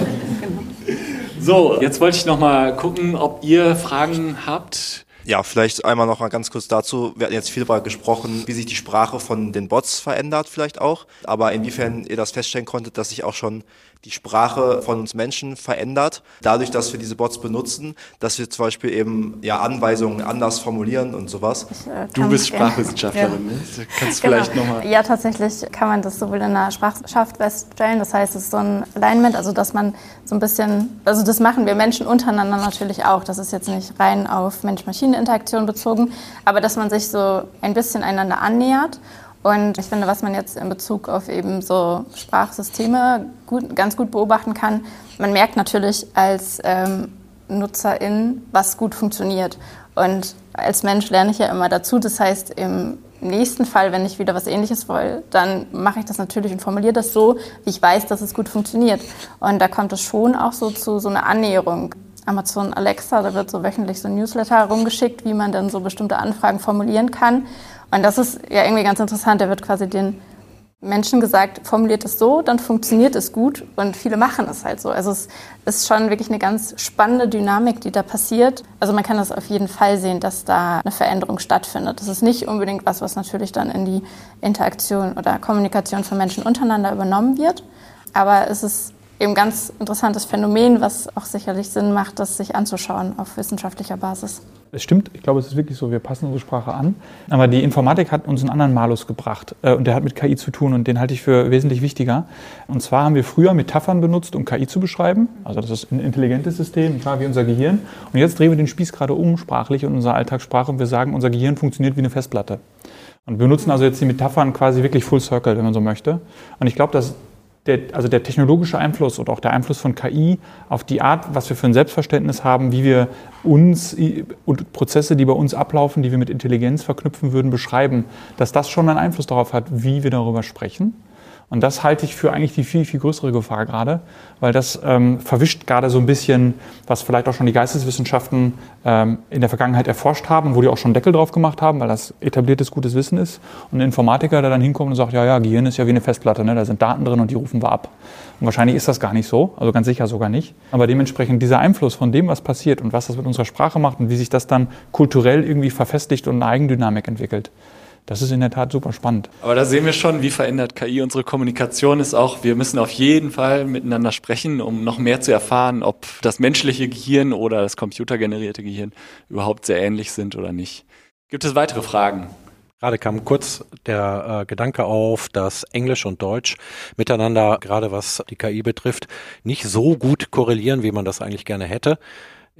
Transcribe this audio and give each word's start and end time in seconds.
so, 1.41 1.81
jetzt 1.81 2.01
wollte 2.01 2.17
ich 2.17 2.27
noch 2.27 2.39
mal 2.39 2.75
gucken, 2.77 3.17
ob 3.17 3.41
ihr 3.43 3.77
Fragen 3.77 4.39
habt. 4.47 5.05
Ja, 5.25 5.43
vielleicht 5.43 5.85
einmal 5.85 6.07
noch 6.07 6.21
mal 6.21 6.29
ganz 6.29 6.51
kurz 6.51 6.67
dazu. 6.67 7.13
Wir 7.17 7.27
hatten 7.27 7.35
jetzt 7.35 7.51
viel 7.51 7.65
darüber 7.65 7.83
gesprochen, 7.83 8.45
wie 8.47 8.53
sich 8.53 8.67
die 8.67 8.75
Sprache 8.75 9.21
von 9.21 9.53
den 9.53 9.69
Bots 9.69 10.01
verändert, 10.01 10.49
vielleicht 10.49 10.81
auch. 10.81 11.07
Aber 11.25 11.53
inwiefern 11.53 12.05
ihr 12.05 12.17
das 12.17 12.31
feststellen 12.31 12.65
konntet, 12.65 12.97
dass 12.97 13.11
sich 13.11 13.23
auch 13.23 13.35
schon 13.35 13.63
die 14.05 14.11
Sprache 14.11 14.81
von 14.81 15.01
uns 15.01 15.15
Menschen 15.15 15.57
verändert, 15.57 16.23
dadurch, 16.41 16.71
dass 16.71 16.93
wir 16.93 16.99
diese 16.99 17.17
Bots 17.17 17.41
benutzen, 17.41 17.95
dass 18.19 18.39
wir 18.39 18.49
zum 18.49 18.65
Beispiel 18.65 18.91
eben 18.91 19.39
ja 19.43 19.61
Anweisungen 19.61 20.23
anders 20.23 20.59
formulieren 20.59 21.15
und 21.15 21.29
sowas. 21.29 21.67
Ich, 21.71 21.87
äh, 21.87 22.09
du 22.15 22.29
bist 22.29 22.49
Sprachwissenschaftlerin, 22.49 23.51
ja. 23.51 23.53
ne? 23.53 23.87
Kannst 23.99 24.23
genau. 24.23 24.37
vielleicht 24.37 24.57
nochmal. 24.57 24.87
Ja, 24.87 25.03
tatsächlich 25.03 25.71
kann 25.71 25.89
man 25.89 26.01
das 26.01 26.19
sowohl 26.19 26.41
in 26.41 26.55
der 26.55 26.71
Sprachwissenschaft 26.71 27.37
feststellen, 27.37 27.99
das 27.99 28.15
heißt, 28.15 28.35
es 28.37 28.45
ist 28.45 28.51
so 28.53 28.57
ein 28.57 28.85
Alignment, 28.95 29.37
also 29.37 29.53
dass 29.53 29.75
man 29.75 29.95
so 30.25 30.35
ein 30.35 30.41
bisschen, 30.41 31.01
also 31.05 31.23
das 31.23 31.39
machen 31.39 31.67
wir 31.67 31.75
Menschen 31.75 32.07
untereinander 32.07 32.57
natürlich 32.57 33.05
auch, 33.05 33.23
das 33.23 33.37
ist 33.37 33.53
jetzt 33.53 33.69
nicht 33.69 33.93
rein 34.01 34.27
auf 34.27 34.63
Mensch-Maschinen-Interaktion 34.63 35.67
bezogen, 35.67 36.13
aber 36.47 36.63
dass 36.63 36.77
man 36.77 36.89
sich 36.89 37.09
so 37.09 37.43
ein 37.61 37.75
bisschen 37.75 38.03
einander 38.03 38.41
annähert 38.41 38.99
und 39.43 39.78
ich 39.78 39.86
finde, 39.86 40.07
was 40.07 40.22
man 40.22 40.34
jetzt 40.34 40.57
in 40.57 40.68
Bezug 40.68 41.09
auf 41.09 41.28
eben 41.28 41.62
so 41.62 42.05
Sprachsysteme 42.14 43.26
gut, 43.47 43.74
ganz 43.74 43.97
gut 43.97 44.11
beobachten 44.11 44.53
kann, 44.53 44.84
man 45.18 45.32
merkt 45.32 45.57
natürlich 45.57 46.07
als 46.14 46.61
ähm, 46.62 47.12
Nutzerin, 47.49 48.47
was 48.53 48.76
gut 48.76 48.95
funktioniert. 48.95 49.59
Und 49.95 50.34
als 50.53 50.82
Mensch 50.82 51.11
lerne 51.11 51.30
ich 51.30 51.38
ja 51.38 51.47
immer 51.47 51.68
dazu. 51.68 51.99
Das 51.99 52.20
heißt, 52.20 52.51
im 52.59 52.99
nächsten 53.20 53.64
Fall, 53.64 53.93
wenn 53.93 54.05
ich 54.05 54.18
wieder 54.18 54.34
was 54.34 54.47
Ähnliches 54.47 54.88
will, 54.88 55.22
dann 55.30 55.66
mache 55.72 56.01
ich 56.01 56.05
das 56.05 56.18
natürlich 56.18 56.53
und 56.53 56.61
formuliere 56.61 56.93
das 56.93 57.12
so, 57.12 57.36
wie 57.64 57.70
ich 57.70 57.80
weiß, 57.80 58.07
dass 58.07 58.20
es 58.20 58.34
gut 58.34 58.49
funktioniert. 58.49 59.01
Und 59.41 59.59
da 59.59 59.68
kommt 59.68 59.93
es 59.93 60.03
schon 60.03 60.34
auch 60.34 60.53
so 60.53 60.70
zu 60.70 60.99
so 60.99 61.09
einer 61.09 61.26
Annäherung. 61.26 61.95
Amazon 62.26 62.74
Alexa, 62.74 63.22
da 63.22 63.32
wird 63.32 63.51
so 63.51 63.62
wöchentlich 63.62 64.01
so 64.01 64.09
ein 64.09 64.14
Newsletter 64.14 64.57
herumgeschickt, 64.57 65.24
wie 65.24 65.34
man 65.34 65.53
dann 65.53 65.70
so 65.70 65.80
bestimmte 65.80 66.18
Anfragen 66.18 66.61
formulieren 66.61 67.11
kann. 67.11 67.47
Und 67.91 68.03
das 68.03 68.18
ist 68.18 68.41
ja 68.51 68.64
irgendwie 68.64 68.84
ganz 68.84 69.01
interessant. 69.01 69.41
Da 69.41 69.49
wird 69.49 69.62
quasi 69.62 69.88
den 69.88 70.20
Menschen 70.82 71.20
gesagt, 71.20 71.66
formuliert 71.66 72.07
es 72.07 72.18
so, 72.18 72.41
dann 72.41 72.59
funktioniert 72.59 73.14
es 73.14 73.32
gut 73.32 73.66
und 73.76 73.99
viele 73.99 74.16
machen 74.16 74.47
es 74.51 74.64
halt 74.64 74.80
so. 74.80 74.88
Also 74.88 75.11
es 75.11 75.28
ist 75.66 75.86
schon 75.86 76.09
wirklich 76.09 76.30
eine 76.30 76.38
ganz 76.38 76.74
spannende 76.80 77.28
Dynamik, 77.28 77.82
die 77.82 77.91
da 77.91 78.03
passiert. 78.03 78.62
Also 78.80 78.95
man 78.95 79.03
kann 79.03 79.18
das 79.18 79.30
auf 79.30 79.45
jeden 79.47 79.68
Fall 79.68 79.99
sehen, 79.99 80.20
dass 80.20 80.45
da 80.47 80.80
eine 80.80 80.91
Veränderung 80.91 81.38
stattfindet. 81.38 82.01
Das 82.01 82.09
ist 82.09 82.22
nicht 82.22 82.49
unbedingt 82.49 82.86
was, 82.86 83.03
was 83.03 83.14
natürlich 83.14 83.53
dann 83.53 83.70
in 83.70 83.84
die 83.84 84.03
Interaktion 84.41 85.18
oder 85.18 85.38
Kommunikation 85.38 86.03
von 86.03 86.16
Menschen 86.16 86.45
untereinander 86.45 86.93
übernommen 86.93 87.36
wird, 87.36 87.62
aber 88.14 88.49
es 88.49 88.62
ist 88.62 88.95
eben 89.18 89.34
ganz 89.34 89.70
interessantes 89.78 90.24
Phänomen, 90.24 90.80
was 90.80 91.14
auch 91.14 91.26
sicherlich 91.26 91.68
Sinn 91.68 91.93
macht, 91.93 92.18
das 92.18 92.38
sich 92.38 92.57
anzuschauen 92.57 93.18
auf 93.18 93.36
wissenschaftlicher 93.36 93.99
Basis. 93.99 94.41
Es 94.73 94.85
stimmt, 94.85 95.11
ich 95.14 95.23
glaube, 95.23 95.41
es 95.41 95.49
ist 95.49 95.57
wirklich 95.57 95.77
so, 95.77 95.91
wir 95.91 95.99
passen 95.99 96.27
unsere 96.27 96.41
Sprache 96.41 96.73
an. 96.73 96.95
Aber 97.29 97.49
die 97.49 97.62
Informatik 97.62 98.12
hat 98.12 98.29
uns 98.29 98.41
einen 98.41 98.51
anderen 98.51 98.73
Malus 98.73 99.09
gebracht 99.09 99.57
äh, 99.62 99.75
und 99.75 99.85
der 99.85 99.97
hat 99.97 100.05
mit 100.05 100.14
KI 100.14 100.37
zu 100.37 100.53
tun 100.53 100.75
und 100.75 100.87
den 100.87 101.01
halte 101.01 101.12
ich 101.12 101.23
für 101.23 101.51
wesentlich 101.51 101.83
wichtiger. 101.83 102.27
Und 102.68 102.81
zwar 102.81 103.05
haben 103.05 103.16
wir 103.16 103.25
früher 103.25 103.53
Metaphern 103.53 104.01
benutzt, 104.01 104.37
um 104.37 104.45
KI 104.45 104.68
zu 104.68 104.79
beschreiben. 104.79 105.29
Also 105.43 105.61
das 105.61 105.71
ist 105.71 105.91
ein 105.91 105.99
intelligentes 105.99 106.57
System, 106.57 107.01
klar, 107.01 107.18
wie 107.18 107.27
unser 107.27 107.43
Gehirn. 107.43 107.81
Und 108.12 108.21
jetzt 108.21 108.39
drehen 108.39 108.51
wir 108.51 108.57
den 108.57 108.68
Spieß 108.68 108.93
gerade 108.93 109.14
um, 109.14 109.37
sprachlich 109.39 109.83
in 109.83 109.93
unserer 109.93 110.14
Alltagssprache 110.14 110.71
und 110.71 110.79
wir 110.79 110.87
sagen, 110.87 111.14
unser 111.14 111.31
Gehirn 111.31 111.57
funktioniert 111.57 111.97
wie 111.97 112.01
eine 112.01 112.11
Festplatte. 112.11 112.61
Und 113.27 113.39
wir 113.39 113.47
benutzen 113.47 113.73
also 113.73 113.85
jetzt 113.85 114.01
die 114.01 114.07
Metaphern 114.07 114.53
quasi 114.53 114.85
wirklich 114.85 115.05
full 115.05 115.21
circle, 115.21 115.57
wenn 115.57 115.64
man 115.64 115.75
so 115.75 115.81
möchte. 115.81 116.21
Und 116.61 116.68
ich 116.68 116.77
glaube, 116.77 116.93
dass 116.93 117.14
der, 117.67 117.81
also 117.93 118.09
der 118.09 118.23
technologische 118.23 118.79
Einfluss 118.79 119.19
oder 119.19 119.33
auch 119.33 119.41
der 119.41 119.53
Einfluss 119.53 119.79
von 119.79 119.95
KI 119.95 120.39
auf 120.69 120.85
die 120.85 121.03
Art, 121.03 121.35
was 121.35 121.49
wir 121.51 121.57
für 121.57 121.67
ein 121.67 121.75
Selbstverständnis 121.75 122.43
haben, 122.43 122.73
wie 122.73 122.85
wir 122.85 123.09
uns 123.43 123.97
und 124.47 124.73
Prozesse, 124.73 125.15
die 125.17 125.25
bei 125.25 125.33
uns 125.33 125.55
ablaufen, 125.55 126.03
die 126.03 126.11
wir 126.11 126.19
mit 126.19 126.31
Intelligenz 126.31 126.83
verknüpfen 126.83 127.33
würden, 127.33 127.51
beschreiben, 127.51 128.07
dass 128.37 128.53
das 128.53 128.71
schon 128.71 128.89
einen 128.89 128.99
Einfluss 128.99 129.27
darauf 129.27 129.53
hat, 129.53 129.67
wie 129.71 130.03
wir 130.03 130.11
darüber 130.11 130.43
sprechen. 130.43 130.95
Und 131.51 131.65
das 131.65 131.83
halte 131.83 132.07
ich 132.07 132.15
für 132.15 132.33
eigentlich 132.33 132.55
die 132.55 132.63
viel, 132.63 132.85
viel 132.85 133.01
größere 133.01 133.33
Gefahr 133.33 133.67
gerade, 133.67 134.01
weil 134.39 134.53
das 134.53 134.81
ähm, 134.85 135.19
verwischt 135.19 135.67
gerade 135.67 135.91
so 135.91 135.99
ein 135.99 136.07
bisschen, 136.07 136.55
was 136.87 137.03
vielleicht 137.03 137.29
auch 137.29 137.35
schon 137.35 137.47
die 137.47 137.53
Geisteswissenschaften 137.53 138.55
ähm, 138.85 139.19
in 139.31 139.41
der 139.41 139.49
Vergangenheit 139.49 139.89
erforscht 139.89 140.29
haben, 140.29 140.55
wo 140.55 140.63
die 140.63 140.69
auch 140.69 140.79
schon 140.79 140.95
Deckel 140.95 141.13
drauf 141.13 141.33
gemacht 141.33 141.61
haben, 141.61 141.81
weil 141.81 141.89
das 141.89 142.15
etabliertes 142.21 142.71
gutes 142.71 142.95
Wissen 142.95 143.19
ist. 143.19 143.41
Und 143.73 143.79
ein 143.79 143.87
Informatiker, 143.87 144.41
der 144.43 144.51
dann 144.51 144.61
hinkommt 144.61 144.91
und 144.91 144.95
sagt, 144.95 145.13
ja, 145.13 145.25
ja, 145.25 145.41
Gehirn 145.41 145.67
ist 145.67 145.77
ja 145.77 145.87
wie 145.87 145.91
eine 145.91 146.01
Festplatte, 146.01 146.45
ne? 146.45 146.55
da 146.55 146.65
sind 146.65 146.81
Daten 146.81 147.05
drin 147.05 147.19
und 147.19 147.33
die 147.33 147.35
rufen 147.35 147.61
wir 147.61 147.73
ab. 147.73 147.89
Und 148.39 148.45
wahrscheinlich 148.45 148.77
ist 148.77 148.87
das 148.87 149.01
gar 149.01 149.13
nicht 149.13 149.27
so, 149.27 149.53
also 149.57 149.73
ganz 149.73 149.87
sicher 149.89 150.07
sogar 150.07 150.29
nicht. 150.29 150.55
Aber 150.71 150.87
dementsprechend 150.87 151.43
dieser 151.43 151.59
Einfluss 151.59 151.97
von 151.97 152.13
dem, 152.13 152.29
was 152.29 152.43
passiert 152.43 152.81
und 152.81 152.93
was 152.93 153.09
das 153.09 153.17
mit 153.17 153.27
unserer 153.27 153.45
Sprache 153.45 153.81
macht 153.81 153.99
und 153.99 154.09
wie 154.09 154.17
sich 154.17 154.31
das 154.31 154.47
dann 154.47 154.69
kulturell 154.93 155.43
irgendwie 155.43 155.71
verfestigt 155.71 156.29
und 156.29 156.37
eine 156.37 156.47
Eigendynamik 156.47 157.09
entwickelt, 157.09 157.51
das 158.11 158.23
ist 158.23 158.33
in 158.33 158.41
der 158.41 158.51
Tat 158.51 158.73
super 158.73 158.93
spannend. 158.93 159.31
Aber 159.41 159.55
da 159.55 159.65
sehen 159.65 159.87
wir 159.87 159.93
schon, 159.93 160.21
wie 160.21 160.31
verändert 160.31 160.75
KI 160.75 161.01
unsere 161.01 161.23
Kommunikation 161.23 162.01
ist 162.01 162.13
auch. 162.13 162.43
Wir 162.43 162.57
müssen 162.57 162.81
auf 162.81 162.91
jeden 162.91 163.31
Fall 163.31 163.67
miteinander 163.67 164.11
sprechen, 164.11 164.61
um 164.61 164.83
noch 164.83 164.99
mehr 164.99 165.21
zu 165.21 165.31
erfahren, 165.31 165.85
ob 165.85 166.09
das 166.21 166.41
menschliche 166.41 166.89
Gehirn 166.89 167.33
oder 167.33 167.61
das 167.61 167.77
computergenerierte 167.77 168.65
Gehirn 168.65 168.91
überhaupt 169.29 169.65
sehr 169.65 169.81
ähnlich 169.81 170.11
sind 170.11 170.35
oder 170.35 170.51
nicht. 170.51 170.87
Gibt 171.29 171.45
es 171.45 171.55
weitere 171.55 171.83
Fragen? 171.83 172.27
Gerade 172.81 172.99
kam 172.99 173.25
kurz 173.25 173.65
der 173.87 174.41
äh, 174.41 174.45
Gedanke 174.45 174.87
auf, 174.87 175.29
dass 175.29 175.63
Englisch 175.63 176.05
und 176.05 176.21
Deutsch 176.21 176.57
miteinander, 176.97 177.59
gerade 177.61 177.93
was 177.93 178.25
die 178.29 178.35
KI 178.35 178.63
betrifft, 178.63 179.07
nicht 179.45 179.63
so 179.63 179.97
gut 179.97 180.33
korrelieren, 180.33 180.83
wie 180.83 180.91
man 180.91 181.05
das 181.05 181.21
eigentlich 181.21 181.45
gerne 181.45 181.67
hätte. 181.67 181.97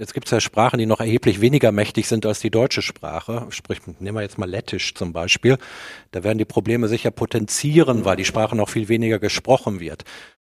Jetzt 0.01 0.15
gibt 0.15 0.29
es 0.29 0.31
ja 0.31 0.41
Sprachen, 0.41 0.79
die 0.79 0.87
noch 0.87 1.01
erheblich 1.01 1.43
weniger 1.43 1.73
mächtig 1.73 2.09
sind 2.09 2.25
als 2.25 2.41
die 2.41 2.51
deutsche 2.51 2.81
Sprache. 2.81 3.47
Sprich, 3.51 3.81
nehmen 3.99 4.17
wir 4.17 4.23
jetzt 4.23 4.39
mal 4.39 4.49
Lettisch 4.49 4.95
zum 4.95 5.13
Beispiel. 5.13 5.59
Da 6.11 6.25
werden 6.25 6.39
die 6.39 6.47
Probleme 6.47 6.89
sicher 6.89 7.11
potenzieren, 7.11 8.07
weil 8.07 8.17
die 8.17 8.25
Sprache 8.25 8.57
noch 8.57 8.71
viel 8.71 8.89
weniger 8.89 9.19
gesprochen 9.19 9.79
wird. 9.79 10.05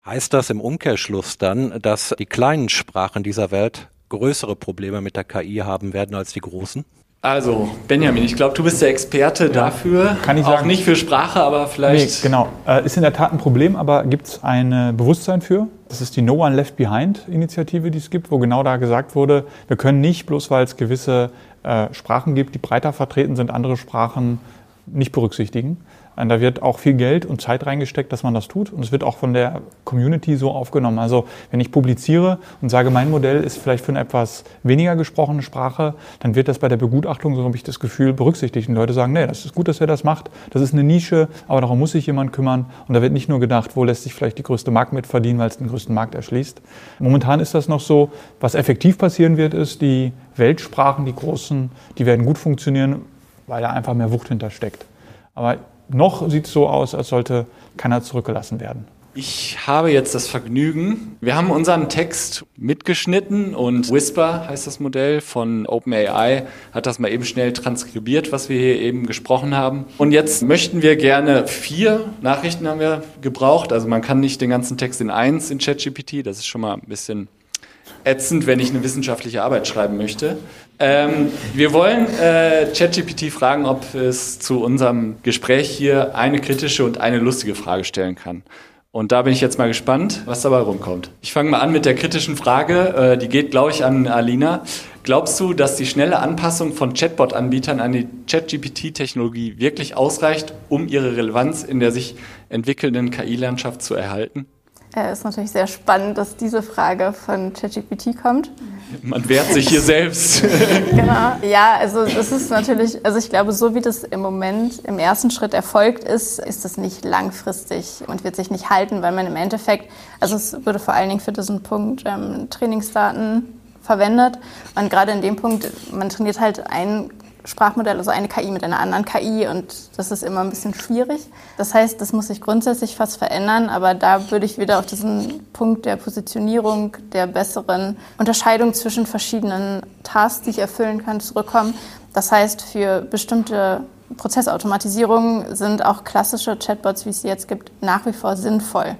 Heißt 0.04 0.34
das 0.34 0.50
im 0.50 0.60
Umkehrschluss 0.60 1.38
dann, 1.38 1.80
dass 1.80 2.14
die 2.18 2.26
kleinen 2.26 2.68
Sprachen 2.68 3.22
dieser 3.22 3.50
Welt 3.50 3.88
größere 4.10 4.54
Probleme 4.54 5.00
mit 5.00 5.16
der 5.16 5.24
KI 5.24 5.62
haben 5.64 5.94
werden 5.94 6.14
als 6.14 6.34
die 6.34 6.40
großen? 6.40 6.84
Also, 7.20 7.68
Benjamin, 7.88 8.22
ich 8.22 8.36
glaube, 8.36 8.54
du 8.54 8.62
bist 8.62 8.80
der 8.80 8.90
Experte 8.90 9.46
ja, 9.46 9.50
dafür. 9.50 10.16
Kann 10.22 10.36
ich 10.36 10.44
sagen. 10.44 10.62
Auch 10.62 10.64
nicht 10.64 10.84
für 10.84 10.94
Sprache, 10.94 11.40
aber 11.40 11.66
vielleicht. 11.66 12.22
Nee, 12.22 12.28
genau. 12.28 12.48
Äh, 12.66 12.84
ist 12.86 12.96
in 12.96 13.02
der 13.02 13.12
Tat 13.12 13.32
ein 13.32 13.38
Problem, 13.38 13.74
aber 13.74 14.04
gibt 14.04 14.28
es 14.28 14.44
ein 14.44 14.96
Bewusstsein 14.96 15.40
für? 15.40 15.66
Das 15.88 16.00
ist 16.00 16.16
die 16.16 16.22
No 16.22 16.44
One 16.44 16.54
Left 16.54 16.76
Behind 16.76 17.26
Initiative, 17.28 17.90
die 17.90 17.98
es 17.98 18.10
gibt, 18.10 18.30
wo 18.30 18.38
genau 18.38 18.62
da 18.62 18.76
gesagt 18.76 19.16
wurde, 19.16 19.46
wir 19.66 19.76
können 19.76 20.00
nicht, 20.00 20.26
bloß 20.26 20.50
weil 20.50 20.62
es 20.62 20.76
gewisse 20.76 21.30
äh, 21.64 21.92
Sprachen 21.92 22.34
gibt, 22.34 22.54
die 22.54 22.58
breiter 22.58 22.92
vertreten 22.92 23.34
sind, 23.34 23.50
andere 23.50 23.76
Sprachen 23.76 24.38
nicht 24.86 25.10
berücksichtigen. 25.10 25.78
Da 26.26 26.40
wird 26.40 26.62
auch 26.62 26.78
viel 26.78 26.94
Geld 26.94 27.24
und 27.24 27.40
Zeit 27.40 27.64
reingesteckt, 27.64 28.12
dass 28.12 28.24
man 28.24 28.34
das 28.34 28.48
tut. 28.48 28.72
Und 28.72 28.82
es 28.82 28.90
wird 28.90 29.04
auch 29.04 29.16
von 29.16 29.34
der 29.34 29.60
Community 29.84 30.36
so 30.36 30.50
aufgenommen. 30.50 30.98
Also 30.98 31.26
wenn 31.52 31.60
ich 31.60 31.70
publiziere 31.70 32.38
und 32.60 32.70
sage, 32.70 32.90
mein 32.90 33.10
Modell 33.10 33.44
ist 33.44 33.58
vielleicht 33.58 33.84
für 33.84 33.92
eine 33.92 34.00
etwas 34.00 34.42
weniger 34.64 34.96
gesprochene 34.96 35.42
Sprache, 35.42 35.94
dann 36.18 36.34
wird 36.34 36.48
das 36.48 36.58
bei 36.58 36.68
der 36.68 36.76
Begutachtung, 36.76 37.36
so 37.36 37.44
habe 37.44 37.54
ich 37.54 37.62
das 37.62 37.78
Gefühl, 37.78 38.12
berücksichtigt. 38.12 38.68
Und 38.68 38.74
Leute 38.74 38.94
sagen, 38.94 39.12
nee, 39.12 39.26
das 39.26 39.44
ist 39.44 39.54
gut, 39.54 39.68
dass 39.68 39.80
er 39.80 39.86
das 39.86 40.02
macht. 40.02 40.28
Das 40.50 40.60
ist 40.60 40.72
eine 40.72 40.82
Nische, 40.82 41.28
aber 41.46 41.60
darum 41.60 41.78
muss 41.78 41.92
sich 41.92 42.06
jemand 42.06 42.32
kümmern. 42.32 42.66
Und 42.88 42.94
da 42.94 43.02
wird 43.02 43.12
nicht 43.12 43.28
nur 43.28 43.38
gedacht, 43.38 43.76
wo 43.76 43.84
lässt 43.84 44.02
sich 44.02 44.14
vielleicht 44.14 44.38
die 44.38 44.42
größte 44.42 44.72
Markt 44.72 44.92
mit 44.92 45.06
verdienen, 45.06 45.38
weil 45.38 45.48
es 45.48 45.58
den 45.58 45.68
größten 45.68 45.94
Markt 45.94 46.16
erschließt. 46.16 46.60
Momentan 46.98 47.38
ist 47.38 47.54
das 47.54 47.68
noch 47.68 47.80
so. 47.80 48.10
Was 48.40 48.56
effektiv 48.56 48.98
passieren 48.98 49.36
wird, 49.36 49.54
ist, 49.54 49.82
die 49.82 50.12
Weltsprachen, 50.36 51.04
die 51.04 51.14
großen, 51.14 51.70
die 51.98 52.06
werden 52.06 52.26
gut 52.26 52.38
funktionieren, 52.38 53.02
weil 53.46 53.62
da 53.62 53.70
einfach 53.70 53.94
mehr 53.94 54.10
Wucht 54.10 54.28
hintersteckt. 54.28 54.84
Aber 55.34 55.56
noch 55.88 56.28
sieht 56.30 56.46
es 56.46 56.52
so 56.52 56.68
aus, 56.68 56.94
als 56.94 57.08
sollte 57.08 57.46
keiner 57.76 58.02
zurückgelassen 58.02 58.60
werden. 58.60 58.86
Ich 59.14 59.66
habe 59.66 59.90
jetzt 59.90 60.14
das 60.14 60.28
Vergnügen. 60.28 61.16
Wir 61.20 61.34
haben 61.34 61.50
unseren 61.50 61.88
Text 61.88 62.44
mitgeschnitten 62.56 63.52
und 63.52 63.90
Whisper 63.90 64.46
heißt 64.48 64.68
das 64.68 64.78
Modell 64.78 65.20
von 65.20 65.66
OpenAI, 65.66 66.46
hat 66.72 66.86
das 66.86 67.00
mal 67.00 67.10
eben 67.10 67.24
schnell 67.24 67.52
transkribiert, 67.52 68.30
was 68.30 68.48
wir 68.48 68.60
hier 68.60 68.78
eben 68.80 69.06
gesprochen 69.06 69.56
haben. 69.56 69.86
Und 69.96 70.12
jetzt 70.12 70.44
möchten 70.44 70.82
wir 70.82 70.94
gerne 70.94 71.48
vier 71.48 72.04
Nachrichten 72.20 72.68
haben 72.68 72.78
wir 72.78 73.02
gebraucht. 73.20 73.72
Also 73.72 73.88
man 73.88 74.02
kann 74.02 74.20
nicht 74.20 74.40
den 74.40 74.50
ganzen 74.50 74.78
Text 74.78 75.00
in 75.00 75.10
eins 75.10 75.50
in 75.50 75.58
ChatGPT, 75.58 76.24
das 76.24 76.38
ist 76.38 76.46
schon 76.46 76.60
mal 76.60 76.74
ein 76.74 76.82
bisschen 76.86 77.26
ätzend, 78.04 78.46
wenn 78.46 78.60
ich 78.60 78.70
eine 78.70 78.84
wissenschaftliche 78.84 79.42
Arbeit 79.42 79.66
schreiben 79.66 79.96
möchte. 79.96 80.38
Ähm, 80.80 81.32
wir 81.54 81.72
wollen 81.72 82.06
äh, 82.20 82.66
ChatGPT 82.72 83.32
fragen, 83.32 83.66
ob 83.66 83.94
es 83.94 84.38
zu 84.38 84.62
unserem 84.62 85.16
Gespräch 85.22 85.68
hier 85.68 86.14
eine 86.14 86.40
kritische 86.40 86.84
und 86.84 86.98
eine 86.98 87.18
lustige 87.18 87.54
Frage 87.54 87.84
stellen 87.84 88.14
kann. 88.14 88.44
Und 88.90 89.12
da 89.12 89.22
bin 89.22 89.32
ich 89.32 89.40
jetzt 89.40 89.58
mal 89.58 89.68
gespannt, 89.68 90.22
was 90.24 90.42
dabei 90.42 90.58
rumkommt. 90.60 91.10
Ich 91.20 91.32
fange 91.32 91.50
mal 91.50 91.60
an 91.60 91.72
mit 91.72 91.84
der 91.84 91.94
kritischen 91.94 92.36
Frage. 92.36 92.94
Äh, 92.94 93.18
die 93.18 93.28
geht, 93.28 93.50
glaube 93.50 93.70
ich, 93.70 93.84
an 93.84 94.06
Alina. 94.06 94.62
Glaubst 95.02 95.38
du, 95.40 95.52
dass 95.52 95.76
die 95.76 95.86
schnelle 95.86 96.20
Anpassung 96.20 96.72
von 96.72 96.94
Chatbot-Anbietern 96.94 97.80
an 97.80 97.92
die 97.92 98.06
ChatGPT-Technologie 98.26 99.58
wirklich 99.58 99.96
ausreicht, 99.96 100.54
um 100.68 100.86
ihre 100.86 101.16
Relevanz 101.16 101.64
in 101.64 101.80
der 101.80 101.92
sich 101.92 102.14
entwickelnden 102.50 103.10
KI-Landschaft 103.10 103.82
zu 103.82 103.94
erhalten? 103.94 104.46
Äh, 104.98 105.12
ist 105.12 105.24
natürlich 105.24 105.50
sehr 105.50 105.66
spannend, 105.66 106.18
dass 106.18 106.36
diese 106.36 106.62
Frage 106.62 107.12
von 107.12 107.52
ChatGPT 107.52 108.20
kommt. 108.20 108.50
Man 109.02 109.28
wehrt 109.28 109.52
sich 109.52 109.68
hier 109.68 109.80
selbst. 109.80 110.42
genau, 110.90 111.32
ja, 111.42 111.76
also 111.78 112.06
das 112.06 112.32
ist 112.32 112.50
natürlich, 112.50 113.04
also 113.04 113.18
ich 113.18 113.28
glaube, 113.28 113.52
so 113.52 113.74
wie 113.74 113.80
das 113.80 114.02
im 114.02 114.20
Moment 114.20 114.80
im 114.84 114.98
ersten 114.98 115.30
Schritt 115.30 115.54
erfolgt 115.54 116.04
ist, 116.04 116.38
ist 116.38 116.64
das 116.64 116.78
nicht 116.78 117.04
langfristig 117.04 118.02
und 118.06 118.24
wird 118.24 118.34
sich 118.34 118.50
nicht 118.50 118.70
halten, 118.70 119.02
weil 119.02 119.12
man 119.12 119.26
im 119.26 119.36
Endeffekt, 119.36 119.90
also 120.20 120.36
es 120.36 120.64
würde 120.64 120.78
vor 120.78 120.94
allen 120.94 121.10
Dingen 121.10 121.20
für 121.20 121.32
diesen 121.32 121.62
Punkt 121.62 122.04
ähm, 122.06 122.48
Trainingsdaten 122.50 123.60
verwendet 123.82 124.38
und 124.74 124.90
gerade 124.90 125.12
in 125.12 125.22
dem 125.22 125.36
Punkt, 125.36 125.70
man 125.92 126.08
trainiert 126.08 126.40
halt 126.40 126.66
ein 126.70 127.10
Sprachmodell, 127.48 127.96
also 127.96 128.10
eine 128.10 128.28
KI 128.28 128.50
mit 128.50 128.62
einer 128.62 128.78
anderen 128.78 129.06
KI 129.06 129.46
und 129.46 129.74
das 129.96 130.10
ist 130.10 130.22
immer 130.22 130.40
ein 130.40 130.50
bisschen 130.50 130.74
schwierig. 130.74 131.20
Das 131.56 131.72
heißt, 131.72 131.98
das 132.00 132.12
muss 132.12 132.26
sich 132.26 132.42
grundsätzlich 132.42 132.94
fast 132.94 133.16
verändern, 133.16 133.70
aber 133.70 133.94
da 133.94 134.30
würde 134.30 134.44
ich 134.44 134.58
wieder 134.58 134.78
auf 134.78 134.86
diesen 134.86 135.42
Punkt 135.54 135.86
der 135.86 135.96
Positionierung, 135.96 136.96
der 137.12 137.26
besseren 137.26 137.96
Unterscheidung 138.18 138.74
zwischen 138.74 139.06
verschiedenen 139.06 139.80
Tasks, 140.02 140.42
die 140.42 140.50
ich 140.50 140.58
erfüllen 140.58 141.04
kann, 141.04 141.20
zurückkommen. 141.20 141.72
Das 142.12 142.30
heißt, 142.30 142.60
für 142.60 143.00
bestimmte 143.00 143.82
Prozessautomatisierungen 144.16 145.56
sind 145.56 145.84
auch 145.84 146.04
klassische 146.04 146.56
Chatbots, 146.56 147.06
wie 147.06 147.10
es 147.10 147.22
sie 147.22 147.28
jetzt 147.28 147.48
gibt, 147.48 147.72
nach 147.82 148.04
wie 148.04 148.12
vor 148.12 148.36
sinnvoll. 148.36 148.96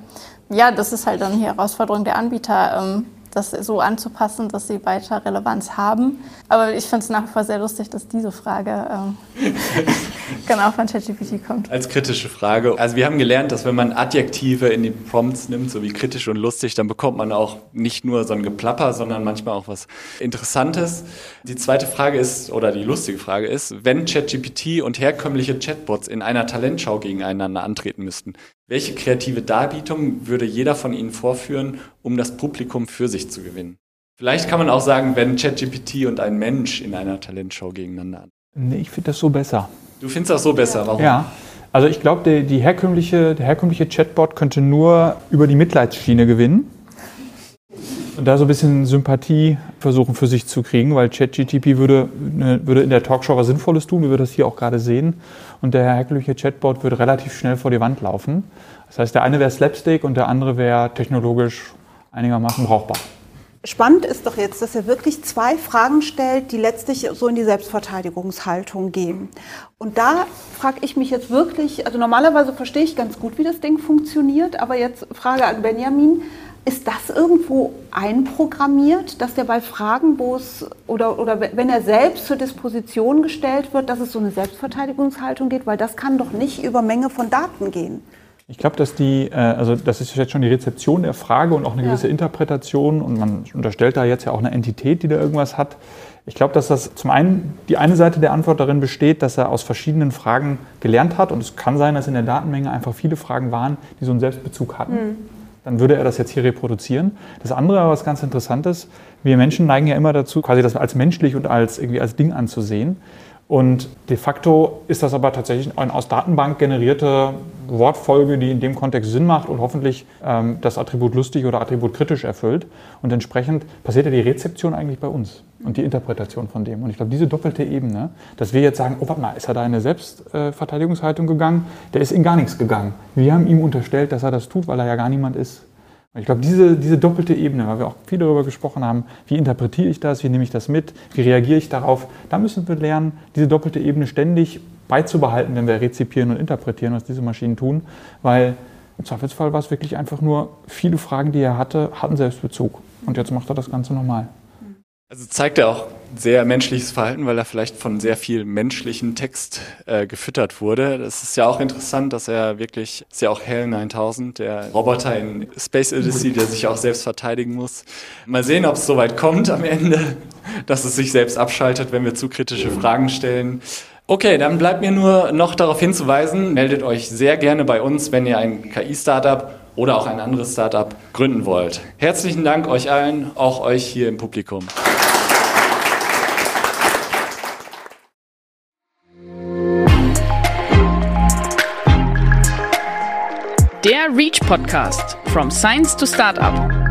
Ja, 0.48 0.70
das 0.70 0.94
ist 0.94 1.06
halt 1.06 1.20
dann 1.20 1.38
die 1.38 1.44
Herausforderung 1.44 2.04
der 2.04 2.16
Anbieter. 2.16 3.02
Das 3.32 3.50
so 3.50 3.80
anzupassen, 3.80 4.48
dass 4.48 4.68
sie 4.68 4.84
weiter 4.84 5.24
Relevanz 5.24 5.76
haben. 5.76 6.18
Aber 6.48 6.74
ich 6.74 6.84
finde 6.84 7.04
es 7.04 7.10
nach 7.10 7.24
wie 7.24 7.28
vor 7.28 7.44
sehr 7.44 7.58
lustig, 7.58 7.90
dass 7.90 8.08
diese 8.08 8.32
Frage 8.32 8.88
ähm, 8.90 9.16
genau 10.46 10.70
von 10.70 10.86
ChatGPT 10.86 11.46
kommt. 11.46 11.70
Als 11.70 11.88
kritische 11.88 12.28
Frage. 12.28 12.78
Also 12.78 12.96
wir 12.96 13.06
haben 13.06 13.18
gelernt, 13.18 13.52
dass 13.52 13.64
wenn 13.64 13.74
man 13.74 13.92
Adjektive 13.92 14.68
in 14.68 14.82
die 14.82 14.90
Prompts 14.90 15.48
nimmt, 15.48 15.70
so 15.70 15.82
wie 15.82 15.90
kritisch 15.90 16.28
und 16.28 16.36
lustig, 16.36 16.74
dann 16.74 16.88
bekommt 16.88 17.18
man 17.18 17.32
auch 17.32 17.56
nicht 17.72 18.04
nur 18.04 18.24
so 18.24 18.34
ein 18.34 18.42
Geplapper, 18.42 18.92
sondern 18.92 19.24
manchmal 19.24 19.54
auch 19.54 19.68
was 19.68 19.86
Interessantes. 20.20 21.04
Die 21.44 21.56
zweite 21.56 21.86
Frage 21.86 22.18
ist, 22.18 22.50
oder 22.50 22.72
die 22.72 22.84
lustige 22.84 23.18
Frage 23.18 23.46
ist, 23.46 23.84
wenn 23.84 24.04
ChatGPT 24.04 24.82
und 24.82 24.98
herkömmliche 24.98 25.58
Chatbots 25.58 26.08
in 26.08 26.22
einer 26.22 26.46
Talentschau 26.46 26.98
gegeneinander 26.98 27.62
antreten 27.62 28.04
müssten, 28.04 28.34
welche 28.68 28.94
kreative 28.94 29.40
Darbietung 29.42 30.26
würde 30.26 30.44
jeder 30.44 30.74
von 30.74 30.92
Ihnen 30.92 31.10
vorführen, 31.10 31.78
um 32.02 32.16
das 32.18 32.36
Publikum 32.36 32.86
für 32.86 33.08
sich 33.08 33.30
zu 33.30 33.42
gewinnen? 33.42 33.78
Vielleicht 34.18 34.48
kann 34.48 34.58
man 34.58 34.68
auch 34.68 34.82
sagen, 34.82 35.16
wenn 35.16 35.36
ChatGPT 35.36 36.06
und 36.06 36.20
ein 36.20 36.38
Mensch 36.38 36.82
in 36.82 36.94
einer 36.94 37.18
Talentshow 37.18 37.70
gegeneinander 37.70 38.24
antreten. 38.24 38.68
Nee, 38.68 38.76
ich 38.76 38.90
finde 38.90 39.06
das 39.06 39.18
so 39.18 39.30
besser. 39.30 39.68
Du 40.00 40.08
findest 40.08 40.30
das 40.30 40.42
so 40.42 40.52
besser, 40.52 40.86
warum? 40.86 41.02
Ja. 41.02 41.32
Also 41.72 41.88
ich 41.88 42.00
glaube, 42.00 42.42
die 42.44 42.58
herkömmliche, 42.58 43.34
der 43.34 43.46
herkömmliche 43.46 43.86
Chatbot 43.86 44.36
könnte 44.36 44.60
nur 44.60 45.16
über 45.30 45.46
die 45.46 45.54
Mitleidsschiene 45.54 46.26
gewinnen 46.26 46.68
da 48.24 48.36
so 48.38 48.44
ein 48.44 48.48
bisschen 48.48 48.86
Sympathie 48.86 49.58
versuchen 49.78 50.14
für 50.14 50.26
sich 50.26 50.46
zu 50.46 50.62
kriegen, 50.62 50.94
weil 50.94 51.08
ChatGTP 51.08 51.76
würde, 51.76 52.08
würde 52.12 52.82
in 52.82 52.90
der 52.90 53.02
Talkshow 53.02 53.36
was 53.36 53.46
Sinnvolles 53.46 53.86
tun, 53.86 54.02
wie 54.02 54.10
wir 54.10 54.16
das 54.16 54.32
hier 54.32 54.46
auch 54.46 54.56
gerade 54.56 54.78
sehen. 54.78 55.14
Und 55.60 55.74
der 55.74 55.84
herkömmliche 55.84 56.34
Chatbot 56.34 56.82
würde 56.82 56.98
relativ 56.98 57.32
schnell 57.32 57.56
vor 57.56 57.70
die 57.70 57.80
Wand 57.80 58.00
laufen. 58.00 58.44
Das 58.86 58.98
heißt, 58.98 59.14
der 59.14 59.22
eine 59.22 59.38
wäre 59.38 59.50
Slapstick 59.50 60.04
und 60.04 60.16
der 60.16 60.28
andere 60.28 60.56
wäre 60.56 60.92
technologisch 60.94 61.72
einigermaßen 62.12 62.64
brauchbar. 62.64 62.96
Spannend 63.64 64.06
ist 64.06 64.24
doch 64.24 64.36
jetzt, 64.36 64.62
dass 64.62 64.76
er 64.76 64.86
wirklich 64.86 65.24
zwei 65.24 65.56
Fragen 65.56 66.00
stellt, 66.00 66.52
die 66.52 66.56
letztlich 66.56 67.08
so 67.12 67.26
in 67.26 67.34
die 67.34 67.42
Selbstverteidigungshaltung 67.42 68.92
gehen. 68.92 69.28
Und 69.78 69.98
da 69.98 70.26
frage 70.56 70.78
ich 70.82 70.96
mich 70.96 71.10
jetzt 71.10 71.28
wirklich, 71.28 71.84
also 71.84 71.98
normalerweise 71.98 72.52
verstehe 72.52 72.84
ich 72.84 72.94
ganz 72.94 73.18
gut, 73.18 73.36
wie 73.36 73.42
das 73.42 73.58
Ding 73.60 73.78
funktioniert, 73.78 74.60
aber 74.60 74.76
jetzt 74.76 75.08
Frage 75.12 75.44
an 75.44 75.60
Benjamin, 75.60 76.22
ist 76.68 76.86
das 76.86 77.08
irgendwo 77.16 77.72
einprogrammiert, 77.90 79.22
dass 79.22 79.34
der 79.34 79.44
bei 79.44 79.62
Fragen, 79.62 80.18
wo 80.18 80.36
es 80.36 80.68
oder, 80.86 81.18
oder 81.18 81.40
wenn 81.40 81.70
er 81.70 81.80
selbst 81.80 82.26
zur 82.26 82.36
Disposition 82.36 83.22
gestellt 83.22 83.72
wird, 83.72 83.88
dass 83.88 84.00
es 84.00 84.12
so 84.12 84.18
eine 84.18 84.30
Selbstverteidigungshaltung 84.30 85.48
geht? 85.48 85.66
Weil 85.66 85.78
das 85.78 85.96
kann 85.96 86.18
doch 86.18 86.30
nicht 86.30 86.62
über 86.62 86.82
Menge 86.82 87.08
von 87.08 87.30
Daten 87.30 87.70
gehen. 87.70 88.02
Ich 88.48 88.58
glaube, 88.58 88.76
dass 88.76 88.94
die, 88.94 89.30
äh, 89.30 89.34
also 89.34 89.76
das 89.76 90.02
ist 90.02 90.14
jetzt 90.14 90.30
schon 90.30 90.42
die 90.42 90.48
Rezeption 90.48 91.04
der 91.04 91.14
Frage 91.14 91.54
und 91.54 91.64
auch 91.64 91.72
eine 91.72 91.82
gewisse 91.84 92.08
Interpretation 92.08 93.00
und 93.00 93.18
man 93.18 93.44
unterstellt 93.54 93.96
da 93.96 94.04
jetzt 94.04 94.24
ja 94.24 94.32
auch 94.32 94.38
eine 94.38 94.50
Entität, 94.50 95.02
die 95.02 95.08
da 95.08 95.16
irgendwas 95.16 95.56
hat. 95.56 95.76
Ich 96.26 96.34
glaube, 96.34 96.52
dass 96.52 96.68
das 96.68 96.94
zum 96.94 97.10
einen 97.10 97.58
die 97.70 97.78
eine 97.78 97.96
Seite 97.96 98.20
der 98.20 98.32
Antwort 98.32 98.60
darin 98.60 98.80
besteht, 98.80 99.22
dass 99.22 99.38
er 99.38 99.48
aus 99.48 99.62
verschiedenen 99.62 100.12
Fragen 100.12 100.58
gelernt 100.80 101.16
hat 101.16 101.32
und 101.32 101.42
es 101.42 101.56
kann 101.56 101.78
sein, 101.78 101.94
dass 101.94 102.08
in 102.08 102.14
der 102.14 102.22
Datenmenge 102.22 102.70
einfach 102.70 102.94
viele 102.94 103.16
Fragen 103.16 103.52
waren, 103.52 103.78
die 104.00 104.04
so 104.04 104.10
einen 104.10 104.20
Selbstbezug 104.20 104.78
hatten. 104.78 104.92
Mhm 104.92 105.37
dann 105.68 105.80
würde 105.80 105.96
er 105.96 106.04
das 106.04 106.16
jetzt 106.16 106.30
hier 106.30 106.44
reproduzieren. 106.44 107.18
Das 107.42 107.52
andere, 107.52 107.90
was 107.90 108.02
ganz 108.02 108.22
interessant 108.22 108.64
ist, 108.64 108.88
wir 109.22 109.36
Menschen 109.36 109.66
neigen 109.66 109.86
ja 109.86 109.96
immer 109.96 110.14
dazu, 110.14 110.40
quasi 110.40 110.62
das 110.62 110.76
als 110.76 110.94
menschlich 110.94 111.36
und 111.36 111.46
als 111.46 111.78
irgendwie 111.78 112.00
als 112.00 112.16
Ding 112.16 112.32
anzusehen. 112.32 112.96
Und 113.48 113.88
de 114.10 114.18
facto 114.18 114.82
ist 114.88 115.02
das 115.02 115.14
aber 115.14 115.32
tatsächlich 115.32 115.76
eine 115.78 115.94
aus 115.94 116.06
Datenbank 116.08 116.58
generierte 116.58 117.32
Wortfolge, 117.66 118.36
die 118.36 118.50
in 118.50 118.60
dem 118.60 118.74
Kontext 118.74 119.10
Sinn 119.10 119.24
macht 119.24 119.48
und 119.48 119.58
hoffentlich 119.58 120.04
ähm, 120.22 120.58
das 120.60 120.76
Attribut 120.76 121.14
lustig 121.14 121.46
oder 121.46 121.60
Attribut 121.62 121.94
kritisch 121.94 122.24
erfüllt. 122.24 122.66
Und 123.00 123.10
entsprechend 123.10 123.64
passiert 123.84 124.04
ja 124.04 124.10
die 124.10 124.20
Rezeption 124.20 124.74
eigentlich 124.74 124.98
bei 124.98 125.08
uns 125.08 125.44
und 125.64 125.78
die 125.78 125.82
Interpretation 125.82 126.48
von 126.48 126.64
dem. 126.66 126.82
Und 126.82 126.90
ich 126.90 126.96
glaube, 126.96 127.10
diese 127.10 127.26
doppelte 127.26 127.64
Ebene, 127.64 128.10
dass 128.36 128.52
wir 128.52 128.60
jetzt 128.60 128.76
sagen, 128.76 128.96
oh, 129.00 129.08
warte 129.08 129.20
mal, 129.22 129.32
ist 129.32 129.48
er 129.48 129.54
da 129.54 129.60
in 129.60 129.72
eine 129.72 129.80
Selbstverteidigungshaltung 129.80 131.26
gegangen? 131.26 131.66
Der 131.94 132.02
ist 132.02 132.12
in 132.12 132.22
gar 132.22 132.36
nichts 132.36 132.58
gegangen. 132.58 132.92
Wir 133.14 133.32
haben 133.32 133.46
ihm 133.46 133.62
unterstellt, 133.62 134.12
dass 134.12 134.24
er 134.24 134.30
das 134.30 134.50
tut, 134.50 134.68
weil 134.68 134.78
er 134.78 134.86
ja 134.86 134.96
gar 134.96 135.08
niemand 135.08 135.36
ist. 135.36 135.64
Ich 136.18 136.26
glaube, 136.26 136.40
diese, 136.40 136.76
diese 136.76 136.98
doppelte 136.98 137.34
Ebene, 137.34 137.66
weil 137.66 137.78
wir 137.78 137.86
auch 137.86 137.94
viel 138.06 138.18
darüber 138.18 138.44
gesprochen 138.44 138.84
haben, 138.84 139.04
wie 139.26 139.36
interpretiere 139.36 139.88
ich 139.88 140.00
das, 140.00 140.24
wie 140.24 140.28
nehme 140.28 140.42
ich 140.42 140.50
das 140.50 140.68
mit, 140.68 140.92
wie 141.14 141.22
reagiere 141.22 141.58
ich 141.58 141.68
darauf, 141.68 142.08
da 142.28 142.38
müssen 142.38 142.66
wir 142.66 142.76
lernen, 142.76 143.12
diese 143.36 143.46
doppelte 143.46 143.78
Ebene 143.78 144.06
ständig 144.06 144.60
beizubehalten, 144.88 145.54
wenn 145.54 145.66
wir 145.66 145.80
rezipieren 145.80 146.30
und 146.30 146.38
interpretieren, 146.38 146.94
was 146.94 147.04
diese 147.04 147.22
Maschinen 147.22 147.56
tun, 147.56 147.82
weil 148.22 148.56
im 148.98 149.04
Zweifelsfall 149.04 149.52
war 149.52 149.60
es 149.60 149.70
wirklich 149.70 149.96
einfach 149.96 150.20
nur, 150.20 150.56
viele 150.66 150.98
Fragen, 150.98 151.30
die 151.30 151.40
er 151.40 151.56
hatte, 151.56 151.90
hatten 151.92 152.16
Selbstbezug. 152.16 152.80
Und 153.06 153.16
jetzt 153.16 153.30
macht 153.30 153.48
er 153.48 153.54
das 153.54 153.70
Ganze 153.70 153.94
nochmal. 153.94 154.26
Also 155.08 155.24
zeigt 155.26 155.58
er 155.58 155.68
auch 155.68 155.86
sehr 156.16 156.44
menschliches 156.44 156.90
Verhalten, 156.90 157.26
weil 157.26 157.38
er 157.38 157.44
vielleicht 157.44 157.76
von 157.76 158.00
sehr 158.00 158.16
viel 158.16 158.44
menschlichen 158.44 159.14
Text 159.14 159.60
äh, 159.86 160.06
gefüttert 160.06 160.60
wurde. 160.60 160.98
Das 160.98 161.22
ist 161.22 161.36
ja 161.36 161.46
auch 161.46 161.60
interessant, 161.60 162.12
dass 162.12 162.28
er 162.28 162.58
wirklich, 162.58 163.04
ist 163.10 163.22
ja 163.22 163.30
auch 163.30 163.40
Hell 163.40 163.66
9000, 163.66 164.38
der 164.38 164.70
Roboter 164.72 165.16
in 165.16 165.46
Space 165.56 165.92
Odyssey, 165.92 166.32
der 166.32 166.46
sich 166.46 166.66
auch 166.66 166.76
selbst 166.76 167.02
verteidigen 167.02 167.54
muss. 167.54 167.84
Mal 168.26 168.44
sehen, 168.44 168.64
ob 168.64 168.76
es 168.76 168.86
soweit 168.86 169.16
kommt 169.16 169.50
am 169.50 169.64
Ende, 169.64 170.16
dass 170.66 170.84
es 170.84 170.96
sich 170.96 171.12
selbst 171.12 171.38
abschaltet, 171.38 171.92
wenn 171.92 172.04
wir 172.04 172.14
zu 172.14 172.28
kritische 172.28 172.70
Fragen 172.70 173.08
stellen. 173.08 173.62
Okay, 174.06 174.38
dann 174.38 174.56
bleibt 174.56 174.80
mir 174.80 174.90
nur 174.90 175.32
noch 175.32 175.54
darauf 175.54 175.80
hinzuweisen, 175.80 176.54
meldet 176.54 176.82
euch 176.82 177.08
sehr 177.10 177.36
gerne 177.36 177.64
bei 177.64 177.82
uns, 177.82 178.10
wenn 178.10 178.24
ihr 178.26 178.38
ein 178.38 178.70
KI-Startup 178.70 179.54
oder 179.76 179.96
auch 179.96 180.06
ein 180.06 180.18
anderes 180.18 180.52
Startup 180.52 180.94
gründen 181.12 181.44
wollt. 181.44 181.80
Herzlichen 181.98 182.42
Dank 182.42 182.66
euch 182.66 182.90
allen, 182.90 183.30
auch 183.34 183.60
euch 183.60 183.86
hier 183.86 184.08
im 184.08 184.16
Publikum. 184.16 184.66
Reach 194.18 194.40
Podcast 194.40 195.16
From 195.28 195.48
Science 195.48 195.94
to 195.94 196.04
Startup. 196.04 196.87